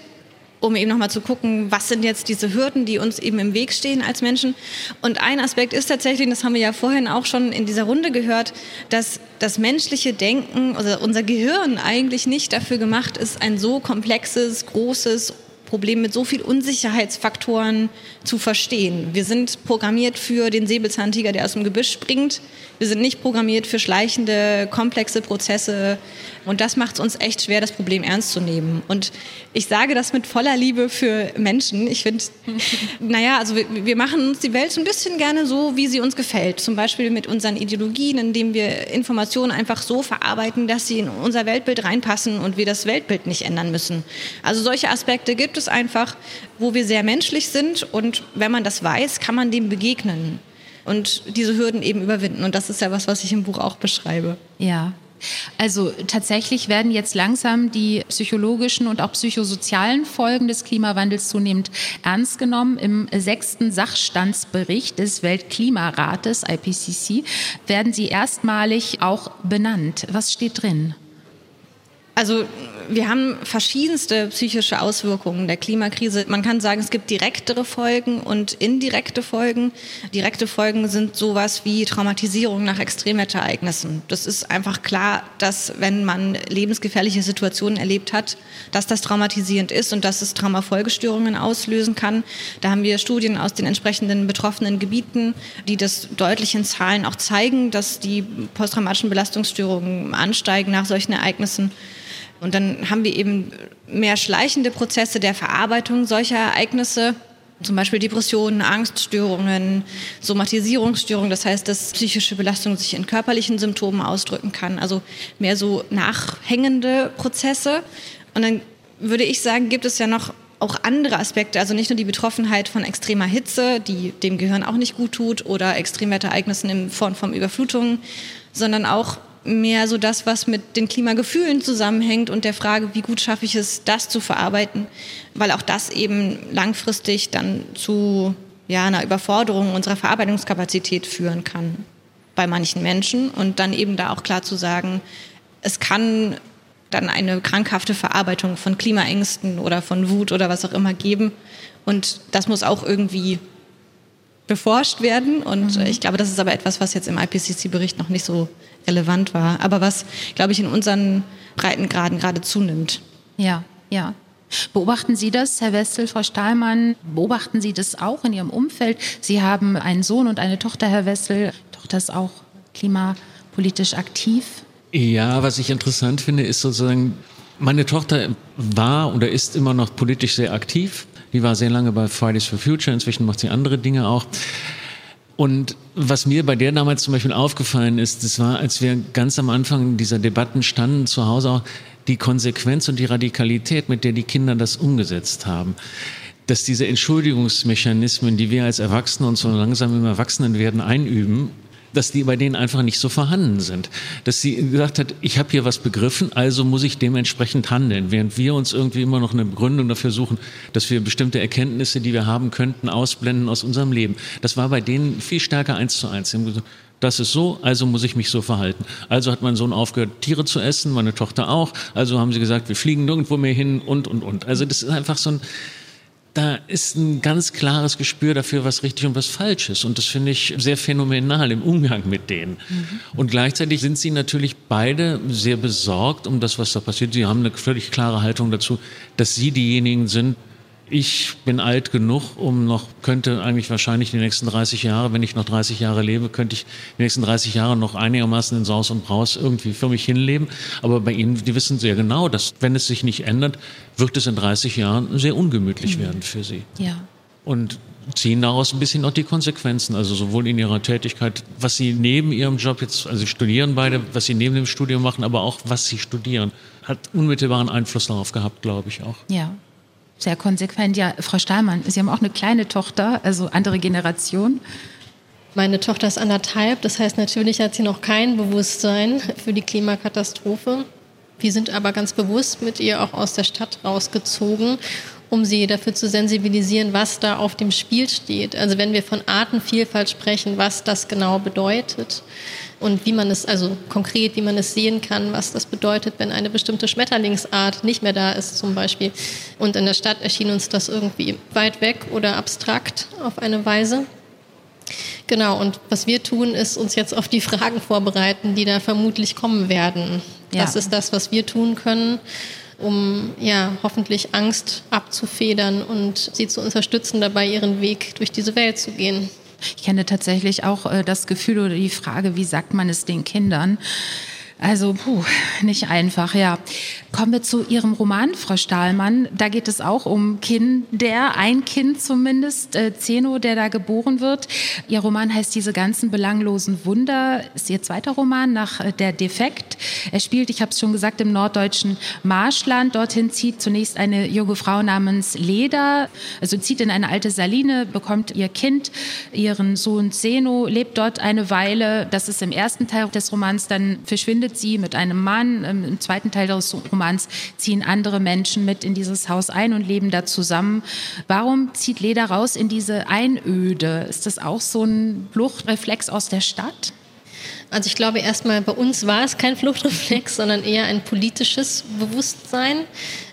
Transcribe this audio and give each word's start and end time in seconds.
um 0.63 0.77
eben 0.77 0.89
nochmal 0.89 1.11
zu 1.11 1.21
gucken, 1.21 1.71
was 1.71 1.89
sind 1.89 2.05
jetzt 2.05 2.29
diese 2.29 2.55
Hürden, 2.55 2.87
die 2.87 2.99
uns 2.99 3.19
eben 3.19 3.39
im 3.39 3.53
Weg 3.53 3.73
stehen 3.73 4.01
als 4.01 4.23
Menschen. 4.23 4.55
Und 5.03 5.21
ein 5.21 5.41
Aspekt 5.41 5.73
ist 5.73 5.87
tatsächlich, 5.87 6.29
das 6.31 6.45
haben 6.45 6.55
wir 6.55 6.61
ja 6.61 6.73
vorhin 6.73 7.09
auch 7.09 7.27
schon 7.27 7.53
in 7.53 7.67
dieser 7.67 7.83
Runde 7.83 8.13
gehört, 8.13 8.55
dass 8.89 9.21
das 9.41 9.59
menschliche 9.59 10.13
Denken, 10.13 10.77
also 10.77 10.99
unser 11.01 11.23
Gehirn 11.25 11.79
eigentlich 11.79 12.27
nicht 12.27 12.53
dafür 12.53 12.79
gemacht 12.79 13.17
ist, 13.17 13.43
ein 13.43 13.59
so 13.59 13.81
komplexes, 13.81 14.67
großes, 14.67 15.35
Problem 15.73 16.03
mit 16.03 16.13
so 16.13 16.23
viel 16.23 16.43
Unsicherheitsfaktoren 16.43 17.89
zu 18.25 18.37
verstehen. 18.37 19.09
Wir 19.15 19.25
sind 19.25 19.65
programmiert 19.65 20.19
für 20.19 20.51
den 20.51 20.67
Säbelzahntiger, 20.67 21.33
der 21.33 21.47
aus 21.47 21.55
dem 21.55 21.65
Gebüsch 21.65 21.91
springt. 21.91 22.43
Wir 22.79 22.89
sind 22.89 23.01
nicht 23.01 23.23
programmiert 23.23 23.67
für 23.67 23.79
schleichende, 23.79 24.69
komplexe 24.71 25.23
Prozesse. 25.23 25.97
Und 26.45 26.61
das 26.61 26.77
macht 26.77 26.97
es 26.97 27.01
uns 27.01 27.17
echt 27.21 27.43
schwer, 27.43 27.61
das 27.61 27.73
Problem 27.73 28.03
ernst 28.03 28.33
zu 28.33 28.41
nehmen. 28.41 28.83
Und 28.89 29.13
ich 29.55 29.67
sage 29.67 29.95
das 29.95 30.13
mit 30.13 30.27
voller 30.27 30.57
Liebe 30.57 30.89
für 30.89 31.31
Menschen. 31.39 31.87
Ich 31.87 32.03
finde, 32.03 32.23
naja, 32.99 33.39
also 33.39 33.57
wir, 33.57 33.65
wir 33.71 33.97
machen 33.97 34.29
uns 34.29 34.41
die 34.41 34.53
Welt 34.53 34.73
so 34.73 34.81
ein 34.81 34.85
bisschen 34.85 35.17
gerne 35.17 35.47
so, 35.47 35.77
wie 35.77 35.87
sie 35.87 36.01
uns 36.01 36.17
gefällt. 36.17 36.61
Zum 36.61 36.77
Beispiel 36.77 37.11
mit 37.11 37.27
unseren 37.27 37.57
Ideologien, 37.57 38.19
indem 38.19 38.53
wir 38.53 38.89
Informationen 38.89 39.53
einfach 39.53 39.81
so 39.81 40.03
verarbeiten, 40.03 40.67
dass 40.67 40.87
sie 40.87 40.99
in 40.99 41.09
unser 41.09 41.47
Weltbild 41.47 41.85
reinpassen 41.85 42.41
und 42.41 42.57
wir 42.57 42.67
das 42.67 42.85
Weltbild 42.85 43.27
nicht 43.27 43.43
ändern 43.43 43.71
müssen. 43.71 44.03
Also 44.43 44.63
solche 44.63 44.91
Aspekte 44.91 45.37
gibt 45.37 45.57
es 45.57 45.62
es 45.63 45.69
einfach, 45.69 46.17
wo 46.59 46.75
wir 46.75 46.85
sehr 46.85 47.03
menschlich 47.03 47.49
sind 47.49 47.85
und 47.93 48.23
wenn 48.35 48.53
man 48.53 48.65
das 48.65 48.83
weiß, 48.83 49.21
kann 49.21 49.35
man 49.35 49.51
dem 49.51 49.69
begegnen 49.69 50.39
und 50.85 51.23
diese 51.37 51.57
Hürden 51.57 51.83
eben 51.83 52.03
überwinden. 52.03 52.45
Und 52.45 52.55
das 52.55 52.71
ist 52.71 52.81
ja 52.81 52.91
was, 52.91 53.07
was 53.07 53.25
ich 53.25 53.33
im 53.33 53.45
Buch 53.45 53.59
auch 53.59 53.77
beschreibe. 53.77 54.37
Ja. 54.59 54.93
Also 55.57 55.93
tatsächlich 56.09 56.69
werden 56.69 56.91
jetzt 56.91 57.15
langsam 57.15 57.71
die 57.71 58.03
psychologischen 58.09 58.89
und 58.89 59.01
auch 59.01 59.13
psychosozialen 59.13 60.05
Folgen 60.05 60.49
des 60.49 60.65
Klimawandels 60.65 61.29
zunehmend 61.29 61.71
ernst 62.03 62.39
genommen. 62.39 62.77
Im 62.77 63.09
sechsten 63.17 63.71
Sachstandsbericht 63.71 64.99
des 64.99 65.23
Weltklimarates 65.23 66.43
IPCC 66.43 67.25
werden 67.69 67.93
sie 67.93 68.09
erstmalig 68.09 69.01
auch 69.01 69.31
benannt. 69.45 70.07
Was 70.11 70.33
steht 70.33 70.63
drin? 70.63 70.97
Also 72.15 72.45
wir 72.91 73.09
haben 73.09 73.37
verschiedenste 73.43 74.27
psychische 74.29 74.83
Auswirkungen 74.83 75.47
der 75.47 75.57
Klimakrise. 75.57 76.27
Man 76.29 76.43
kann 76.43 76.61
sagen, 76.61 76.81
es 76.81 76.91
gibt 76.91 77.09
direktere 77.09 77.65
Folgen 77.65 78.21
und 78.21 78.53
indirekte 78.53 79.23
Folgen. 79.23 79.73
Direkte 80.13 80.47
Folgen 80.47 80.89
sind 80.89 81.17
sowas 81.17 81.63
wie 81.65 81.87
Traumatisierung 81.87 82.65
nach 82.65 82.79
Extremwetterereignissen. 82.79 84.03
Das 84.09 84.27
ist 84.27 84.51
einfach 84.51 84.83
klar, 84.83 85.23
dass 85.39 85.73
wenn 85.79 86.05
man 86.05 86.37
lebensgefährliche 86.49 87.23
Situationen 87.23 87.79
erlebt 87.79 88.13
hat, 88.13 88.37
dass 88.73 88.87
das 88.87 89.01
traumatisierend 89.01 89.73
ist 89.73 89.95
und 89.95 90.05
dass 90.05 90.21
es 90.21 90.35
Traumafolgestörungen 90.35 91.35
auslösen 91.37 91.95
kann. 91.95 92.25
Da 92.61 92.71
haben 92.71 92.83
wir 92.83 92.99
Studien 92.99 93.39
aus 93.39 93.55
den 93.55 93.65
entsprechenden 93.65 94.27
betroffenen 94.27 94.79
Gebieten, 94.79 95.35
die 95.67 95.79
das 95.79 96.09
deutlich 96.17 96.55
in 96.55 96.65
Zahlen 96.65 97.07
auch 97.07 97.17
zeigen, 97.17 97.71
dass 97.71 98.01
die 98.01 98.23
posttraumatischen 98.53 99.09
Belastungsstörungen 99.09 100.15
ansteigen 100.15 100.73
nach 100.73 100.85
solchen 100.85 101.13
Ereignissen. 101.13 101.71
Und 102.43 102.55
dann 102.55 102.91
haben 102.91 103.05
wir 103.05 103.15
eben 103.15 103.53
mehr 103.87 104.17
schleichende 104.17 104.73
Prozesse 104.73 105.21
der 105.21 105.33
Verarbeitung 105.33 106.07
solcher 106.07 106.39
Ereignisse, 106.39 107.15
zum 107.63 107.77
Beispiel 107.77 108.01
Depressionen, 108.01 108.63
Angststörungen, 108.63 109.85
Somatisierungsstörungen, 110.21 111.31
das 111.31 111.45
heißt, 111.45 111.69
dass 111.69 111.93
psychische 111.93 112.35
Belastung 112.35 112.77
sich 112.77 112.95
in 112.95 113.07
körperlichen 113.07 113.61
Symptomen 113.61 114.01
ausdrücken 114.01 114.51
kann, 114.51 114.81
also 114.81 115.03
mehr 115.39 115.57
so 115.57 115.85
nachhängende 115.91 117.13
Prozesse. 117.17 117.85
Und 118.35 118.43
dann 118.43 118.61
würde 118.99 119.23
ich 119.23 119.41
sagen, 119.41 119.69
gibt 119.69 119.85
es 119.85 119.99
ja 119.99 120.09
noch 120.09 120.35
auch 120.59 120.83
andere 120.83 121.21
Aspekte, 121.21 121.61
also 121.61 121.75
nicht 121.75 121.91
nur 121.91 121.97
die 121.97 122.05
Betroffenheit 122.05 122.69
von 122.69 122.83
extremer 122.83 123.27
Hitze, 123.27 123.79
die 123.79 124.11
dem 124.21 124.37
Gehirn 124.37 124.65
auch 124.65 124.77
nicht 124.77 124.97
gut 124.97 125.13
tut, 125.13 125.47
oder 125.47 125.77
Extremwetterereignissen 125.77 126.71
in 126.71 126.91
Form 126.91 127.15
von 127.15 127.35
Überflutungen, 127.35 128.01
sondern 128.53 128.85
auch 128.85 129.19
mehr 129.45 129.89
so 129.89 129.99
das, 129.99 130.27
was 130.27 130.47
mit 130.47 130.77
den 130.77 130.89
Klimagefühlen 130.89 131.63
zusammenhängt 131.63 132.31
und 132.31 132.45
der 132.45 132.55
Frage, 132.55 132.91
wie 132.95 133.03
gut 133.03 133.21
schaffe 133.21 133.45
ich 133.45 133.55
es, 133.55 133.85
das 133.85 134.09
zu 134.09 134.21
verarbeiten, 134.21 134.87
weil 135.35 135.51
auch 135.51 135.63
das 135.63 135.91
eben 135.91 136.39
langfristig 136.53 137.31
dann 137.31 137.65
zu 137.75 138.35
ja, 138.69 138.87
einer 138.87 139.03
Überforderung 139.03 139.75
unserer 139.75 139.97
Verarbeitungskapazität 139.97 141.07
führen 141.07 141.45
kann 141.45 141.85
bei 142.35 142.47
manchen 142.47 142.83
Menschen 142.83 143.31
und 143.31 143.59
dann 143.59 143.73
eben 143.73 143.97
da 143.97 144.11
auch 144.11 144.23
klar 144.23 144.43
zu 144.43 144.57
sagen, 144.57 145.01
es 145.61 145.81
kann 145.81 146.37
dann 146.91 147.09
eine 147.09 147.41
krankhafte 147.41 147.95
Verarbeitung 147.95 148.57
von 148.57 148.79
Klimaängsten 148.79 149.59
oder 149.59 149.83
von 149.83 150.09
Wut 150.09 150.33
oder 150.33 150.49
was 150.49 150.65
auch 150.65 150.73
immer 150.73 150.95
geben 150.95 151.33
und 151.85 152.21
das 152.31 152.49
muss 152.49 152.63
auch 152.63 152.83
irgendwie 152.83 153.39
beforscht 154.47 155.01
werden. 155.01 155.43
Und 155.43 155.77
mhm. 155.77 155.87
ich 155.87 156.01
glaube, 156.01 156.17
das 156.17 156.29
ist 156.29 156.41
aber 156.41 156.53
etwas, 156.53 156.81
was 156.81 156.95
jetzt 156.95 157.09
im 157.09 157.19
IPCC-Bericht 157.19 157.99
noch 157.99 158.09
nicht 158.09 158.25
so 158.25 158.49
relevant 158.87 159.35
war, 159.35 159.61
aber 159.61 159.81
was, 159.81 160.05
glaube 160.35 160.53
ich, 160.53 160.61
in 160.61 160.67
unseren 160.67 161.23
Breitengraden 161.57 162.19
gerade 162.19 162.41
zunimmt. 162.41 163.01
Ja, 163.37 163.65
ja. 163.91 164.15
Beobachten 164.73 165.17
Sie 165.17 165.31
das, 165.31 165.61
Herr 165.61 165.73
Westel, 165.73 166.07
Frau 166.07 166.23
Stahlmann? 166.23 166.97
Beobachten 167.15 167.63
Sie 167.63 167.73
das 167.73 167.99
auch 167.99 168.25
in 168.25 168.35
Ihrem 168.35 168.51
Umfeld? 168.51 168.99
Sie 169.21 169.41
haben 169.41 169.77
einen 169.77 170.03
Sohn 170.03 170.27
und 170.27 170.39
eine 170.39 170.59
Tochter, 170.59 170.89
Herr 170.89 171.07
Westel. 171.07 171.53
Die 171.53 171.77
Tochter 171.77 171.97
ist 171.97 172.13
auch 172.13 172.31
klimapolitisch 172.75 173.95
aktiv. 173.95 174.45
Ja, 174.93 175.43
was 175.43 175.59
ich 175.59 175.71
interessant 175.71 176.21
finde, 176.21 176.43
ist 176.43 176.61
sozusagen, 176.61 177.17
meine 177.59 177.87
Tochter 177.87 178.29
war 178.59 179.15
oder 179.15 179.31
ist 179.31 179.57
immer 179.57 179.73
noch 179.73 179.97
politisch 179.97 180.35
sehr 180.35 180.53
aktiv. 180.53 181.07
Die 181.33 181.43
war 181.43 181.55
sehr 181.55 181.71
lange 181.71 181.93
bei 181.93 182.09
Fridays 182.09 182.45
for 182.45 182.59
Future, 182.59 182.93
inzwischen 182.93 183.27
macht 183.27 183.41
sie 183.41 183.49
andere 183.49 183.79
Dinge 183.79 184.07
auch. 184.07 184.27
Und 185.37 185.77
was 185.95 186.27
mir 186.27 186.45
bei 186.45 186.57
der 186.57 186.73
damals 186.73 187.03
zum 187.03 187.13
Beispiel 187.13 187.33
aufgefallen 187.33 187.99
ist, 187.99 188.23
das 188.23 188.39
war, 188.39 188.59
als 188.59 188.83
wir 188.83 188.99
ganz 189.13 189.39
am 189.39 189.51
Anfang 189.51 189.97
dieser 189.97 190.19
Debatten 190.19 190.63
standen, 190.63 191.07
zu 191.07 191.27
Hause 191.27 191.51
auch, 191.51 191.63
die 192.07 192.17
Konsequenz 192.17 192.89
und 192.89 192.99
die 192.99 193.05
Radikalität, 193.05 193.89
mit 193.89 194.05
der 194.05 194.13
die 194.13 194.25
Kinder 194.25 194.55
das 194.55 194.77
umgesetzt 194.77 195.47
haben. 195.47 195.75
Dass 196.47 196.65
diese 196.65 196.87
Entschuldigungsmechanismen, 196.87 198.37
die 198.37 198.51
wir 198.51 198.65
als 198.65 198.79
Erwachsene 198.79 199.29
und 199.29 199.37
so 199.37 199.49
langsam 199.49 199.97
im 199.97 200.05
Erwachsenenwerden 200.05 200.81
einüben, 200.81 201.51
dass 201.93 202.11
die 202.11 202.25
bei 202.25 202.37
denen 202.37 202.57
einfach 202.57 202.83
nicht 202.83 202.99
so 202.99 203.09
vorhanden 203.09 203.61
sind. 203.61 203.91
Dass 204.25 204.41
sie 204.41 204.57
gesagt 204.57 204.99
hat, 204.99 205.15
ich 205.21 205.39
habe 205.39 205.51
hier 205.51 205.65
was 205.65 205.79
begriffen, 205.79 206.33
also 206.33 206.65
muss 206.65 206.83
ich 206.83 206.99
dementsprechend 206.99 207.71
handeln. 207.71 208.11
Während 208.11 208.37
wir 208.39 208.55
uns 208.55 208.73
irgendwie 208.73 209.03
immer 209.03 209.21
noch 209.21 209.33
eine 209.33 209.45
Begründung 209.45 209.89
dafür 209.89 210.11
suchen, 210.11 210.39
dass 210.73 210.91
wir 210.91 211.01
bestimmte 211.01 211.41
Erkenntnisse, 211.41 212.01
die 212.01 212.13
wir 212.13 212.27
haben 212.27 212.51
könnten, 212.51 212.89
ausblenden 212.89 213.49
aus 213.49 213.65
unserem 213.65 213.93
Leben. 213.93 214.17
Das 214.41 214.57
war 214.57 214.69
bei 214.69 214.81
denen 214.81 215.21
viel 215.21 215.41
stärker 215.41 215.77
eins 215.77 215.99
zu 215.99 216.09
eins. 216.09 216.37
Das 217.01 217.19
ist 217.19 217.33
so, 217.33 217.59
also 217.63 217.85
muss 217.85 218.05
ich 218.05 218.15
mich 218.15 218.31
so 218.31 218.43
verhalten. 218.43 218.85
Also 219.09 219.33
hat 219.33 219.43
mein 219.43 219.57
Sohn 219.57 219.73
aufgehört, 219.73 220.21
Tiere 220.21 220.45
zu 220.45 220.61
essen, 220.61 220.93
meine 220.93 221.13
Tochter 221.13 221.49
auch. 221.49 221.73
Also 221.95 222.21
haben 222.21 222.33
sie 222.33 222.39
gesagt, 222.39 222.69
wir 222.69 222.77
fliegen 222.77 223.07
nirgendwo 223.07 223.37
mehr 223.37 223.53
hin 223.53 223.81
und, 223.81 224.07
und, 224.07 224.23
und. 224.23 224.47
Also 224.47 224.65
das 224.65 224.85
ist 224.85 224.89
einfach 224.91 225.19
so 225.19 225.31
ein, 225.31 225.41
da 226.35 226.55
ist 226.67 226.97
ein 226.97 227.21
ganz 227.21 227.53
klares 227.53 227.99
Gespür 227.99 228.33
dafür, 228.33 228.65
was 228.65 228.83
richtig 228.83 229.05
und 229.05 229.15
was 229.15 229.27
falsch 229.27 229.69
ist. 229.69 229.85
Und 229.85 229.99
das 229.99 230.07
finde 230.07 230.31
ich 230.31 230.55
sehr 230.57 230.79
phänomenal 230.79 231.53
im 231.53 231.63
Umgang 231.63 232.09
mit 232.09 232.31
denen. 232.31 232.57
Mhm. 232.69 233.01
Und 233.17 233.31
gleichzeitig 233.31 233.81
sind 233.81 233.99
sie 233.99 234.11
natürlich 234.11 234.57
beide 234.57 235.21
sehr 235.29 235.59
besorgt 235.59 236.27
um 236.27 236.41
das, 236.41 236.59
was 236.59 236.73
da 236.73 236.81
passiert. 236.81 237.13
Sie 237.13 237.27
haben 237.27 237.41
eine 237.41 237.51
völlig 237.51 237.91
klare 237.91 238.23
Haltung 238.23 238.51
dazu, 238.51 238.79
dass 239.19 239.35
sie 239.35 239.51
diejenigen 239.51 240.09
sind, 240.09 240.37
ich 240.93 241.37
bin 241.47 241.59
alt 241.59 241.91
genug, 241.91 242.37
um 242.37 242.67
noch, 242.67 242.87
könnte 243.01 243.43
eigentlich 243.43 243.71
wahrscheinlich 243.71 244.11
die 244.11 244.19
nächsten 244.19 244.47
30 244.47 244.83
Jahre, 244.83 245.13
wenn 245.15 245.23
ich 245.23 245.35
noch 245.35 245.47
30 245.47 245.81
Jahre 245.81 246.03
lebe, 246.03 246.29
könnte 246.29 246.55
ich 246.55 246.67
die 246.99 247.03
nächsten 247.03 247.23
30 247.23 247.55
Jahre 247.55 247.79
noch 247.79 247.95
einigermaßen 247.95 248.59
in 248.59 248.67
Saus 248.67 248.91
und 248.91 249.07
Braus 249.07 249.37
irgendwie 249.37 249.73
für 249.73 249.89
mich 249.89 250.05
hinleben. 250.05 250.49
Aber 250.83 251.01
bei 251.01 251.13
Ihnen, 251.13 251.43
die 251.43 251.55
wissen 251.55 251.79
sehr 251.79 251.95
genau, 251.95 252.29
dass 252.29 252.53
wenn 252.61 252.77
es 252.77 252.87
sich 252.87 253.05
nicht 253.05 253.27
ändert, 253.27 253.59
wird 253.97 254.17
es 254.19 254.27
in 254.27 254.37
30 254.37 254.77
Jahren 254.77 255.19
sehr 255.19 255.35
ungemütlich 255.35 255.97
mhm. 255.97 256.03
werden 256.03 256.23
für 256.23 256.45
Sie. 256.45 256.63
Ja. 256.77 256.97
Und 257.47 257.79
ziehen 258.15 258.43
daraus 258.43 258.75
ein 258.75 258.79
bisschen 258.79 259.05
auch 259.07 259.13
die 259.13 259.23
Konsequenzen, 259.23 259.97
also 259.97 260.15
sowohl 260.15 260.47
in 260.47 260.59
ihrer 260.59 260.83
Tätigkeit, 260.83 261.43
was 261.59 261.77
sie 261.77 261.95
neben 261.95 262.33
ihrem 262.33 262.59
Job 262.59 262.83
jetzt, 262.83 263.07
also 263.07 263.21
sie 263.21 263.27
studieren 263.27 263.77
beide, 263.77 264.01
was 264.13 264.27
sie 264.27 264.35
neben 264.35 264.55
dem 264.55 264.67
Studium 264.67 265.03
machen, 265.03 265.25
aber 265.25 265.41
auch 265.41 265.61
was 265.65 265.87
sie 265.87 265.99
studieren. 265.99 266.53
hat 266.83 266.99
unmittelbaren 267.15 267.69
Einfluss 267.69 268.09
darauf 268.09 268.33
gehabt, 268.33 268.61
glaube 268.61 268.89
ich 268.89 269.03
auch. 269.05 269.17
Ja. 269.29 269.55
Sehr 270.19 270.37
konsequent. 270.37 270.97
Ja, 270.97 271.15
Frau 271.19 271.39
Stahlmann, 271.39 271.83
Sie 271.87 271.99
haben 271.99 272.09
auch 272.09 272.21
eine 272.21 272.31
kleine 272.31 272.69
Tochter, 272.69 273.21
also 273.25 273.49
andere 273.53 273.79
Generation. 273.79 274.61
Meine 275.55 275.81
Tochter 275.81 276.07
ist 276.07 276.19
anderthalb, 276.19 276.81
das 276.81 276.99
heißt 276.99 277.19
natürlich 277.19 277.61
hat 277.61 277.75
sie 277.75 277.83
noch 277.83 278.01
kein 278.01 278.39
Bewusstsein 278.39 279.21
für 279.21 279.53
die 279.53 279.61
Klimakatastrophe. 279.61 280.87
Wir 281.39 281.53
sind 281.53 281.71
aber 281.71 281.93
ganz 281.93 282.13
bewusst 282.13 282.63
mit 282.63 282.81
ihr 282.81 283.03
auch 283.03 283.13
aus 283.13 283.35
der 283.35 283.45
Stadt 283.45 283.81
rausgezogen, 283.85 284.79
um 285.29 285.45
sie 285.45 285.67
dafür 285.67 285.95
zu 285.95 286.09
sensibilisieren, 286.09 286.93
was 286.93 287.19
da 287.19 287.37
auf 287.37 287.55
dem 287.55 287.71
Spiel 287.71 288.09
steht. 288.09 288.57
Also 288.57 288.79
wenn 288.79 288.93
wir 288.93 289.03
von 289.03 289.23
Artenvielfalt 289.27 290.09
sprechen, 290.09 290.57
was 290.57 290.85
das 290.85 291.09
genau 291.09 291.39
bedeutet 291.39 292.23
und 292.83 293.07
wie 293.07 293.13
man 293.13 293.31
es, 293.31 293.47
also 293.47 293.77
konkret, 293.89 294.37
wie 294.37 294.43
man 294.43 294.59
es 294.59 294.75
sehen 294.75 295.01
kann, 295.01 295.33
was 295.33 295.53
das 295.53 295.67
bedeutet, 295.67 296.15
wenn 296.19 296.33
eine 296.33 296.51
bestimmte 296.51 296.89
Schmetterlingsart 296.89 297.85
nicht 297.85 298.03
mehr 298.03 298.13
da 298.13 298.33
ist 298.33 298.59
zum 298.59 298.75
Beispiel. 298.75 299.13
Und 299.59 299.77
in 299.77 299.87
der 299.87 299.95
Stadt 299.95 300.21
erschien 300.21 300.51
uns 300.51 300.69
das 300.69 300.89
irgendwie 300.89 301.39
weit 301.53 301.81
weg 301.81 302.07
oder 302.11 302.37
abstrakt 302.37 303.07
auf 303.23 303.39
eine 303.39 303.65
Weise. 303.65 304.07
Genau, 305.27 305.61
und 305.61 305.81
was 305.89 306.07
wir 306.07 306.23
tun, 306.23 306.55
ist 306.55 306.77
uns 306.77 306.95
jetzt 306.95 307.17
auf 307.17 307.29
die 307.29 307.41
Fragen 307.41 307.81
vorbereiten, 307.81 308.55
die 308.55 308.65
da 308.65 308.81
vermutlich 308.81 309.37
kommen 309.37 309.69
werden. 309.69 310.21
Ja. 310.53 310.63
Das 310.63 310.77
ist 310.77 310.93
das, 310.93 311.13
was 311.13 311.31
wir 311.31 311.47
tun 311.47 311.77
können, 311.77 312.19
um 312.79 313.33
ja 313.41 313.73
hoffentlich 313.83 314.35
Angst 314.35 314.83
abzufedern 314.91 315.83
und 315.83 316.31
sie 316.35 316.49
zu 316.49 316.61
unterstützen, 316.61 317.21
dabei 317.21 317.47
ihren 317.47 317.81
Weg 317.81 318.17
durch 318.17 318.31
diese 318.31 318.55
Welt 318.57 318.79
zu 318.79 318.91
gehen. 318.91 319.31
Ich 319.77 319.85
kenne 319.85 320.05
tatsächlich 320.05 320.65
auch 320.65 320.91
äh, 320.91 321.03
das 321.03 321.27
Gefühl 321.27 321.59
oder 321.59 321.75
die 321.75 321.91
Frage, 321.91 322.37
wie 322.37 322.45
sagt 322.45 322.75
man 322.75 322.89
es 322.89 323.05
den 323.05 323.25
Kindern? 323.25 323.79
Also, 324.63 324.95
puh, 324.95 325.25
nicht 325.63 325.91
einfach, 325.91 326.37
ja. 326.37 326.57
Kommen 327.11 327.33
wir 327.33 327.43
zu 327.43 327.65
Ihrem 327.69 327.95
Roman, 327.95 328.35
Frau 328.35 328.57
Stahlmann. 328.57 329.29
Da 329.37 329.49
geht 329.49 329.67
es 329.67 329.81
auch 329.81 330.07
um 330.07 330.41
Kinder, 330.41 331.37
ein 331.37 331.65
Kind 331.65 332.01
zumindest, 332.01 332.77
äh, 332.77 332.97
Zeno, 332.97 333.39
der 333.39 333.57
da 333.57 333.69
geboren 333.69 334.21
wird. 334.21 334.47
Ihr 334.89 335.01
Roman 335.01 335.35
heißt 335.35 335.55
Diese 335.55 335.73
ganzen 335.73 336.11
belanglosen 336.13 336.87
Wunder, 336.87 337.43
ist 337.55 337.69
Ihr 337.71 337.83
zweiter 337.83 338.13
Roman 338.13 338.53
nach 338.53 338.81
äh, 338.81 338.93
Der 338.93 339.13
Defekt. 339.13 339.77
Er 340.13 340.21
spielt, 340.21 340.49
ich 340.49 340.63
habe 340.63 340.71
es 340.71 340.79
schon 340.79 340.93
gesagt, 340.93 341.21
im 341.21 341.33
norddeutschen 341.33 341.99
Marschland. 342.23 342.95
Dorthin 342.95 343.31
zieht 343.31 343.61
zunächst 343.61 343.99
eine 343.99 344.29
junge 344.29 344.55
Frau 344.55 344.83
namens 344.83 345.37
Leda, 345.37 346.09
also 346.41 346.57
zieht 346.57 346.81
in 346.81 346.91
eine 346.91 347.09
alte 347.09 347.33
Saline, 347.33 347.85
bekommt 347.85 348.31
ihr 348.31 348.49
Kind, 348.49 348.93
ihren 349.33 349.77
Sohn 349.77 350.13
Zeno, 350.13 350.67
lebt 350.67 350.97
dort 350.97 351.19
eine 351.19 351.51
Weile. 351.51 352.07
Das 352.07 352.29
ist 352.29 352.41
im 352.43 352.53
ersten 352.53 352.87
Teil 352.87 353.09
des 353.09 353.33
Romans, 353.33 353.67
dann 353.67 353.99
verschwindet 354.07 354.52
sie 354.57 354.79
mit 354.79 354.95
einem 354.95 355.23
Mann. 355.23 355.65
Im 355.65 356.01
zweiten 356.01 356.31
Teil 356.31 356.47
des 356.47 356.75
Romans 356.91 357.29
ziehen 357.57 357.83
andere 357.83 358.21
Menschen 358.21 358.65
mit 358.65 358.85
in 358.85 358.95
dieses 358.95 359.29
Haus 359.29 359.51
ein 359.51 359.73
und 359.73 359.87
leben 359.87 360.11
da 360.11 360.25
zusammen. 360.25 360.83
Warum 361.29 361.75
zieht 361.75 362.01
Leda 362.01 362.27
raus 362.27 362.57
in 362.57 362.69
diese 362.69 363.09
Einöde? 363.09 364.07
Ist 364.09 364.27
das 364.27 364.39
auch 364.39 364.61
so 364.61 364.85
ein 364.85 365.29
Fluchtreflex 365.33 366.09
aus 366.09 366.29
der 366.29 366.41
Stadt? 366.41 366.93
Also 367.73 367.87
ich 367.87 367.97
glaube 367.97 368.19
erstmal, 368.19 368.61
bei 368.61 368.73
uns 368.73 369.07
war 369.07 369.25
es 369.25 369.39
kein 369.39 369.57
Fluchtreflex, 369.57 370.37
sondern 370.37 370.63
eher 370.63 370.85
ein 370.85 371.03
politisches 371.03 371.85
Bewusstsein. 371.99 372.85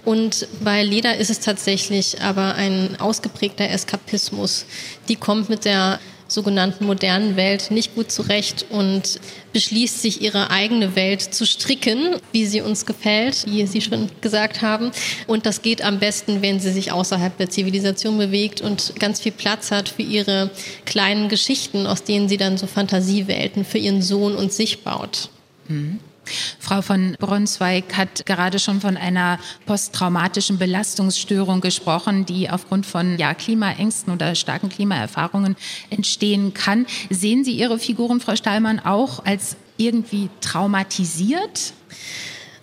Und 0.05 0.47
bei 0.63 0.82
Leda 0.84 1.12
ist 1.12 1.29
es 1.29 1.41
tatsächlich 1.41 2.21
aber 2.21 2.55
ein 2.55 2.99
ausgeprägter 3.01 3.69
Eskapismus. 3.69 4.65
Die 5.10 5.17
kommt 5.17 5.49
mit 5.49 5.65
der 5.65 5.99
sogenannten 6.32 6.86
modernen 6.86 7.36
Welt 7.36 7.72
nicht 7.72 7.96
gut 7.96 8.12
zurecht 8.12 8.65
und 8.70 9.20
beschließt 9.54 10.02
sich 10.02 10.22
ihre 10.22 10.52
eigene 10.52 10.96
Welt 10.96 11.22
zu 11.22 11.46
stricken, 11.46 12.15
wie 12.32 12.46
sie 12.46 12.62
uns 12.62 12.86
gefällt, 12.86 13.46
wie 13.48 13.65
Sie 13.65 13.82
schon 13.82 14.10
gesagt 14.22 14.62
haben. 14.62 14.92
Und 15.28 15.46
das 15.46 15.62
geht 15.62 15.82
am 15.84 16.00
besten, 16.00 16.42
wenn 16.42 16.60
sie 16.60 16.72
sich 16.72 16.92
außerhalb 16.92 17.38
der 17.38 17.50
Zivilisation 17.50 18.18
bewegt 18.18 18.62
und 18.62 18.94
ganz 19.00 19.20
viel 19.22 19.32
Platz 19.32 19.72
hat 19.72 19.89
für 19.89 20.04
ihre 20.04 20.50
kleinen 20.86 21.30
Geschichten, 21.30 21.88
aus 21.88 22.04
denen 22.04 22.30
sie 22.30 22.38
dann 22.38 22.58
so 22.58 22.68
Fantasiewelten 22.68 23.65
für 23.65 23.78
ihren 23.78 24.02
Sohn 24.02 24.36
und 24.36 24.54
sich 24.54 24.84
baut. 24.84 25.30
Mhm. 25.68 26.00
Frau 26.60 26.82
von 26.82 27.15
Brunswijk 27.20 27.96
hat 27.98 28.26
gerade 28.26 28.60
schon 28.60 28.82
von 28.82 28.98
einer 28.98 29.39
posttraumatischen 29.65 30.58
Belastungsstörung 30.58 31.62
gesprochen, 31.62 32.26
die 32.26 32.50
aufgrund 32.50 32.86
von 32.86 33.18
ja, 33.18 33.34
Klimaängsten 33.34 34.13
oder 34.13 34.36
starken 34.36 34.70
Klimaerfahrungen 34.70 35.56
entstehen 35.89 36.54
kann. 36.54 36.86
Sehen 37.10 37.44
Sie 37.44 37.54
Ihre 37.54 37.80
Figuren, 37.80 38.20
Frau 38.20 38.36
Stahlmann, 38.36 38.80
auch 38.80 39.26
als 39.26 39.56
irgendwie 39.78 40.30
traumatisiert? 40.42 41.74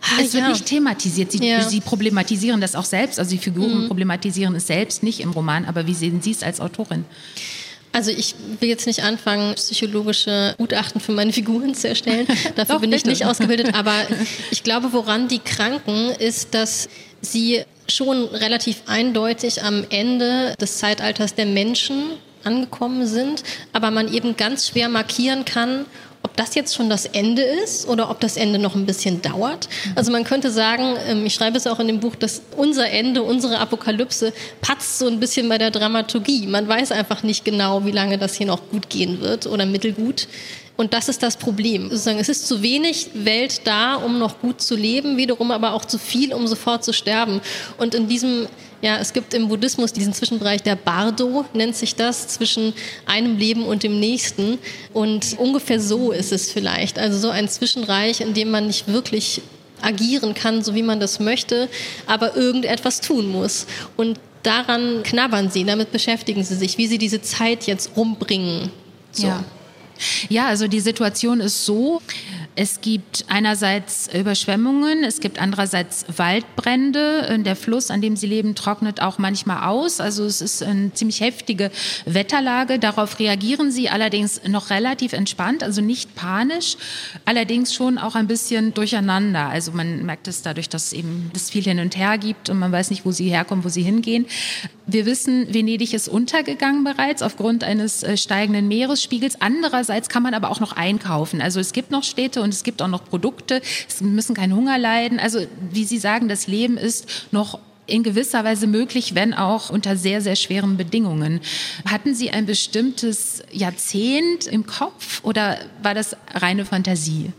Ah, 0.02 0.20
es 0.20 0.34
wird 0.34 0.44
ja. 0.44 0.48
nicht 0.50 0.66
thematisiert. 0.66 1.32
Sie, 1.32 1.44
ja. 1.44 1.68
Sie, 1.68 1.80
problematisieren 1.80 2.60
das 2.60 2.74
auch 2.74 2.84
selbst. 2.84 3.18
Also 3.18 3.32
die 3.32 3.38
Figuren 3.38 3.82
mhm. 3.82 3.88
problematisieren 3.88 4.54
es 4.54 4.66
selbst 4.66 5.02
nicht 5.02 5.20
im 5.20 5.30
Roman. 5.30 5.64
Aber 5.64 5.86
wie 5.86 5.94
sehen 5.94 6.22
Sie 6.22 6.30
es 6.30 6.42
als 6.42 6.60
Autorin? 6.60 7.04
Also 7.96 8.10
ich 8.10 8.34
will 8.60 8.68
jetzt 8.68 8.86
nicht 8.86 9.02
anfangen, 9.04 9.54
psychologische 9.54 10.54
Gutachten 10.58 11.00
für 11.00 11.12
meine 11.12 11.32
Figuren 11.32 11.74
zu 11.74 11.88
erstellen. 11.88 12.26
Dafür 12.54 12.74
Doch, 12.74 12.80
bin 12.82 12.92
ich 12.92 13.06
nicht 13.06 13.24
ausgebildet. 13.24 13.74
Aber 13.74 13.94
ich 14.50 14.62
glaube, 14.62 14.92
woran 14.92 15.28
die 15.28 15.38
kranken, 15.38 16.10
ist, 16.10 16.52
dass 16.52 16.90
sie 17.22 17.62
schon 17.88 18.24
relativ 18.26 18.82
eindeutig 18.84 19.62
am 19.62 19.86
Ende 19.88 20.54
des 20.60 20.76
Zeitalters 20.76 21.36
der 21.36 21.46
Menschen 21.46 22.10
angekommen 22.44 23.06
sind, 23.06 23.42
aber 23.72 23.90
man 23.90 24.12
eben 24.12 24.36
ganz 24.36 24.68
schwer 24.68 24.90
markieren 24.90 25.46
kann, 25.46 25.86
das 26.36 26.54
jetzt 26.54 26.74
schon 26.74 26.88
das 26.88 27.06
Ende 27.06 27.42
ist 27.42 27.88
oder 27.88 28.10
ob 28.10 28.20
das 28.20 28.36
Ende 28.36 28.58
noch 28.58 28.74
ein 28.74 28.86
bisschen 28.86 29.22
dauert. 29.22 29.68
Also 29.94 30.12
man 30.12 30.24
könnte 30.24 30.50
sagen, 30.50 30.96
ähm, 31.08 31.26
ich 31.26 31.34
schreibe 31.34 31.56
es 31.56 31.66
auch 31.66 31.80
in 31.80 31.88
dem 31.88 32.00
Buch, 32.00 32.14
dass 32.14 32.42
unser 32.56 32.88
Ende, 32.88 33.22
unsere 33.22 33.58
Apokalypse 33.58 34.32
patzt 34.60 34.98
so 34.98 35.08
ein 35.08 35.18
bisschen 35.20 35.48
bei 35.48 35.58
der 35.58 35.70
Dramaturgie. 35.70 36.46
Man 36.46 36.68
weiß 36.68 36.92
einfach 36.92 37.22
nicht 37.22 37.44
genau, 37.44 37.84
wie 37.84 37.90
lange 37.90 38.18
das 38.18 38.34
hier 38.34 38.46
noch 38.46 38.70
gut 38.70 38.90
gehen 38.90 39.20
wird 39.20 39.46
oder 39.46 39.66
mittelgut. 39.66 40.28
Und 40.76 40.92
das 40.92 41.08
ist 41.08 41.22
das 41.22 41.36
Problem. 41.38 41.84
Sozusagen, 41.84 42.18
es 42.18 42.28
ist 42.28 42.46
zu 42.46 42.62
wenig 42.62 43.08
Welt 43.14 43.62
da, 43.64 43.94
um 43.94 44.18
noch 44.18 44.40
gut 44.40 44.60
zu 44.60 44.76
leben, 44.76 45.16
wiederum 45.16 45.50
aber 45.50 45.72
auch 45.72 45.86
zu 45.86 45.98
viel, 45.98 46.34
um 46.34 46.46
sofort 46.46 46.84
zu 46.84 46.92
sterben. 46.92 47.40
Und 47.78 47.94
in 47.94 48.08
diesem 48.08 48.46
ja, 48.82 48.98
es 48.98 49.12
gibt 49.12 49.34
im 49.34 49.48
Buddhismus 49.48 49.92
diesen 49.92 50.12
Zwischenbereich, 50.12 50.62
der 50.62 50.76
Bardo 50.76 51.44
nennt 51.54 51.76
sich 51.76 51.94
das, 51.94 52.28
zwischen 52.28 52.74
einem 53.06 53.38
Leben 53.38 53.64
und 53.64 53.82
dem 53.82 53.98
nächsten. 53.98 54.58
Und 54.92 55.38
ungefähr 55.38 55.80
so 55.80 56.12
ist 56.12 56.32
es 56.32 56.50
vielleicht. 56.50 56.98
Also 56.98 57.18
so 57.18 57.30
ein 57.30 57.48
Zwischenreich, 57.48 58.20
in 58.20 58.34
dem 58.34 58.50
man 58.50 58.66
nicht 58.66 58.88
wirklich 58.88 59.40
agieren 59.82 60.34
kann, 60.34 60.62
so 60.62 60.74
wie 60.74 60.82
man 60.82 61.00
das 61.00 61.20
möchte, 61.20 61.68
aber 62.06 62.36
irgendetwas 62.36 63.00
tun 63.00 63.30
muss. 63.30 63.66
Und 63.96 64.18
daran 64.42 65.02
knabbern 65.02 65.50
sie, 65.50 65.64
damit 65.64 65.92
beschäftigen 65.92 66.44
sie 66.44 66.54
sich, 66.54 66.78
wie 66.78 66.86
sie 66.86 66.98
diese 66.98 67.22
Zeit 67.22 67.66
jetzt 67.66 67.96
rumbringen. 67.96 68.70
So. 69.12 69.28
Ja. 69.28 69.44
Ja, 70.28 70.46
also 70.46 70.68
die 70.68 70.80
Situation 70.80 71.40
ist 71.40 71.64
so, 71.64 72.00
es 72.58 72.80
gibt 72.80 73.26
einerseits 73.28 74.08
Überschwemmungen, 74.14 75.04
es 75.04 75.20
gibt 75.20 75.38
andererseits 75.38 76.06
Waldbrände. 76.16 77.38
Der 77.40 77.54
Fluss, 77.54 77.90
an 77.90 78.00
dem 78.00 78.16
sie 78.16 78.26
leben, 78.26 78.54
trocknet 78.54 79.02
auch 79.02 79.18
manchmal 79.18 79.68
aus. 79.68 80.00
Also 80.00 80.24
es 80.24 80.40
ist 80.40 80.62
eine 80.62 80.92
ziemlich 80.94 81.20
heftige 81.20 81.70
Wetterlage. 82.06 82.78
Darauf 82.78 83.18
reagieren 83.18 83.70
sie 83.70 83.90
allerdings 83.90 84.40
noch 84.48 84.70
relativ 84.70 85.12
entspannt, 85.12 85.62
also 85.62 85.82
nicht 85.82 86.14
panisch, 86.14 86.78
allerdings 87.26 87.74
schon 87.74 87.98
auch 87.98 88.14
ein 88.14 88.26
bisschen 88.26 88.72
durcheinander. 88.72 89.48
Also 89.48 89.72
man 89.72 90.06
merkt 90.06 90.26
es 90.26 90.40
dadurch, 90.40 90.70
dass 90.70 90.86
es 90.86 90.92
eben 90.94 91.30
das 91.34 91.50
viel 91.50 91.64
hin 91.64 91.78
und 91.78 91.96
her 91.96 92.16
gibt 92.16 92.48
und 92.48 92.58
man 92.58 92.72
weiß 92.72 92.88
nicht, 92.88 93.04
wo 93.04 93.12
sie 93.12 93.28
herkommen, 93.28 93.64
wo 93.64 93.68
sie 93.68 93.82
hingehen. 93.82 94.24
Wir 94.86 95.04
wissen, 95.04 95.52
Venedig 95.52 95.92
ist 95.94 96.08
untergegangen 96.08 96.84
bereits 96.84 97.20
aufgrund 97.20 97.64
eines 97.64 98.04
äh, 98.04 98.16
steigenden 98.16 98.68
Meeresspiegels. 98.68 99.40
Andererseits 99.40 99.85
kann 100.08 100.22
man 100.22 100.34
aber 100.34 100.50
auch 100.50 100.60
noch 100.60 100.72
einkaufen. 100.72 101.40
Also 101.40 101.60
es 101.60 101.72
gibt 101.72 101.90
noch 101.90 102.04
Städte 102.04 102.42
und 102.42 102.52
es 102.52 102.64
gibt 102.64 102.82
auch 102.82 102.88
noch 102.88 103.04
Produkte. 103.04 103.60
Es 103.88 104.00
müssen 104.00 104.34
keinen 104.34 104.54
Hunger 104.54 104.78
leiden. 104.78 105.18
Also 105.18 105.40
wie 105.70 105.84
Sie 105.84 105.98
sagen, 105.98 106.28
das 106.28 106.46
Leben 106.46 106.76
ist 106.76 107.06
noch 107.32 107.58
in 107.86 108.02
gewisser 108.02 108.44
Weise 108.44 108.66
möglich, 108.66 109.14
wenn 109.14 109.32
auch 109.34 109.70
unter 109.70 109.96
sehr, 109.96 110.20
sehr 110.20 110.36
schweren 110.36 110.76
Bedingungen. 110.76 111.40
Hatten 111.88 112.14
Sie 112.14 112.30
ein 112.30 112.46
bestimmtes 112.46 113.42
Jahrzehnt 113.52 114.46
im 114.46 114.66
Kopf 114.66 115.22
oder 115.22 115.58
war 115.82 115.94
das 115.94 116.16
reine 116.34 116.64
Fantasie? 116.64 117.32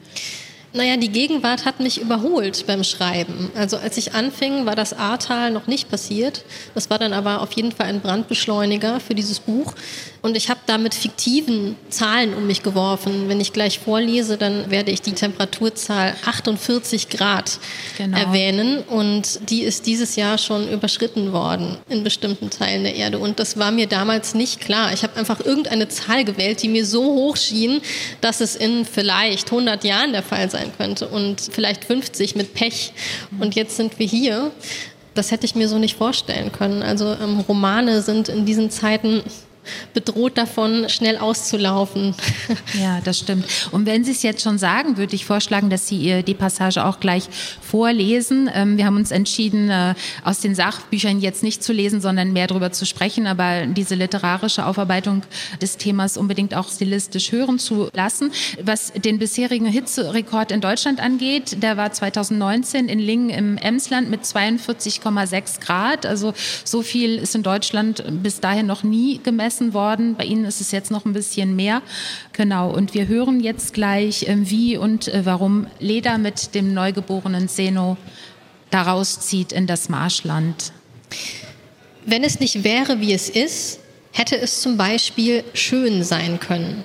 Naja, 0.73 0.97
die 0.97 1.09
Gegenwart 1.09 1.65
hat 1.65 1.79
mich 1.79 1.99
überholt 1.99 2.65
beim 2.67 2.83
Schreiben. 2.83 3.49
Also 3.55 3.77
als 3.77 3.97
ich 3.97 4.13
anfing, 4.13 4.65
war 4.65 4.75
das 4.75 4.93
Ahrtal 4.93 5.49
noch 5.51 5.65
nicht 5.65 5.89
passiert. 5.89 6.43
Das 6.75 6.89
war 6.89 6.99
dann 6.99 7.13
aber 7.13 7.41
auf 7.41 7.53
jeden 7.53 7.71
Fall 7.71 7.87
ein 7.87 8.01
Brandbeschleuniger 8.01 8.99
für 8.99 9.15
dieses 9.15 9.39
Buch. 9.39 9.73
Und 10.27 10.35
ich 10.35 10.49
habe 10.49 10.59
da 10.65 10.77
mit 10.77 10.93
fiktiven 10.93 11.77
Zahlen 11.89 12.33
um 12.33 12.47
mich 12.47 12.61
geworfen. 12.61 13.29
Wenn 13.29 13.39
ich 13.39 13.53
gleich 13.53 13.79
vorlese, 13.79 14.37
dann 14.37 14.69
werde 14.69 14.91
ich 14.91 15.01
die 15.01 15.13
Temperaturzahl 15.13 16.15
48 16.25 17.09
Grad 17.09 17.59
genau. 17.97 18.17
erwähnen. 18.17 18.79
Und 18.79 19.49
die 19.49 19.61
ist 19.61 19.85
dieses 19.85 20.17
Jahr 20.17 20.37
schon 20.37 20.69
überschritten 20.69 21.31
worden 21.31 21.77
in 21.89 22.03
bestimmten 22.03 22.49
Teilen 22.49 22.83
der 22.83 22.95
Erde. 22.95 23.19
Und 23.19 23.39
das 23.39 23.57
war 23.57 23.71
mir 23.71 23.87
damals 23.87 24.35
nicht 24.35 24.59
klar. 24.59 24.93
Ich 24.93 25.03
habe 25.03 25.17
einfach 25.17 25.39
irgendeine 25.39 25.87
Zahl 25.87 26.25
gewählt, 26.25 26.61
die 26.61 26.67
mir 26.67 26.85
so 26.85 27.03
hoch 27.03 27.37
schien, 27.37 27.79
dass 28.19 28.41
es 28.41 28.55
in 28.57 28.85
vielleicht 28.85 29.49
100 29.49 29.83
Jahren 29.85 30.11
der 30.11 30.23
Fall 30.23 30.49
sein 30.49 30.57
sein 30.57 30.71
könnte 30.77 31.07
und 31.07 31.41
vielleicht 31.51 31.85
50 31.85 32.35
mit 32.35 32.53
Pech. 32.53 32.93
Und 33.39 33.55
jetzt 33.55 33.77
sind 33.77 33.99
wir 33.99 34.07
hier. 34.07 34.51
Das 35.13 35.31
hätte 35.31 35.45
ich 35.45 35.55
mir 35.55 35.67
so 35.67 35.77
nicht 35.79 35.95
vorstellen 35.95 36.51
können. 36.51 36.83
Also 36.83 37.15
ähm, 37.21 37.39
Romane 37.39 38.01
sind 38.01 38.29
in 38.29 38.45
diesen 38.45 38.69
Zeiten 38.69 39.23
bedroht 39.93 40.37
davon, 40.37 40.89
schnell 40.89 41.17
auszulaufen. 41.17 42.15
Ja, 42.79 42.99
das 43.03 43.19
stimmt. 43.19 43.45
Und 43.71 43.85
wenn 43.85 44.03
Sie 44.03 44.11
es 44.11 44.23
jetzt 44.23 44.41
schon 44.41 44.57
sagen, 44.57 44.97
würde 44.97 45.15
ich 45.15 45.25
vorschlagen, 45.25 45.69
dass 45.69 45.87
Sie 45.87 45.97
ihr 45.97 46.21
die 46.21 46.33
Passage 46.33 46.85
auch 46.85 46.99
gleich 46.99 47.27
vorlesen. 47.61 48.49
Ähm, 48.53 48.77
wir 48.77 48.85
haben 48.85 48.97
uns 48.97 49.11
entschieden, 49.11 49.69
äh, 49.69 49.95
aus 50.23 50.39
den 50.39 50.53
Sachbüchern 50.53 51.19
jetzt 51.19 51.43
nicht 51.43 51.63
zu 51.63 51.73
lesen, 51.73 52.01
sondern 52.01 52.33
mehr 52.33 52.47
darüber 52.47 52.71
zu 52.71 52.85
sprechen, 52.85 53.27
aber 53.27 53.65
diese 53.65 53.95
literarische 53.95 54.65
Aufarbeitung 54.65 55.23
des 55.61 55.77
Themas 55.77 56.17
unbedingt 56.17 56.53
auch 56.53 56.69
stilistisch 56.69 57.31
hören 57.31 57.59
zu 57.59 57.89
lassen. 57.93 58.31
Was 58.61 58.93
den 58.93 59.19
bisherigen 59.19 59.65
Hitzerekord 59.65 60.51
in 60.51 60.61
Deutschland 60.61 60.99
angeht, 60.99 61.61
der 61.63 61.77
war 61.77 61.91
2019 61.91 62.89
in 62.89 62.99
Lingen 62.99 63.29
im 63.29 63.57
Emsland 63.57 64.09
mit 64.09 64.23
42,6 64.23 65.61
Grad. 65.61 66.05
Also 66.05 66.33
so 66.63 66.81
viel 66.81 67.17
ist 67.17 67.35
in 67.35 67.43
Deutschland 67.43 68.03
bis 68.23 68.39
dahin 68.39 68.65
noch 68.65 68.83
nie 68.83 69.19
gemessen 69.23 69.56
gemessen 69.57 69.73
worden. 69.73 70.15
Bei 70.15 70.25
Ihnen 70.25 70.45
ist 70.45 70.61
es 70.61 70.71
jetzt 70.71 70.91
noch 70.91 71.05
ein 71.05 71.13
bisschen 71.13 71.55
mehr. 71.55 71.81
Genau. 72.33 72.69
Und 72.71 72.93
wir 72.93 73.07
hören 73.07 73.39
jetzt 73.39 73.73
gleich, 73.73 74.27
ähm, 74.27 74.49
wie 74.49 74.77
und 74.77 75.07
äh, 75.07 75.25
warum 75.25 75.67
Leda 75.79 76.17
mit 76.17 76.55
dem 76.55 76.73
neugeborenen 76.73 77.47
Zeno 77.47 77.97
daraus 78.69 79.19
zieht 79.19 79.51
in 79.51 79.67
das 79.67 79.89
Marschland. 79.89 80.71
Wenn 82.05 82.23
es 82.23 82.39
nicht 82.39 82.63
wäre, 82.63 82.99
wie 82.99 83.13
es 83.13 83.29
ist, 83.29 83.79
hätte 84.11 84.37
es 84.37 84.61
zum 84.61 84.77
Beispiel 84.77 85.43
schön 85.53 86.03
sein 86.03 86.39
können. 86.39 86.83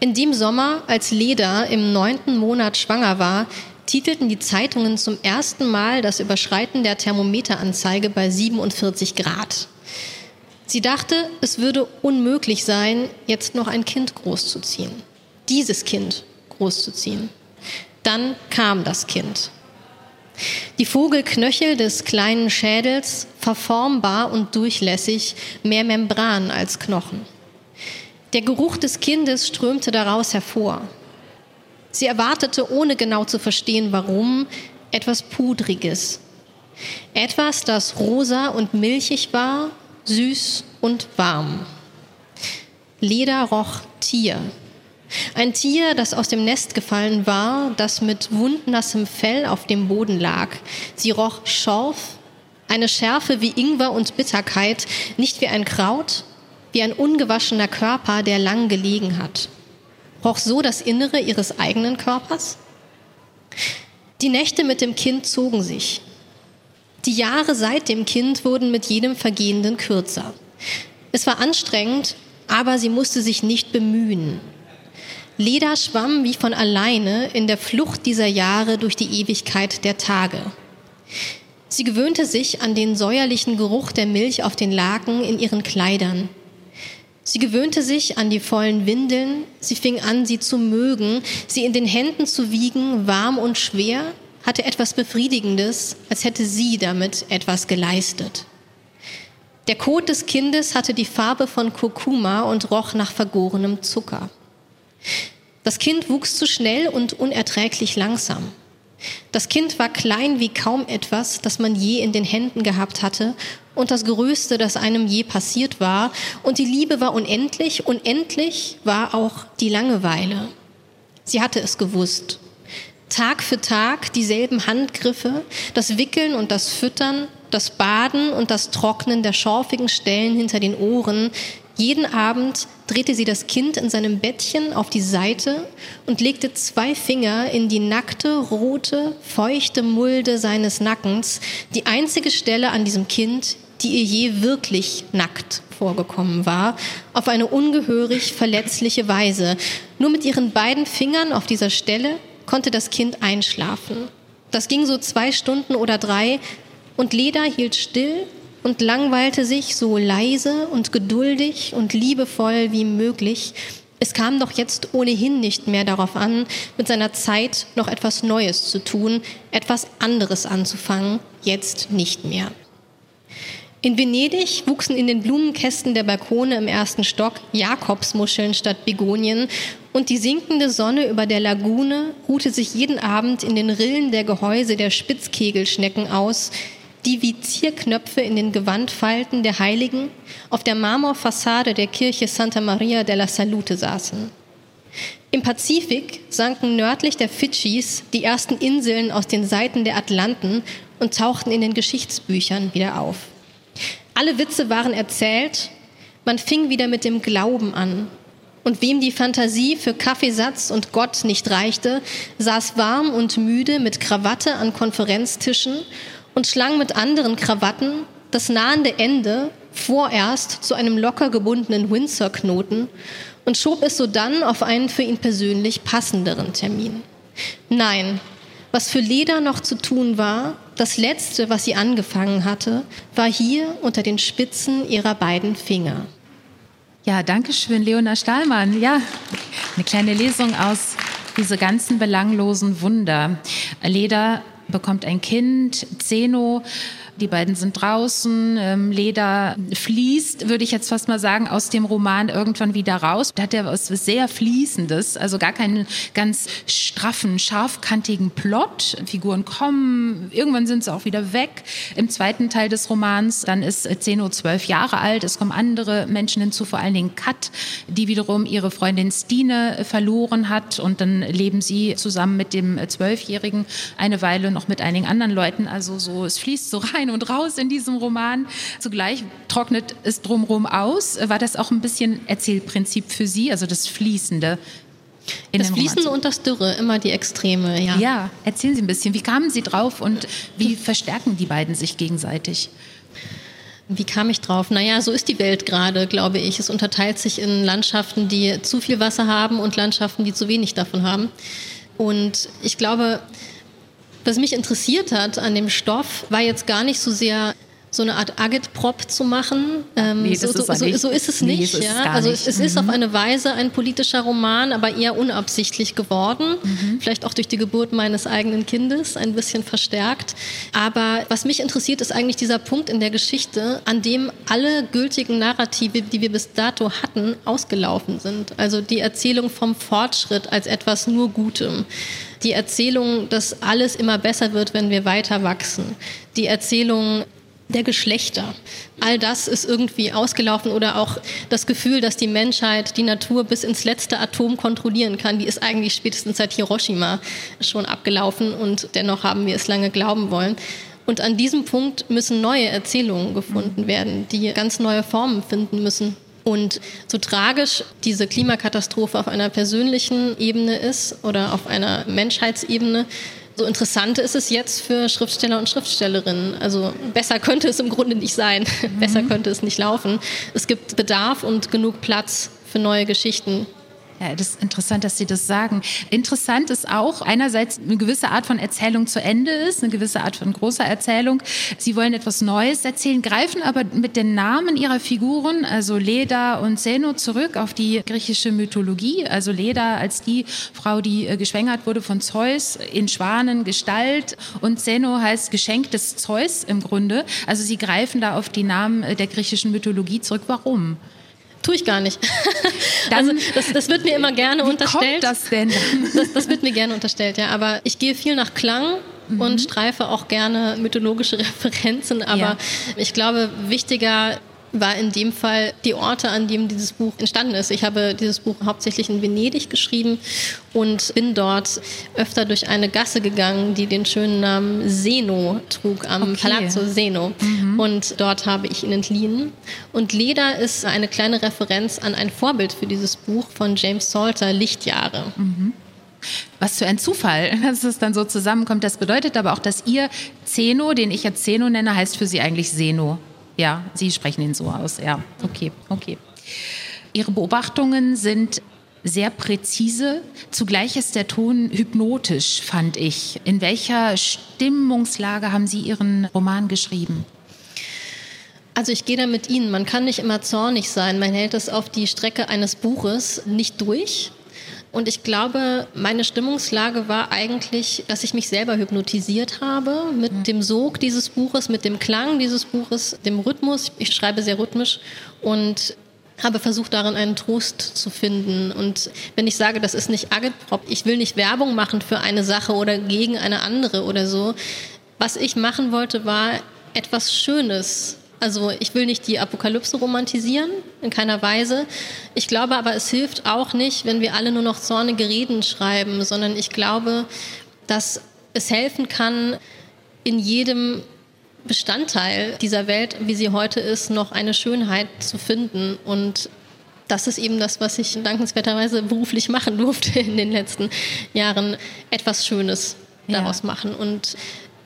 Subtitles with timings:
[0.00, 3.46] In dem Sommer, als Leda im neunten Monat schwanger war,
[3.86, 9.68] titelten die Zeitungen zum ersten Mal das Überschreiten der Thermometeranzeige bei 47 Grad.
[10.70, 14.92] Sie dachte, es würde unmöglich sein, jetzt noch ein Kind großzuziehen.
[15.48, 17.28] Dieses Kind großzuziehen.
[18.04, 19.50] Dann kam das Kind.
[20.78, 27.22] Die Vogelknöchel des kleinen Schädels, verformbar und durchlässig, mehr Membran als Knochen.
[28.32, 30.82] Der Geruch des Kindes strömte daraus hervor.
[31.90, 34.46] Sie erwartete, ohne genau zu verstehen warum,
[34.92, 36.20] etwas Pudriges.
[37.12, 39.72] Etwas, das rosa und milchig war
[40.10, 41.64] süß und warm.
[43.00, 44.38] Leder roch Tier.
[45.34, 50.20] Ein Tier, das aus dem Nest gefallen war, das mit wundnassem Fell auf dem Boden
[50.20, 50.48] lag.
[50.94, 52.18] Sie roch Schorf,
[52.68, 54.86] eine Schärfe wie Ingwer und Bitterkeit,
[55.16, 56.24] nicht wie ein Kraut,
[56.72, 59.48] wie ein ungewaschener Körper, der lang gelegen hat.
[60.24, 62.58] Roch so das Innere ihres eigenen Körpers?
[64.20, 66.02] Die Nächte mit dem Kind zogen sich.
[67.06, 70.34] Die Jahre seit dem Kind wurden mit jedem Vergehenden kürzer.
[71.12, 72.14] Es war anstrengend,
[72.46, 74.40] aber sie musste sich nicht bemühen.
[75.38, 80.38] Leda schwamm wie von alleine in der Flucht dieser Jahre durch die Ewigkeit der Tage.
[81.68, 86.28] Sie gewöhnte sich an den säuerlichen Geruch der Milch auf den Laken in ihren Kleidern.
[87.22, 91.72] Sie gewöhnte sich an die vollen Windeln, sie fing an, sie zu mögen, sie in
[91.72, 94.12] den Händen zu wiegen, warm und schwer,
[94.44, 98.46] hatte etwas Befriedigendes, als hätte sie damit etwas geleistet.
[99.68, 104.30] Der Kot des Kindes hatte die Farbe von Kurkuma und roch nach vergorenem Zucker.
[105.62, 108.52] Das Kind wuchs zu schnell und unerträglich langsam.
[109.32, 113.34] Das Kind war klein wie kaum etwas, das man je in den Händen gehabt hatte
[113.74, 116.12] und das Größte, das einem je passiert war.
[116.42, 120.48] Und die Liebe war unendlich, unendlich war auch die Langeweile.
[121.24, 122.40] Sie hatte es gewusst.
[123.10, 125.44] Tag für Tag dieselben Handgriffe,
[125.74, 130.76] das Wickeln und das Füttern, das Baden und das Trocknen der schorfigen Stellen hinter den
[130.76, 131.30] Ohren.
[131.76, 135.66] Jeden Abend drehte sie das Kind in seinem Bettchen auf die Seite
[136.06, 141.40] und legte zwei Finger in die nackte, rote, feuchte Mulde seines Nackens,
[141.74, 146.76] die einzige Stelle an diesem Kind, die ihr je wirklich nackt vorgekommen war,
[147.14, 149.56] auf eine ungehörig verletzliche Weise.
[149.98, 152.16] Nur mit ihren beiden Fingern auf dieser Stelle
[152.50, 154.08] konnte das Kind einschlafen.
[154.50, 156.40] Das ging so zwei Stunden oder drei
[156.96, 158.26] und Leda hielt still
[158.64, 163.54] und langweilte sich so leise und geduldig und liebevoll wie möglich.
[164.00, 166.44] Es kam doch jetzt ohnehin nicht mehr darauf an,
[166.76, 169.22] mit seiner Zeit noch etwas Neues zu tun,
[169.52, 172.50] etwas anderes anzufangen, jetzt nicht mehr.
[173.82, 179.48] In Venedig wuchsen in den Blumenkästen der Balkone im ersten Stock Jakobsmuscheln statt Begonien
[179.94, 184.24] und die sinkende Sonne über der Lagune ruhte sich jeden Abend in den Rillen der
[184.24, 186.50] Gehäuse der Spitzkegelschnecken aus,
[187.06, 190.10] die wie Zierknöpfe in den Gewandfalten der Heiligen
[190.50, 194.30] auf der Marmorfassade der Kirche Santa Maria della Salute saßen.
[195.30, 200.62] Im Pazifik sanken nördlich der Fidschis die ersten Inseln aus den Seiten der Atlanten
[200.98, 203.29] und tauchten in den Geschichtsbüchern wieder auf.
[204.14, 205.70] Alle Witze waren erzählt,
[206.24, 208.08] man fing wieder mit dem Glauben an.
[208.62, 212.02] Und wem die Fantasie für Kaffeesatz und Gott nicht reichte,
[212.38, 215.78] saß warm und müde mit Krawatte an Konferenztischen
[216.34, 222.88] und schlang mit anderen Krawatten das nahende Ende vorerst zu einem locker gebundenen Windsor-Knoten
[223.44, 227.02] und schob es sodann auf einen für ihn persönlich passenderen Termin.
[227.68, 228.20] Nein,
[228.72, 233.76] was für Leda noch zu tun war, das Letzte, was sie angefangen hatte, war hier
[233.82, 236.06] unter den Spitzen ihrer beiden Finger.
[237.04, 238.80] Ja, danke schön, Leona Stahlmann.
[238.80, 239.00] Ja,
[239.76, 240.96] eine kleine Lesung aus
[241.36, 243.38] Diese ganzen belanglosen Wunder.
[243.82, 246.62] Leda bekommt ein Kind, Zeno
[247.20, 248.56] die beiden sind draußen.
[248.58, 253.32] Ähm, Leda fließt, würde ich jetzt fast mal sagen, aus dem Roman irgendwann wieder raus.
[253.34, 258.96] Da hat er was sehr Fließendes, also gar keinen ganz straffen, scharfkantigen Plot.
[259.06, 261.62] Figuren kommen, irgendwann sind sie auch wieder weg.
[261.96, 265.24] Im zweiten Teil des Romans, dann ist Zeno zwölf Jahre alt.
[265.24, 267.50] Es kommen andere Menschen hinzu, vor allen Dingen Kat,
[267.88, 270.78] die wiederum ihre Freundin Stine verloren hat.
[270.78, 273.66] Und dann leben sie zusammen mit dem Zwölfjährigen
[273.96, 275.68] eine Weile noch mit einigen anderen Leuten.
[275.68, 278.46] Also so, es fließt so rein und raus in diesem Roman.
[278.78, 281.18] Zugleich trocknet es drumherum aus.
[281.28, 284.58] War das auch ein bisschen Erzählprinzip für Sie, also das Fließende?
[285.52, 287.96] das Fließende und das Dürre, immer die Extreme, ja.
[287.96, 289.14] Ja, erzählen Sie ein bisschen.
[289.14, 292.70] Wie kamen Sie drauf und wie verstärken die beiden sich gegenseitig?
[293.88, 294.70] Wie kam ich drauf?
[294.70, 296.60] Naja, so ist die Welt gerade, glaube ich.
[296.60, 300.74] Es unterteilt sich in Landschaften, die zu viel Wasser haben und Landschaften, die zu wenig
[300.74, 301.28] davon haben.
[301.98, 303.20] Und ich glaube,
[304.24, 307.54] was mich interessiert hat an dem Stoff, war jetzt gar nicht so sehr
[307.90, 309.84] so eine Art Agitprop zu machen.
[309.96, 311.74] Ähm, nee, so, so, so, so, ist es nicht.
[311.74, 312.12] Nee, ist ja?
[312.12, 312.64] Also es, es mhm.
[312.64, 316.56] ist auf eine Weise ein politischer Roman, aber eher unabsichtlich geworden.
[316.62, 317.00] Mhm.
[317.00, 320.36] Vielleicht auch durch die Geburt meines eigenen Kindes ein bisschen verstärkt.
[320.72, 325.38] Aber was mich interessiert, ist eigentlich dieser Punkt in der Geschichte, an dem alle gültigen
[325.38, 328.52] Narrative, die wir bis dato hatten, ausgelaufen sind.
[328.56, 331.84] Also die Erzählung vom Fortschritt als etwas nur Gutem
[332.42, 335.96] die Erzählung, dass alles immer besser wird, wenn wir weiter wachsen,
[336.36, 337.24] die Erzählung
[337.68, 338.54] der Geschlechter.
[339.00, 341.18] All das ist irgendwie ausgelaufen oder auch
[341.48, 345.62] das Gefühl, dass die Menschheit die Natur bis ins letzte Atom kontrollieren kann, die ist
[345.62, 347.20] eigentlich spätestens seit Hiroshima
[347.60, 350.56] schon abgelaufen und dennoch haben wir es lange glauben wollen.
[351.06, 356.16] Und an diesem Punkt müssen neue Erzählungen gefunden werden, die ganz neue Formen finden müssen.
[356.44, 363.06] Und so tragisch diese Klimakatastrophe auf einer persönlichen Ebene ist oder auf einer Menschheitsebene,
[363.60, 366.54] so interessant ist es jetzt für Schriftsteller und Schriftstellerinnen.
[366.62, 368.64] Also besser könnte es im Grunde nicht sein.
[368.80, 368.98] Mhm.
[368.98, 370.18] Besser könnte es nicht laufen.
[370.54, 373.66] Es gibt Bedarf und genug Platz für neue Geschichten.
[374.20, 375.80] Ja, das ist interessant, dass Sie das sagen.
[376.10, 380.36] Interessant ist auch einerseits eine gewisse Art von Erzählung zu Ende ist, eine gewisse Art
[380.36, 381.42] von großer Erzählung.
[381.78, 386.76] Sie wollen etwas Neues erzählen, greifen aber mit den Namen ihrer Figuren, also Leda und
[386.78, 389.26] Zeno, zurück auf die griechische Mythologie.
[389.26, 390.44] Also Leda als die
[390.74, 396.62] Frau, die äh, geschwängert wurde von Zeus in Schwanengestalt und Zeno heißt Geschenk des Zeus
[396.62, 397.24] im Grunde.
[397.46, 400.42] Also sie greifen da auf die Namen äh, der griechischen Mythologie zurück.
[400.46, 400.98] Warum?
[401.62, 402.18] Tue ich gar nicht.
[403.14, 405.22] also das, das, wird mir immer gerne unterstellt.
[405.22, 405.72] Kommt das denn?
[406.14, 407.48] Das, das, wird mir gerne unterstellt, ja.
[407.48, 408.96] Aber ich gehe viel nach Klang
[409.28, 409.40] mhm.
[409.40, 412.22] und streife auch gerne mythologische Referenzen.
[412.22, 412.56] Aber ja.
[412.96, 414.38] ich glaube, wichtiger
[414.72, 417.70] war in dem Fall die Orte, an denen dieses Buch entstanden ist.
[417.70, 420.18] Ich habe dieses Buch hauptsächlich in Venedig geschrieben
[420.72, 421.80] und bin dort
[422.14, 426.36] öfter durch eine Gasse gegangen, die den schönen Namen Seno trug, am okay.
[426.42, 427.32] Palazzo Seno.
[427.40, 427.80] Mhm.
[427.80, 429.52] Und dort habe ich ihn entliehen.
[429.92, 434.52] Und Leda ist eine kleine Referenz an ein Vorbild für dieses Buch von James Salter,
[434.52, 435.32] Lichtjahre.
[435.36, 435.72] Mhm.
[436.58, 438.84] Was für ein Zufall, dass es dann so zusammenkommt.
[438.84, 440.08] Das bedeutet aber auch, dass ihr
[440.44, 443.18] Zeno, den ich jetzt Zeno nenne, heißt für Sie eigentlich Seno.
[443.60, 444.96] Ja, Sie sprechen ihn so aus.
[445.04, 446.16] Ja, okay, okay.
[447.12, 448.62] Ihre Beobachtungen sind
[449.04, 450.22] sehr präzise.
[450.50, 453.38] Zugleich ist der Ton hypnotisch, fand ich.
[453.44, 457.26] In welcher Stimmungslage haben Sie Ihren Roman geschrieben?
[458.72, 459.70] Also ich gehe da mit Ihnen.
[459.70, 461.18] Man kann nicht immer zornig sein.
[461.18, 464.32] Man hält es auf die Strecke eines Buches nicht durch.
[464.92, 470.62] Und ich glaube, meine Stimmungslage war eigentlich, dass ich mich selber hypnotisiert habe mit dem
[470.62, 473.92] Sog dieses Buches, mit dem Klang dieses Buches, dem Rhythmus.
[473.98, 474.98] Ich schreibe sehr rhythmisch
[475.42, 475.94] und
[476.42, 478.72] habe versucht, darin einen Trost zu finden.
[478.72, 482.42] Und wenn ich sage, das ist nicht Agitprop, ich will nicht Werbung machen für eine
[482.42, 484.54] Sache oder gegen eine andere oder so.
[485.18, 486.52] Was ich machen wollte, war
[486.94, 490.70] etwas Schönes also ich will nicht die Apokalypse romantisieren,
[491.02, 491.86] in keiner Weise.
[492.34, 496.24] Ich glaube aber, es hilft auch nicht, wenn wir alle nur noch zornige Reden schreiben,
[496.24, 497.26] sondern ich glaube,
[497.86, 498.22] dass
[498.54, 499.58] es helfen kann,
[500.24, 501.02] in jedem
[501.64, 505.98] Bestandteil dieser Welt, wie sie heute ist, noch eine Schönheit zu finden.
[506.04, 506.48] Und
[507.08, 510.90] das ist eben das, was ich dankenswerterweise beruflich machen durfte in den letzten
[511.34, 511.76] Jahren,
[512.10, 512.96] etwas Schönes
[513.28, 513.66] daraus ja.
[513.66, 513.94] machen.
[513.94, 514.36] Und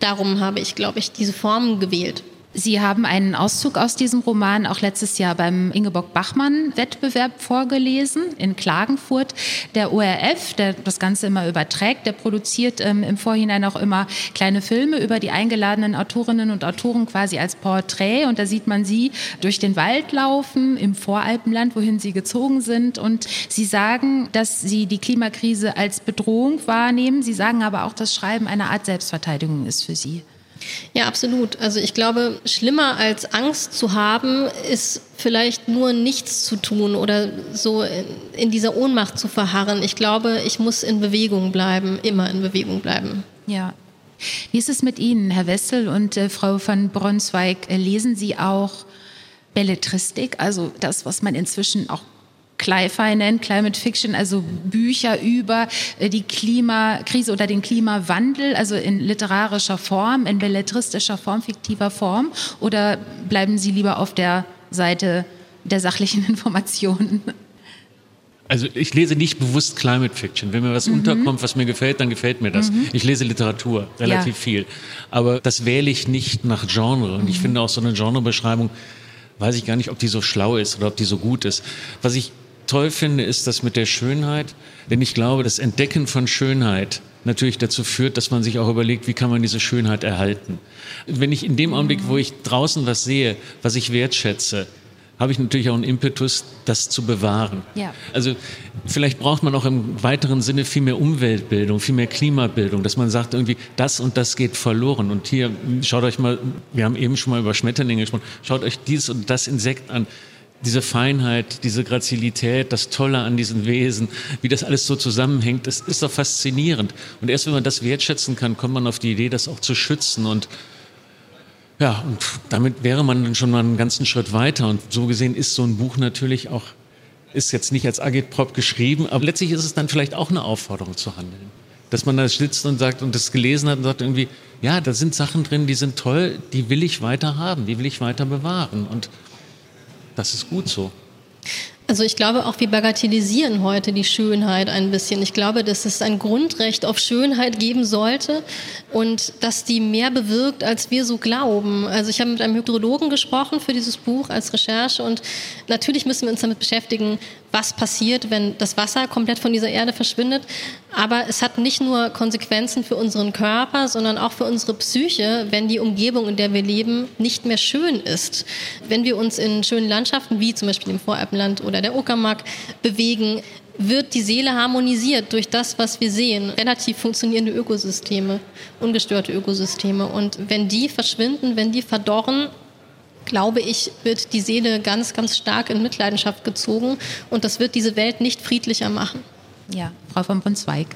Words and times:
darum 0.01 0.41
habe 0.41 0.61
ich, 0.61 0.75
glaube 0.75 0.99
ich, 0.99 1.13
diese 1.13 1.33
Formen 1.33 1.81
gewählt. 1.81 2.23
Sie 2.57 2.81
haben 2.81 3.05
einen 3.05 3.35
Auszug 3.35 3.77
aus 3.77 3.97
diesem 3.97 4.21
Roman 4.21 4.67
auch 4.67 4.81
letztes 4.81 5.19
Jahr 5.19 5.35
beim 5.35 5.73
Ingeborg-Bachmann-Wettbewerb 5.73 7.41
vorgelesen 7.43 8.23
in 8.39 8.55
Klagenfurt. 8.55 9.35
Der 9.75 9.93
ORF, 9.93 10.55
der 10.55 10.73
das 10.73 11.01
Ganze 11.01 11.27
immer 11.27 11.49
überträgt, 11.49 12.07
der 12.07 12.13
produziert 12.13 12.81
ähm, 12.81 13.03
im 13.03 13.17
Vorhinein 13.17 13.65
auch 13.65 13.75
immer 13.75 14.07
kleine 14.35 14.63
Filme 14.63 15.03
über 15.03 15.19
die 15.19 15.33
eingeladenen 15.33 15.97
Autorinnen 15.97 16.53
und 16.53 16.65
Autoren 16.65 17.07
quasi 17.07 17.41
als 17.41 17.57
Porträt. 17.57 18.27
Und 18.27 18.39
da 18.39 18.47
sieht 18.47 18.69
man 18.69 18.85
sie 18.85 19.11
durch 19.41 19.59
den 19.59 19.75
Wald 19.75 20.13
laufen 20.13 20.77
im 20.77 20.95
Voralpenland, 20.95 21.75
wohin 21.75 21.99
sie 21.99 22.13
gezogen 22.13 22.61
sind. 22.61 22.99
Und 22.99 23.27
sie 23.49 23.65
sagen, 23.65 24.29
dass 24.31 24.61
sie 24.61 24.87
die 24.87 24.99
Klimakrise 24.99 25.77
als 25.77 25.99
Bedrohung 25.99 26.65
wahrnehmen. 26.67 27.25
Sie 27.25 27.35
sagen 27.35 27.65
aber 27.65 27.83
auch, 27.83 27.95
dass 27.95 28.15
Schreiben 28.15 28.47
eine 28.47 28.71
Art 28.71 28.87
Selbstverteidigung 28.87 29.67
ist 29.67 29.83
für 29.83 29.97
sie. 29.97 30.23
Ja, 30.93 31.07
absolut. 31.07 31.59
Also 31.61 31.81
ich 31.81 31.95
glaube, 31.95 32.41
schlimmer 32.45 32.97
als 32.97 33.33
Angst 33.33 33.75
zu 33.75 33.93
haben, 33.93 34.47
ist 34.71 35.03
vielleicht 35.17 35.69
nur 35.69 35.93
nichts 35.93 36.45
zu 36.45 36.57
tun 36.57 36.95
oder 36.95 37.29
so 37.53 37.85
in 38.37 38.51
dieser 38.51 38.77
Ohnmacht 38.77 39.19
zu 39.19 39.29
verharren. 39.29 39.83
Ich 39.83 39.97
glaube, 39.97 40.41
ich 40.47 40.59
muss 40.59 40.83
in 40.83 41.01
Bewegung 41.01 41.53
bleiben, 41.53 41.99
immer 42.03 42.31
in 42.31 42.43
Bewegung 42.43 42.81
bleiben. 42.81 43.25
Ja. 43.47 43.75
Wie 44.53 44.59
ist 44.59 44.69
es 44.69 44.83
mit 44.83 44.99
Ihnen, 44.99 45.31
Herr 45.31 45.47
Wessel 45.47 45.89
und 45.89 46.17
äh, 46.17 46.29
Frau 46.29 46.59
von 46.59 46.89
Bronsweig? 46.89 47.69
Lesen 47.69 48.17
Sie 48.17 48.39
auch 48.39 48.87
Belletristik, 49.55 50.37
also 50.39 50.73
das, 50.81 51.05
was 51.05 51.23
man 51.23 51.35
inzwischen 51.35 51.91
auch 51.91 52.03
Cli-Fi 52.59 53.17
nennt, 53.17 53.43
Climate 53.43 53.79
Fiction, 53.79 54.15
also 54.15 54.43
Bücher 54.65 55.21
über 55.21 55.69
äh, 55.99 56.09
die 56.09 56.23
Klimakrise 56.23 57.33
oder 57.33 57.47
den 57.47 57.63
Klimawandel, 57.63 58.55
also 58.55 58.75
in 58.75 59.01
literarischer 59.01 59.79
Form, 59.79 60.27
in 60.27 60.39
belletristischer 60.39 61.19
Form, 61.19 61.43
fiktiver 61.43 61.91
Form? 61.91 62.33
Oder 62.61 62.99
bleiben 63.29 63.59
Sie 63.59 63.73
lieber 63.73 63.99
auf 63.99 64.15
der 64.15 64.45
Seite 64.71 65.25
der 65.65 65.81
sachlichen 65.81 66.25
Informationen? 66.29 67.23
Also 68.47 68.67
ich 68.75 68.93
lese 68.93 69.17
nicht 69.17 69.39
bewusst 69.39 69.77
Climate 69.77 70.15
Fiction. 70.15 70.53
Wenn 70.53 70.63
mir 70.63 70.75
was 70.75 70.87
mhm. 70.87 70.95
unterkommt, 70.95 71.43
was 71.43 71.57
mir 71.57 71.65
gefällt, 71.65 72.01
dann 72.01 72.11
gefällt 72.11 72.43
mir 72.43 72.51
das. 72.51 72.71
Mhm. 72.71 72.89
Ich 72.93 73.03
lese 73.03 73.25
Literatur, 73.25 73.89
relativ 73.99 74.35
ja. 74.37 74.41
viel. 74.41 74.67
Aber 75.11 75.41
das 75.41 75.65
wähle 75.65 75.91
ich 75.91 76.09
nicht 76.09 76.45
nach 76.45 76.67
Genre. 76.67 77.15
Und 77.15 77.25
mhm. 77.25 77.29
ich 77.29 77.41
finde 77.41 77.61
auch 77.61 77.71
so 77.71 77.81
eine 77.81 77.95
Genrebeschreibung, 77.95 78.69
weiß 79.39 79.57
ich 79.57 79.65
gar 79.65 79.77
nicht, 79.77 79.91
ob 79.91 79.99
die 79.99 80.09
so 80.09 80.21
schlau 80.21 80.59
ist 80.59 80.77
oder 80.77 80.89
ob 80.89 80.97
die 80.97 81.05
so 81.05 81.17
gut 81.17 81.47
ist. 81.47 81.65
Was 82.03 82.15
ich 82.15 82.33
toll 82.67 82.91
finde, 82.91 83.25
ist 83.25 83.47
das 83.47 83.63
mit 83.63 83.77
der 83.77 83.87
Schönheit, 83.87 84.55
denn 84.91 85.01
ich 85.01 85.15
glaube, 85.15 85.43
das 85.43 85.59
Entdecken 85.59 86.07
von 86.07 86.27
Schönheit 86.27 87.01
natürlich 87.25 87.59
dazu 87.59 87.85
führt, 87.85 88.17
dass 88.17 88.31
man 88.31 88.43
sich 88.43 88.59
auch 88.59 88.69
überlegt, 88.69 89.07
wie 89.07 89.15
kann 89.15 89.31
man 89.31 89.43
diese 89.43 89.61
Schönheit 89.61 90.05
erhalten. 90.05 90.59
Wenn 91.07 91.33
ich 91.33 91.45
in 91.45 91.57
dem 91.57 91.75
Augenblick, 91.75 92.01
wo 92.07 92.17
ich 92.17 92.43
draußen 92.43 92.87
was 92.87 93.05
sehe, 93.05 93.37
was 93.63 93.77
ich 93.77 93.93
wertschätze, 93.93 94.67
habe 95.19 95.31
ich 95.31 95.39
natürlich 95.39 95.71
auch 95.71 95.75
einen 95.75 95.85
Impetus, 95.85 96.45
das 96.65 96.89
zu 96.89 97.03
bewahren. 97.03 97.63
Ja. 97.77 97.95
Also 98.13 98.35
vielleicht 98.85 99.21
braucht 99.21 99.45
man 99.45 99.55
auch 99.55 99.65
im 99.65 100.03
weiteren 100.03 100.43
Sinne 100.43 100.65
viel 100.65 100.83
mehr 100.83 101.01
Umweltbildung, 101.01 101.79
viel 101.79 101.95
mehr 101.95 102.09
Klimabildung, 102.09 102.83
dass 102.83 102.97
man 102.97 103.11
sagt 103.11 103.33
irgendwie, 103.33 103.57
das 103.77 104.01
und 104.01 104.17
das 104.17 104.35
geht 104.35 104.57
verloren. 104.57 105.13
Und 105.13 105.29
hier 105.29 105.51
schaut 105.83 106.03
euch 106.03 106.19
mal, 106.19 106.39
wir 106.73 106.85
haben 106.85 106.97
eben 106.97 107.17
schon 107.17 107.31
mal 107.31 107.41
über 107.41 107.55
Schmetterlinge 107.55 108.03
gesprochen, 108.03 108.25
schaut 108.43 108.65
euch 108.65 108.79
dieses 108.81 109.09
und 109.09 109.31
das 109.31 109.47
Insekt 109.47 109.91
an 109.91 110.09
diese 110.65 110.83
Feinheit, 110.83 111.63
diese 111.65 111.85
Grazilität, 111.85 112.73
das 112.73 112.89
Tolle 112.91 113.19
an 113.19 113.37
diesen 113.37 113.67
Wesen, 113.67 114.09
wie 114.43 114.49
das 114.49 114.65
alles 114.65 114.87
so 114.87 114.97
zusammenhängt, 114.97 115.67
das 115.67 115.81
ist 115.81 116.03
doch 116.03 116.11
faszinierend. 116.11 116.95
Und 117.21 117.29
erst 117.29 117.47
wenn 117.47 117.53
man 117.53 117.65
das 117.65 117.83
wertschätzen 117.83 118.37
kann, 118.37 118.57
kommt 118.57 118.75
man 118.75 118.87
auf 118.87 118.99
die 118.99 119.13
Idee, 119.13 119.29
das 119.29 119.49
auch 119.49 119.61
zu 119.61 119.75
schützen 119.75 120.27
und 120.27 120.49
ja, 121.81 122.05
und 122.07 122.19
damit 122.51 122.85
wäre 122.85 123.05
man 123.05 123.25
dann 123.25 123.35
schon 123.35 123.51
mal 123.51 123.59
einen 123.59 123.77
ganzen 123.77 124.07
Schritt 124.07 124.33
weiter. 124.33 124.69
Und 124.69 124.81
so 124.93 125.07
gesehen 125.07 125.35
ist 125.35 125.55
so 125.55 125.65
ein 125.65 125.77
Buch 125.77 125.97
natürlich 125.97 126.49
auch, 126.49 126.63
ist 127.33 127.51
jetzt 127.51 127.73
nicht 127.73 127.85
als 127.85 127.99
Agitprop 127.99 128.55
geschrieben, 128.55 129.09
aber 129.09 129.25
letztlich 129.25 129.51
ist 129.51 129.65
es 129.65 129.75
dann 129.75 129.89
vielleicht 129.89 130.15
auch 130.15 130.31
eine 130.31 130.45
Aufforderung 130.45 130.97
zu 130.97 131.17
handeln. 131.17 131.51
Dass 131.91 132.07
man 132.07 132.17
da 132.17 132.29
sitzt 132.29 132.65
und 132.65 132.79
sagt 132.79 133.03
und 133.03 133.15
das 133.15 133.33
gelesen 133.33 133.69
hat 133.69 133.79
und 133.79 133.85
sagt 133.85 134.03
irgendwie, 134.03 134.29
ja, 134.63 134.81
da 134.81 134.95
sind 134.95 135.15
Sachen 135.15 135.43
drin, 135.43 135.67
die 135.67 135.75
sind 135.75 135.97
toll, 135.97 136.39
die 136.53 136.71
will 136.71 136.83
ich 136.83 137.03
weiter 137.03 137.37
haben, 137.37 137.67
die 137.67 137.77
will 137.77 137.87
ich 137.87 138.01
weiter 138.01 138.25
bewahren. 138.25 138.87
Und 138.87 139.11
das 140.15 140.35
ist 140.35 140.49
gut 140.49 140.69
so. 140.69 140.91
Also 141.87 142.03
ich 142.03 142.17
glaube 142.17 142.47
auch, 142.47 142.59
wir 142.61 142.69
bagatellisieren 142.69 143.63
heute 143.63 143.93
die 143.93 144.05
Schönheit 144.05 144.71
ein 144.71 144.91
bisschen. 144.91 145.21
Ich 145.21 145.35
glaube, 145.35 145.65
dass 145.65 145.85
es 145.85 146.01
ein 146.01 146.19
Grundrecht 146.19 146.87
auf 146.87 146.99
Schönheit 146.99 147.59
geben 147.59 147.85
sollte 147.85 148.43
und 148.91 149.35
dass 149.41 149.65
die 149.65 149.81
mehr 149.81 150.11
bewirkt, 150.11 150.65
als 150.65 150.91
wir 150.91 151.05
so 151.05 151.19
glauben. 151.19 151.87
Also 151.87 152.09
ich 152.09 152.23
habe 152.23 152.31
mit 152.31 152.41
einem 152.41 152.55
Hydrologen 152.55 153.11
gesprochen 153.11 153.61
für 153.61 153.75
dieses 153.75 153.99
Buch 153.99 154.31
als 154.31 154.55
Recherche 154.55 155.03
und 155.03 155.21
natürlich 155.69 156.07
müssen 156.07 156.23
wir 156.23 156.33
uns 156.33 156.41
damit 156.41 156.59
beschäftigen, 156.59 157.19
was 157.55 157.73
passiert, 157.73 158.31
wenn 158.31 158.59
das 158.59 158.77
Wasser 158.77 159.07
komplett 159.07 159.39
von 159.39 159.53
dieser 159.53 159.69
Erde 159.69 159.93
verschwindet. 159.93 160.43
Aber 160.93 161.25
es 161.29 161.41
hat 161.41 161.57
nicht 161.57 161.81
nur 161.81 162.11
Konsequenzen 162.11 162.83
für 162.83 162.97
unseren 162.97 163.33
Körper, 163.33 163.87
sondern 163.89 164.19
auch 164.19 164.33
für 164.33 164.45
unsere 164.45 164.75
Psyche, 164.75 165.47
wenn 165.51 165.69
die 165.69 165.79
Umgebung, 165.79 166.29
in 166.29 166.37
der 166.37 166.53
wir 166.53 166.63
leben, 166.63 167.09
nicht 167.19 167.47
mehr 167.47 167.57
schön 167.57 168.01
ist. 168.01 168.45
Wenn 168.89 169.05
wir 169.05 169.17
uns 169.17 169.39
in 169.39 169.63
schönen 169.63 169.89
Landschaften 169.89 170.41
wie 170.41 170.53
zum 170.53 170.67
Beispiel 170.67 170.93
im 170.93 171.01
Voralpenland 171.01 171.63
oder 171.65 171.81
der 171.81 171.95
Uckermark 171.95 172.43
bewegen, 172.83 173.41
wird 173.79 174.15
die 174.15 174.23
Seele 174.23 174.53
harmonisiert 174.53 175.33
durch 175.33 175.49
das, 175.49 175.79
was 175.79 176.01
wir 176.01 176.11
sehen. 176.11 176.51
Relativ 176.51 176.99
funktionierende 176.99 177.53
Ökosysteme, 177.53 178.41
ungestörte 178.81 179.33
Ökosysteme. 179.33 180.07
Und 180.07 180.39
wenn 180.49 180.69
die 180.69 180.89
verschwinden, 180.89 181.57
wenn 181.57 181.73
die 181.73 181.83
verdorren, 181.83 182.49
glaube 183.25 183.61
ich, 183.61 183.91
wird 184.03 184.33
die 184.33 184.41
Seele 184.41 184.81
ganz, 184.81 185.13
ganz 185.13 185.37
stark 185.37 185.71
in 185.71 185.83
Mitleidenschaft 185.83 186.45
gezogen 186.45 186.99
und 187.31 187.45
das 187.45 187.61
wird 187.61 187.75
diese 187.75 187.97
Welt 187.97 188.21
nicht 188.21 188.41
friedlicher 188.41 188.89
machen. 188.89 189.23
Ja, 189.73 189.93
Frau 190.13 190.23
von 190.23 190.41
Brunsweig. 190.41 190.89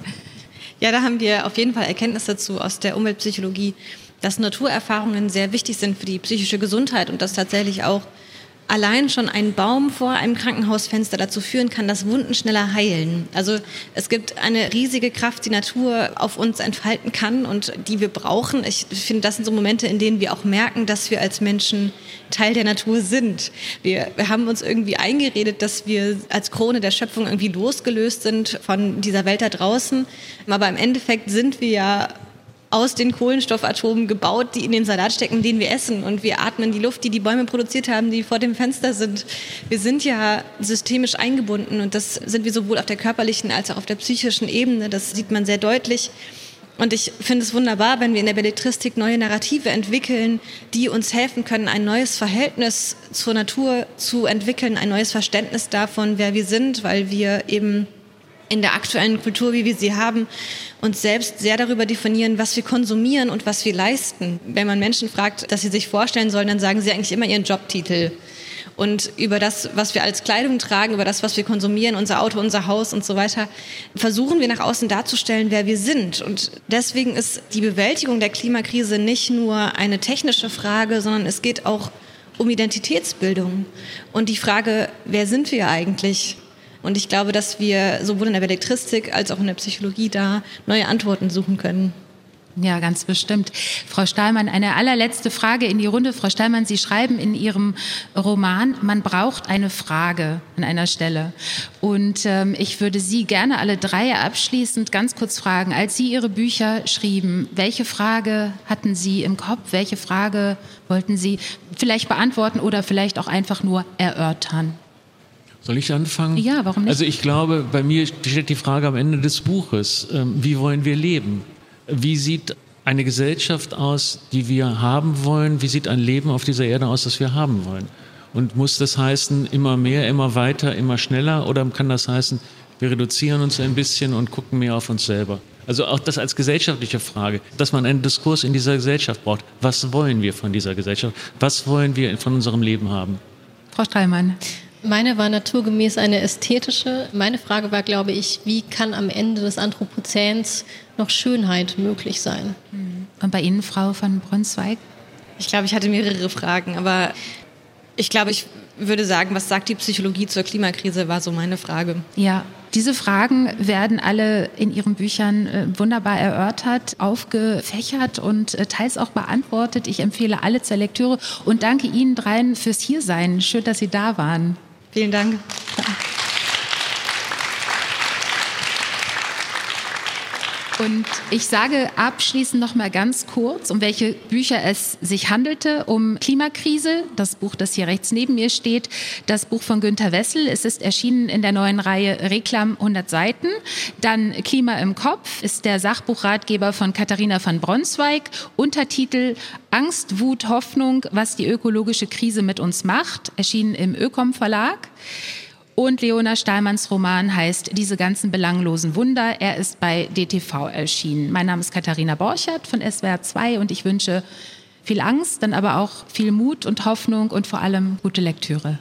Ja, 0.81 0.93
da 0.93 1.03
haben 1.03 1.21
wir 1.21 1.47
auf 1.47 1.57
jeden 1.57 1.75
Fall 1.75 1.85
Erkenntnisse 1.85 2.33
dazu 2.33 2.61
aus 2.61 2.79
der 2.79 2.97
Umweltpsychologie, 2.97 3.75
dass 4.21 4.39
Naturerfahrungen 4.39 5.29
sehr 5.29 5.53
wichtig 5.53 5.77
sind 5.77 5.99
für 5.99 6.07
die 6.07 6.19
psychische 6.19 6.59
Gesundheit 6.59 7.11
und 7.11 7.23
dass 7.23 7.33
tatsächlich 7.33 7.85
auch 7.85 8.03
allein 8.69 9.09
schon 9.09 9.29
ein 9.29 9.55
Baum 9.55 9.91
vor 9.91 10.11
einem 10.11 10.37
Krankenhausfenster 10.37 11.17
dazu 11.17 11.41
führen 11.41 11.71
kann, 11.71 11.89
dass 11.89 12.07
Wunden 12.07 12.35
schneller 12.35 12.75
heilen. 12.75 13.27
Also 13.33 13.59
es 13.95 14.11
gibt 14.11 14.39
eine 14.39 14.73
riesige 14.75 15.11
Kraft, 15.11 15.47
die 15.47 15.51
Natur 15.51 16.11
auf 16.17 16.37
uns 16.37 16.61
entfalten 16.61 17.11
kann 17.11 17.47
und 17.47 17.73
die 17.89 17.99
wir 18.01 18.09
brauchen. 18.09 18.63
Ich 18.65 18.87
finde, 18.91 19.23
das 19.23 19.37
sind 19.37 19.47
so 19.47 19.53
Momente, 19.53 19.87
in 19.87 19.99
denen 19.99 20.21
wir 20.21 20.33
auch 20.35 20.45
merken, 20.45 20.85
dass 20.85 21.11
wir 21.11 21.21
als 21.21 21.41
Menschen 21.41 21.93
Teil 22.31 22.53
der 22.53 22.65
Natur 22.65 23.01
sind. 23.01 23.51
Wir, 23.83 24.11
wir 24.17 24.29
haben 24.29 24.49
uns 24.49 24.61
irgendwie 24.61 24.97
eingeredet, 24.97 25.63
dass 25.63 25.87
wir 25.87 26.19
als 26.29 26.51
Krone 26.51 26.81
der 26.81 26.91
Schöpfung 26.91 27.25
irgendwie 27.25 27.49
losgelöst 27.49 28.23
sind 28.23 28.61
von 28.63 29.01
dieser 29.01 29.25
Welt 29.25 29.41
da 29.41 29.49
draußen. 29.49 30.07
Aber 30.47 30.69
im 30.69 30.77
Endeffekt 30.77 31.31
sind 31.31 31.63
wir 31.63 31.69
ja 31.69 32.09
aus 32.71 32.95
den 32.95 33.13
Kohlenstoffatomen 33.13 34.07
gebaut, 34.07 34.55
die 34.55 34.65
in 34.65 34.73
den 34.73 34.85
Salat 34.85 35.13
stecken, 35.13 35.43
den 35.43 35.59
wir 35.59 35.71
essen. 35.71 36.05
Und 36.05 36.23
wir 36.23 36.41
atmen 36.41 36.73
die 36.73 36.79
Luft, 36.79 37.03
die 37.05 37.11
die 37.11 37.21
Bäume 37.21 37.45
produziert 37.45 37.89
haben, 37.89 38.11
die 38.11 38.23
vor 38.23 38.39
dem 38.39 38.55
Fenster 38.55 38.93
sind. 38.93 39.25
Wir 39.69 39.79
sind 39.79 40.05
ja 40.05 40.45
systemisch 40.61 41.15
eingebunden 41.15 41.81
und 41.81 41.95
das 41.95 42.15
sind 42.15 42.45
wir 42.45 42.53
sowohl 42.53 42.79
auf 42.79 42.87
der 42.87 42.97
körperlichen 42.97 43.51
als 43.51 43.71
auch 43.71 43.79
auf 43.79 43.87
der 43.87 43.95
psychischen 43.95 44.49
Ebene. 44.49 44.89
Das 44.89 45.13
sieht 45.13 45.31
man 45.31 45.47
sehr 45.47 45.59
deutlich. 45.59 46.11
Und 46.79 46.93
ich 46.93 47.13
finde 47.21 47.43
es 47.43 47.53
wunderbar, 47.55 47.99
wenn 47.99 48.13
wir 48.13 48.21
in 48.21 48.27
der 48.27 48.35
Belletristik 48.35 48.97
neue 48.97 49.19
Narrative 49.19 49.69
entwickeln, 49.69 50.39
die 50.75 50.89
uns 50.89 51.13
helfen 51.13 51.45
können, 51.45 51.67
ein 51.67 51.85
neues 51.85 52.17
Verhältnis 52.17 52.95
zur 53.11 53.35
Natur 53.35 53.87
zu 53.97 54.27
entwickeln, 54.27 54.77
ein 54.77 54.89
neues 54.89 55.11
Verständnis 55.11 55.69
davon, 55.69 56.19
wer 56.19 56.35
wir 56.35 56.45
sind, 56.45 56.85
weil 56.85 57.11
wir 57.11 57.49
eben 57.49 57.89
in 58.49 58.63
der 58.63 58.75
aktuellen 58.75 59.23
Kultur, 59.23 59.53
wie 59.53 59.65
wir 59.65 59.75
sie 59.75 59.95
haben, 59.95 60.27
uns 60.81 61.03
selbst 61.03 61.39
sehr 61.41 61.57
darüber 61.57 61.87
definieren, 61.87 62.39
was 62.39 62.57
wir 62.57 62.63
konsumieren 62.63 63.31
und 63.31 63.47
was 63.47 63.65
wir 63.65 63.75
leisten. 63.75 64.41
Wenn 64.47 64.67
man 64.67 64.79
Menschen 64.79 65.09
fragt, 65.09 65.51
dass 65.51 65.63
sie 65.63 65.69
sich 65.69 65.89
vorstellen 65.89 66.31
sollen, 66.31 66.49
dann 66.49 66.61
sagen 66.61 66.81
sie 66.81 66.93
eigentlich 66.93 67.13
immer 67.13 67.27
ihren 67.27 67.45
Jobtitel. 67.45 68.13
Und 68.77 69.11
über 69.17 69.41
das, 69.41 69.71
was 69.75 69.97
wir 69.97 70.05
als 70.05 70.23
Kleidung 70.23 70.61
tragen, 70.61 70.95
über 70.95 71.05
das, 71.05 71.25
was 71.25 71.37
wir 71.37 71.43
konsumieren, 71.43 71.97
unser 71.97 72.23
Auto, 72.23 72.39
unser 72.39 72.69
Haus 72.69 72.93
und 72.93 73.05
so 73.05 73.17
weiter, 73.17 73.49
versuchen 73.97 74.39
wir 74.39 74.47
nach 74.47 74.61
außen 74.61 74.89
darzustellen, 74.89 75.51
wer 75.51 75.67
wir 75.67 75.77
sind. 75.77 76.23
Und 76.23 76.53
deswegen 76.69 77.17
ist 77.17 77.43
die 77.55 77.61
Bewältigung 77.61 78.21
der 78.21 78.29
Klimakrise 78.29 78.99
nicht 78.99 79.31
nur 79.31 79.77
eine 79.77 79.99
technische 79.99 80.49
Frage, 80.49 81.01
sondern 81.01 81.27
es 81.27 81.43
geht 81.43 81.67
auch 81.67 81.91
um 82.39 82.49
Identitätsbildung 82.49 83.67
und 84.13 84.29
die 84.29 84.37
Frage, 84.37 84.89
wer 85.05 85.27
sind 85.27 85.51
wir 85.51 85.67
eigentlich? 85.67 86.37
Und 86.83 86.97
ich 86.97 87.09
glaube, 87.09 87.33
dass 87.33 87.61
wir 87.61 88.01
sowohl 88.03 88.29
in 88.29 88.35
der 88.35 88.43
Elektristik 88.43 89.15
als 89.15 89.31
auch 89.31 89.41
in 89.41 89.47
der 89.47 89.55
Psychologie 89.55 90.09
da 90.09 90.43
neue 90.67 90.87
Antworten 90.87 91.31
suchen 91.31 91.57
können. 91.57 91.93
Ja, 92.61 92.81
ganz 92.81 93.05
bestimmt. 93.05 93.53
Frau 93.87 94.05
Stahlmann, 94.05 94.49
eine 94.49 94.75
allerletzte 94.75 95.31
Frage 95.31 95.67
in 95.67 95.79
die 95.79 95.87
Runde. 95.87 96.13
Frau 96.13 96.29
Stahlmann, 96.29 96.67
Sie 96.67 96.79
schreiben 96.79 97.19
in 97.19 97.35
Ihrem 97.35 97.75
Roman, 98.17 98.75
man 98.83 99.03
braucht 99.03 99.49
eine 99.49 99.71
Frage 99.71 100.41
an 100.57 100.65
einer 100.65 100.87
Stelle. 100.87 101.33
Und 101.81 102.23
ähm, 102.25 102.57
ich 102.59 102.81
würde 102.81 102.99
Sie 102.99 103.25
gerne 103.25 103.59
alle 103.59 103.77
drei 103.77 104.15
abschließend 104.15 104.91
ganz 104.91 105.15
kurz 105.15 105.39
fragen, 105.39 105.73
als 105.73 105.97
Sie 105.97 106.11
Ihre 106.11 106.29
Bücher 106.29 106.87
schrieben, 106.87 107.49
welche 107.53 107.85
Frage 107.85 108.53
hatten 108.67 108.95
Sie 108.95 109.23
im 109.23 109.37
Kopf? 109.37 109.61
Welche 109.71 109.97
Frage 109.97 110.57
wollten 110.89 111.17
Sie 111.17 111.39
vielleicht 111.77 112.09
beantworten 112.09 112.59
oder 112.59 112.83
vielleicht 112.83 113.19
auch 113.21 113.29
einfach 113.29 113.63
nur 113.63 113.85
erörtern? 113.99 114.75
Soll 115.69 115.77
ich 115.77 115.93
anfangen? 115.93 116.39
Ja, 116.39 116.65
warum 116.65 116.85
nicht? 116.85 116.89
Also 116.93 117.05
ich 117.05 117.21
glaube, 117.21 117.63
bei 117.71 117.83
mir 117.83 118.07
steht 118.07 118.49
die 118.49 118.55
Frage 118.55 118.87
am 118.87 118.97
Ende 118.97 119.19
des 119.19 119.43
Buches, 119.43 120.09
ähm, 120.11 120.37
wie 120.43 120.59
wollen 120.59 120.87
wir 120.87 120.97
leben? 120.97 121.43
Wie 121.87 122.17
sieht 122.17 122.57
eine 122.87 123.05
Gesellschaft 123.05 123.75
aus, 123.75 124.21
die 124.33 124.49
wir 124.49 124.81
haben 124.81 125.25
wollen? 125.25 125.61
Wie 125.61 125.69
sieht 125.69 125.87
ein 125.87 125.99
Leben 125.99 126.31
auf 126.31 126.43
dieser 126.43 126.65
Erde 126.65 126.87
aus, 126.87 127.05
das 127.05 127.21
wir 127.21 127.35
haben 127.35 127.67
wollen? 127.67 127.85
Und 128.33 128.57
muss 128.57 128.79
das 128.79 128.97
heißen, 128.97 129.49
immer 129.53 129.77
mehr, 129.77 130.09
immer 130.09 130.35
weiter, 130.35 130.75
immer 130.75 130.97
schneller? 130.97 131.47
Oder 131.47 131.67
kann 131.67 131.91
das 131.91 132.09
heißen, 132.09 132.41
wir 132.79 132.91
reduzieren 132.91 133.43
uns 133.43 133.61
ein 133.61 133.75
bisschen 133.75 134.15
und 134.15 134.31
gucken 134.31 134.61
mehr 134.61 134.75
auf 134.75 134.89
uns 134.89 135.05
selber? 135.05 135.39
Also 135.67 135.85
auch 135.85 135.99
das 135.99 136.17
als 136.17 136.35
gesellschaftliche 136.35 136.99
Frage, 136.99 137.43
dass 137.59 137.73
man 137.73 137.85
einen 137.85 138.01
Diskurs 138.01 138.43
in 138.43 138.55
dieser 138.55 138.77
Gesellschaft 138.77 139.23
braucht. 139.23 139.45
Was 139.61 139.93
wollen 139.93 140.23
wir 140.23 140.33
von 140.33 140.51
dieser 140.51 140.75
Gesellschaft? 140.75 141.15
Was 141.41 141.67
wollen 141.67 141.95
wir 141.95 142.17
von 142.17 142.33
unserem 142.33 142.63
Leben 142.63 142.89
haben? 142.89 143.19
Frau 143.71 143.85
Streilmann. 143.85 144.35
Meine 144.83 145.19
war 145.19 145.29
naturgemäß 145.29 145.99
eine 145.99 146.21
ästhetische. 146.21 147.09
Meine 147.13 147.39
Frage 147.39 147.73
war, 147.73 147.83
glaube 147.83 148.13
ich, 148.13 148.41
wie 148.45 148.63
kann 148.63 148.95
am 148.95 149.11
Ende 149.11 149.41
des 149.41 149.59
Anthropozäns 149.59 150.65
noch 150.97 151.11
Schönheit 151.11 151.79
möglich 151.79 152.21
sein? 152.21 152.55
Mhm. 152.71 153.07
Und 153.21 153.31
bei 153.31 153.41
Ihnen, 153.41 153.63
Frau 153.63 153.93
von 153.93 154.21
Brunsweig? 154.21 154.79
Ich 155.39 155.49
glaube, 155.49 155.67
ich 155.67 155.75
hatte 155.75 155.89
mehrere 155.89 156.29
Fragen, 156.29 156.77
aber 156.77 157.13
ich 157.97 158.11
glaube, 158.11 158.31
ich 158.31 158.47
würde 158.79 159.05
sagen, 159.05 159.35
was 159.35 159.49
sagt 159.49 159.69
die 159.69 159.75
Psychologie 159.75 160.27
zur 160.27 160.43
Klimakrise, 160.43 161.09
war 161.09 161.21
so 161.21 161.33
meine 161.33 161.57
Frage. 161.57 161.97
Ja, 162.17 162.45
diese 162.75 162.95
Fragen 162.95 163.51
werden 163.59 163.99
alle 163.99 164.51
in 164.57 164.73
Ihren 164.73 164.95
Büchern 164.95 165.47
äh, 165.47 165.67
wunderbar 165.77 166.19
erörtert, 166.19 166.97
aufgefächert 166.99 168.19
und 168.19 168.55
äh, 168.55 168.67
teils 168.67 168.99
auch 168.99 169.11
beantwortet. 169.11 169.87
Ich 169.87 170.01
empfehle 170.01 170.43
alle 170.43 170.63
zur 170.63 170.77
Lektüre 170.77 171.19
und 171.45 171.63
danke 171.63 171.87
Ihnen 171.87 172.15
dreien 172.15 172.57
fürs 172.57 172.81
Hiersein. 172.81 173.41
Schön, 173.41 173.65
dass 173.65 173.79
Sie 173.79 173.89
da 173.89 174.19
waren. 174.19 174.57
Vielen 174.99 175.13
Dank. 175.13 175.39
Und 180.79 181.07
ich 181.31 181.47
sage 181.47 181.91
abschließend 181.97 182.61
noch 182.61 182.77
mal 182.77 182.89
ganz 182.89 183.27
kurz, 183.27 183.71
um 183.71 183.81
welche 183.81 184.13
Bücher 184.13 184.63
es 184.63 184.97
sich 185.01 185.29
handelte. 185.29 185.85
Um 185.87 186.21
Klimakrise, 186.21 187.03
das 187.17 187.35
Buch, 187.35 187.57
das 187.57 187.75
hier 187.75 187.89
rechts 187.89 188.13
neben 188.13 188.37
mir 188.37 188.49
steht, 188.49 188.89
das 189.27 189.47
Buch 189.47 189.63
von 189.63 189.81
Günter 189.81 190.13
Wessel. 190.13 190.47
Es 190.47 190.65
ist 190.65 190.81
erschienen 190.81 191.29
in 191.29 191.43
der 191.43 191.51
neuen 191.51 191.81
Reihe 191.81 192.31
Reklam 192.31 192.77
100 192.79 193.11
Seiten. 193.11 193.49
Dann 194.01 194.33
Klima 194.45 194.79
im 194.79 194.95
Kopf 194.95 195.43
ist 195.43 195.65
der 195.65 195.81
Sachbuchratgeber 195.81 196.73
von 196.73 196.93
Katharina 196.93 197.45
van 197.45 197.59
Bronswijk. 197.59 198.31
Untertitel 198.55 199.35
Angst, 199.73 200.21
Wut, 200.21 200.49
Hoffnung, 200.49 201.05
was 201.11 201.35
die 201.35 201.49
ökologische 201.49 202.07
Krise 202.07 202.43
mit 202.43 202.61
uns 202.61 202.85
macht, 202.85 203.33
erschienen 203.37 203.75
im 203.75 203.97
Ökom 203.97 204.33
Verlag. 204.33 204.89
Und 205.79 206.01
Leona 206.01 206.35
Stahlmanns 206.35 206.91
Roman 206.91 207.37
heißt 207.37 207.71
Diese 207.79 207.97
ganzen 207.97 208.33
belanglosen 208.33 208.97
Wunder. 208.97 209.41
Er 209.41 209.59
ist 209.59 209.79
bei 209.79 210.09
DTV 210.11 210.67
erschienen. 210.67 211.31
Mein 211.31 211.47
Name 211.47 211.61
ist 211.61 211.71
Katharina 211.71 212.17
Borchert 212.17 212.67
von 212.67 212.81
SWR 212.81 213.23
2 213.23 213.61
und 213.61 213.71
ich 213.71 213.85
wünsche 213.85 214.25
viel 214.83 215.01
Angst, 215.01 215.45
dann 215.45 215.55
aber 215.55 215.77
auch 215.77 216.05
viel 216.09 216.33
Mut 216.33 216.67
und 216.67 216.85
Hoffnung 216.85 217.31
und 217.31 217.47
vor 217.47 217.61
allem 217.61 217.99
gute 218.03 218.21
Lektüre. 218.21 218.81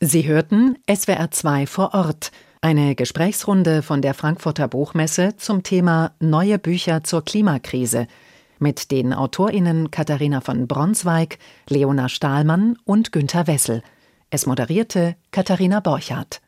Sie 0.00 0.26
hörten 0.26 0.76
SWR 0.94 1.30
2 1.30 1.66
vor 1.66 1.94
Ort. 1.94 2.32
Eine 2.60 2.94
Gesprächsrunde 2.94 3.80
von 3.80 4.02
der 4.02 4.12
Frankfurter 4.12 4.68
Buchmesse 4.68 5.38
zum 5.38 5.62
Thema 5.62 6.12
Neue 6.20 6.58
Bücher 6.58 7.02
zur 7.02 7.24
Klimakrise 7.24 8.08
mit 8.64 8.90
den 8.90 9.12
AutorInnen 9.12 9.90
Katharina 9.90 10.40
von 10.40 10.66
Bronsweig, 10.66 11.38
Leona 11.68 12.08
Stahlmann 12.08 12.78
und 12.84 13.12
Günter 13.12 13.46
Wessel. 13.46 13.82
Es 14.30 14.46
moderierte 14.46 15.16
Katharina 15.30 15.80
Borchardt. 15.80 16.40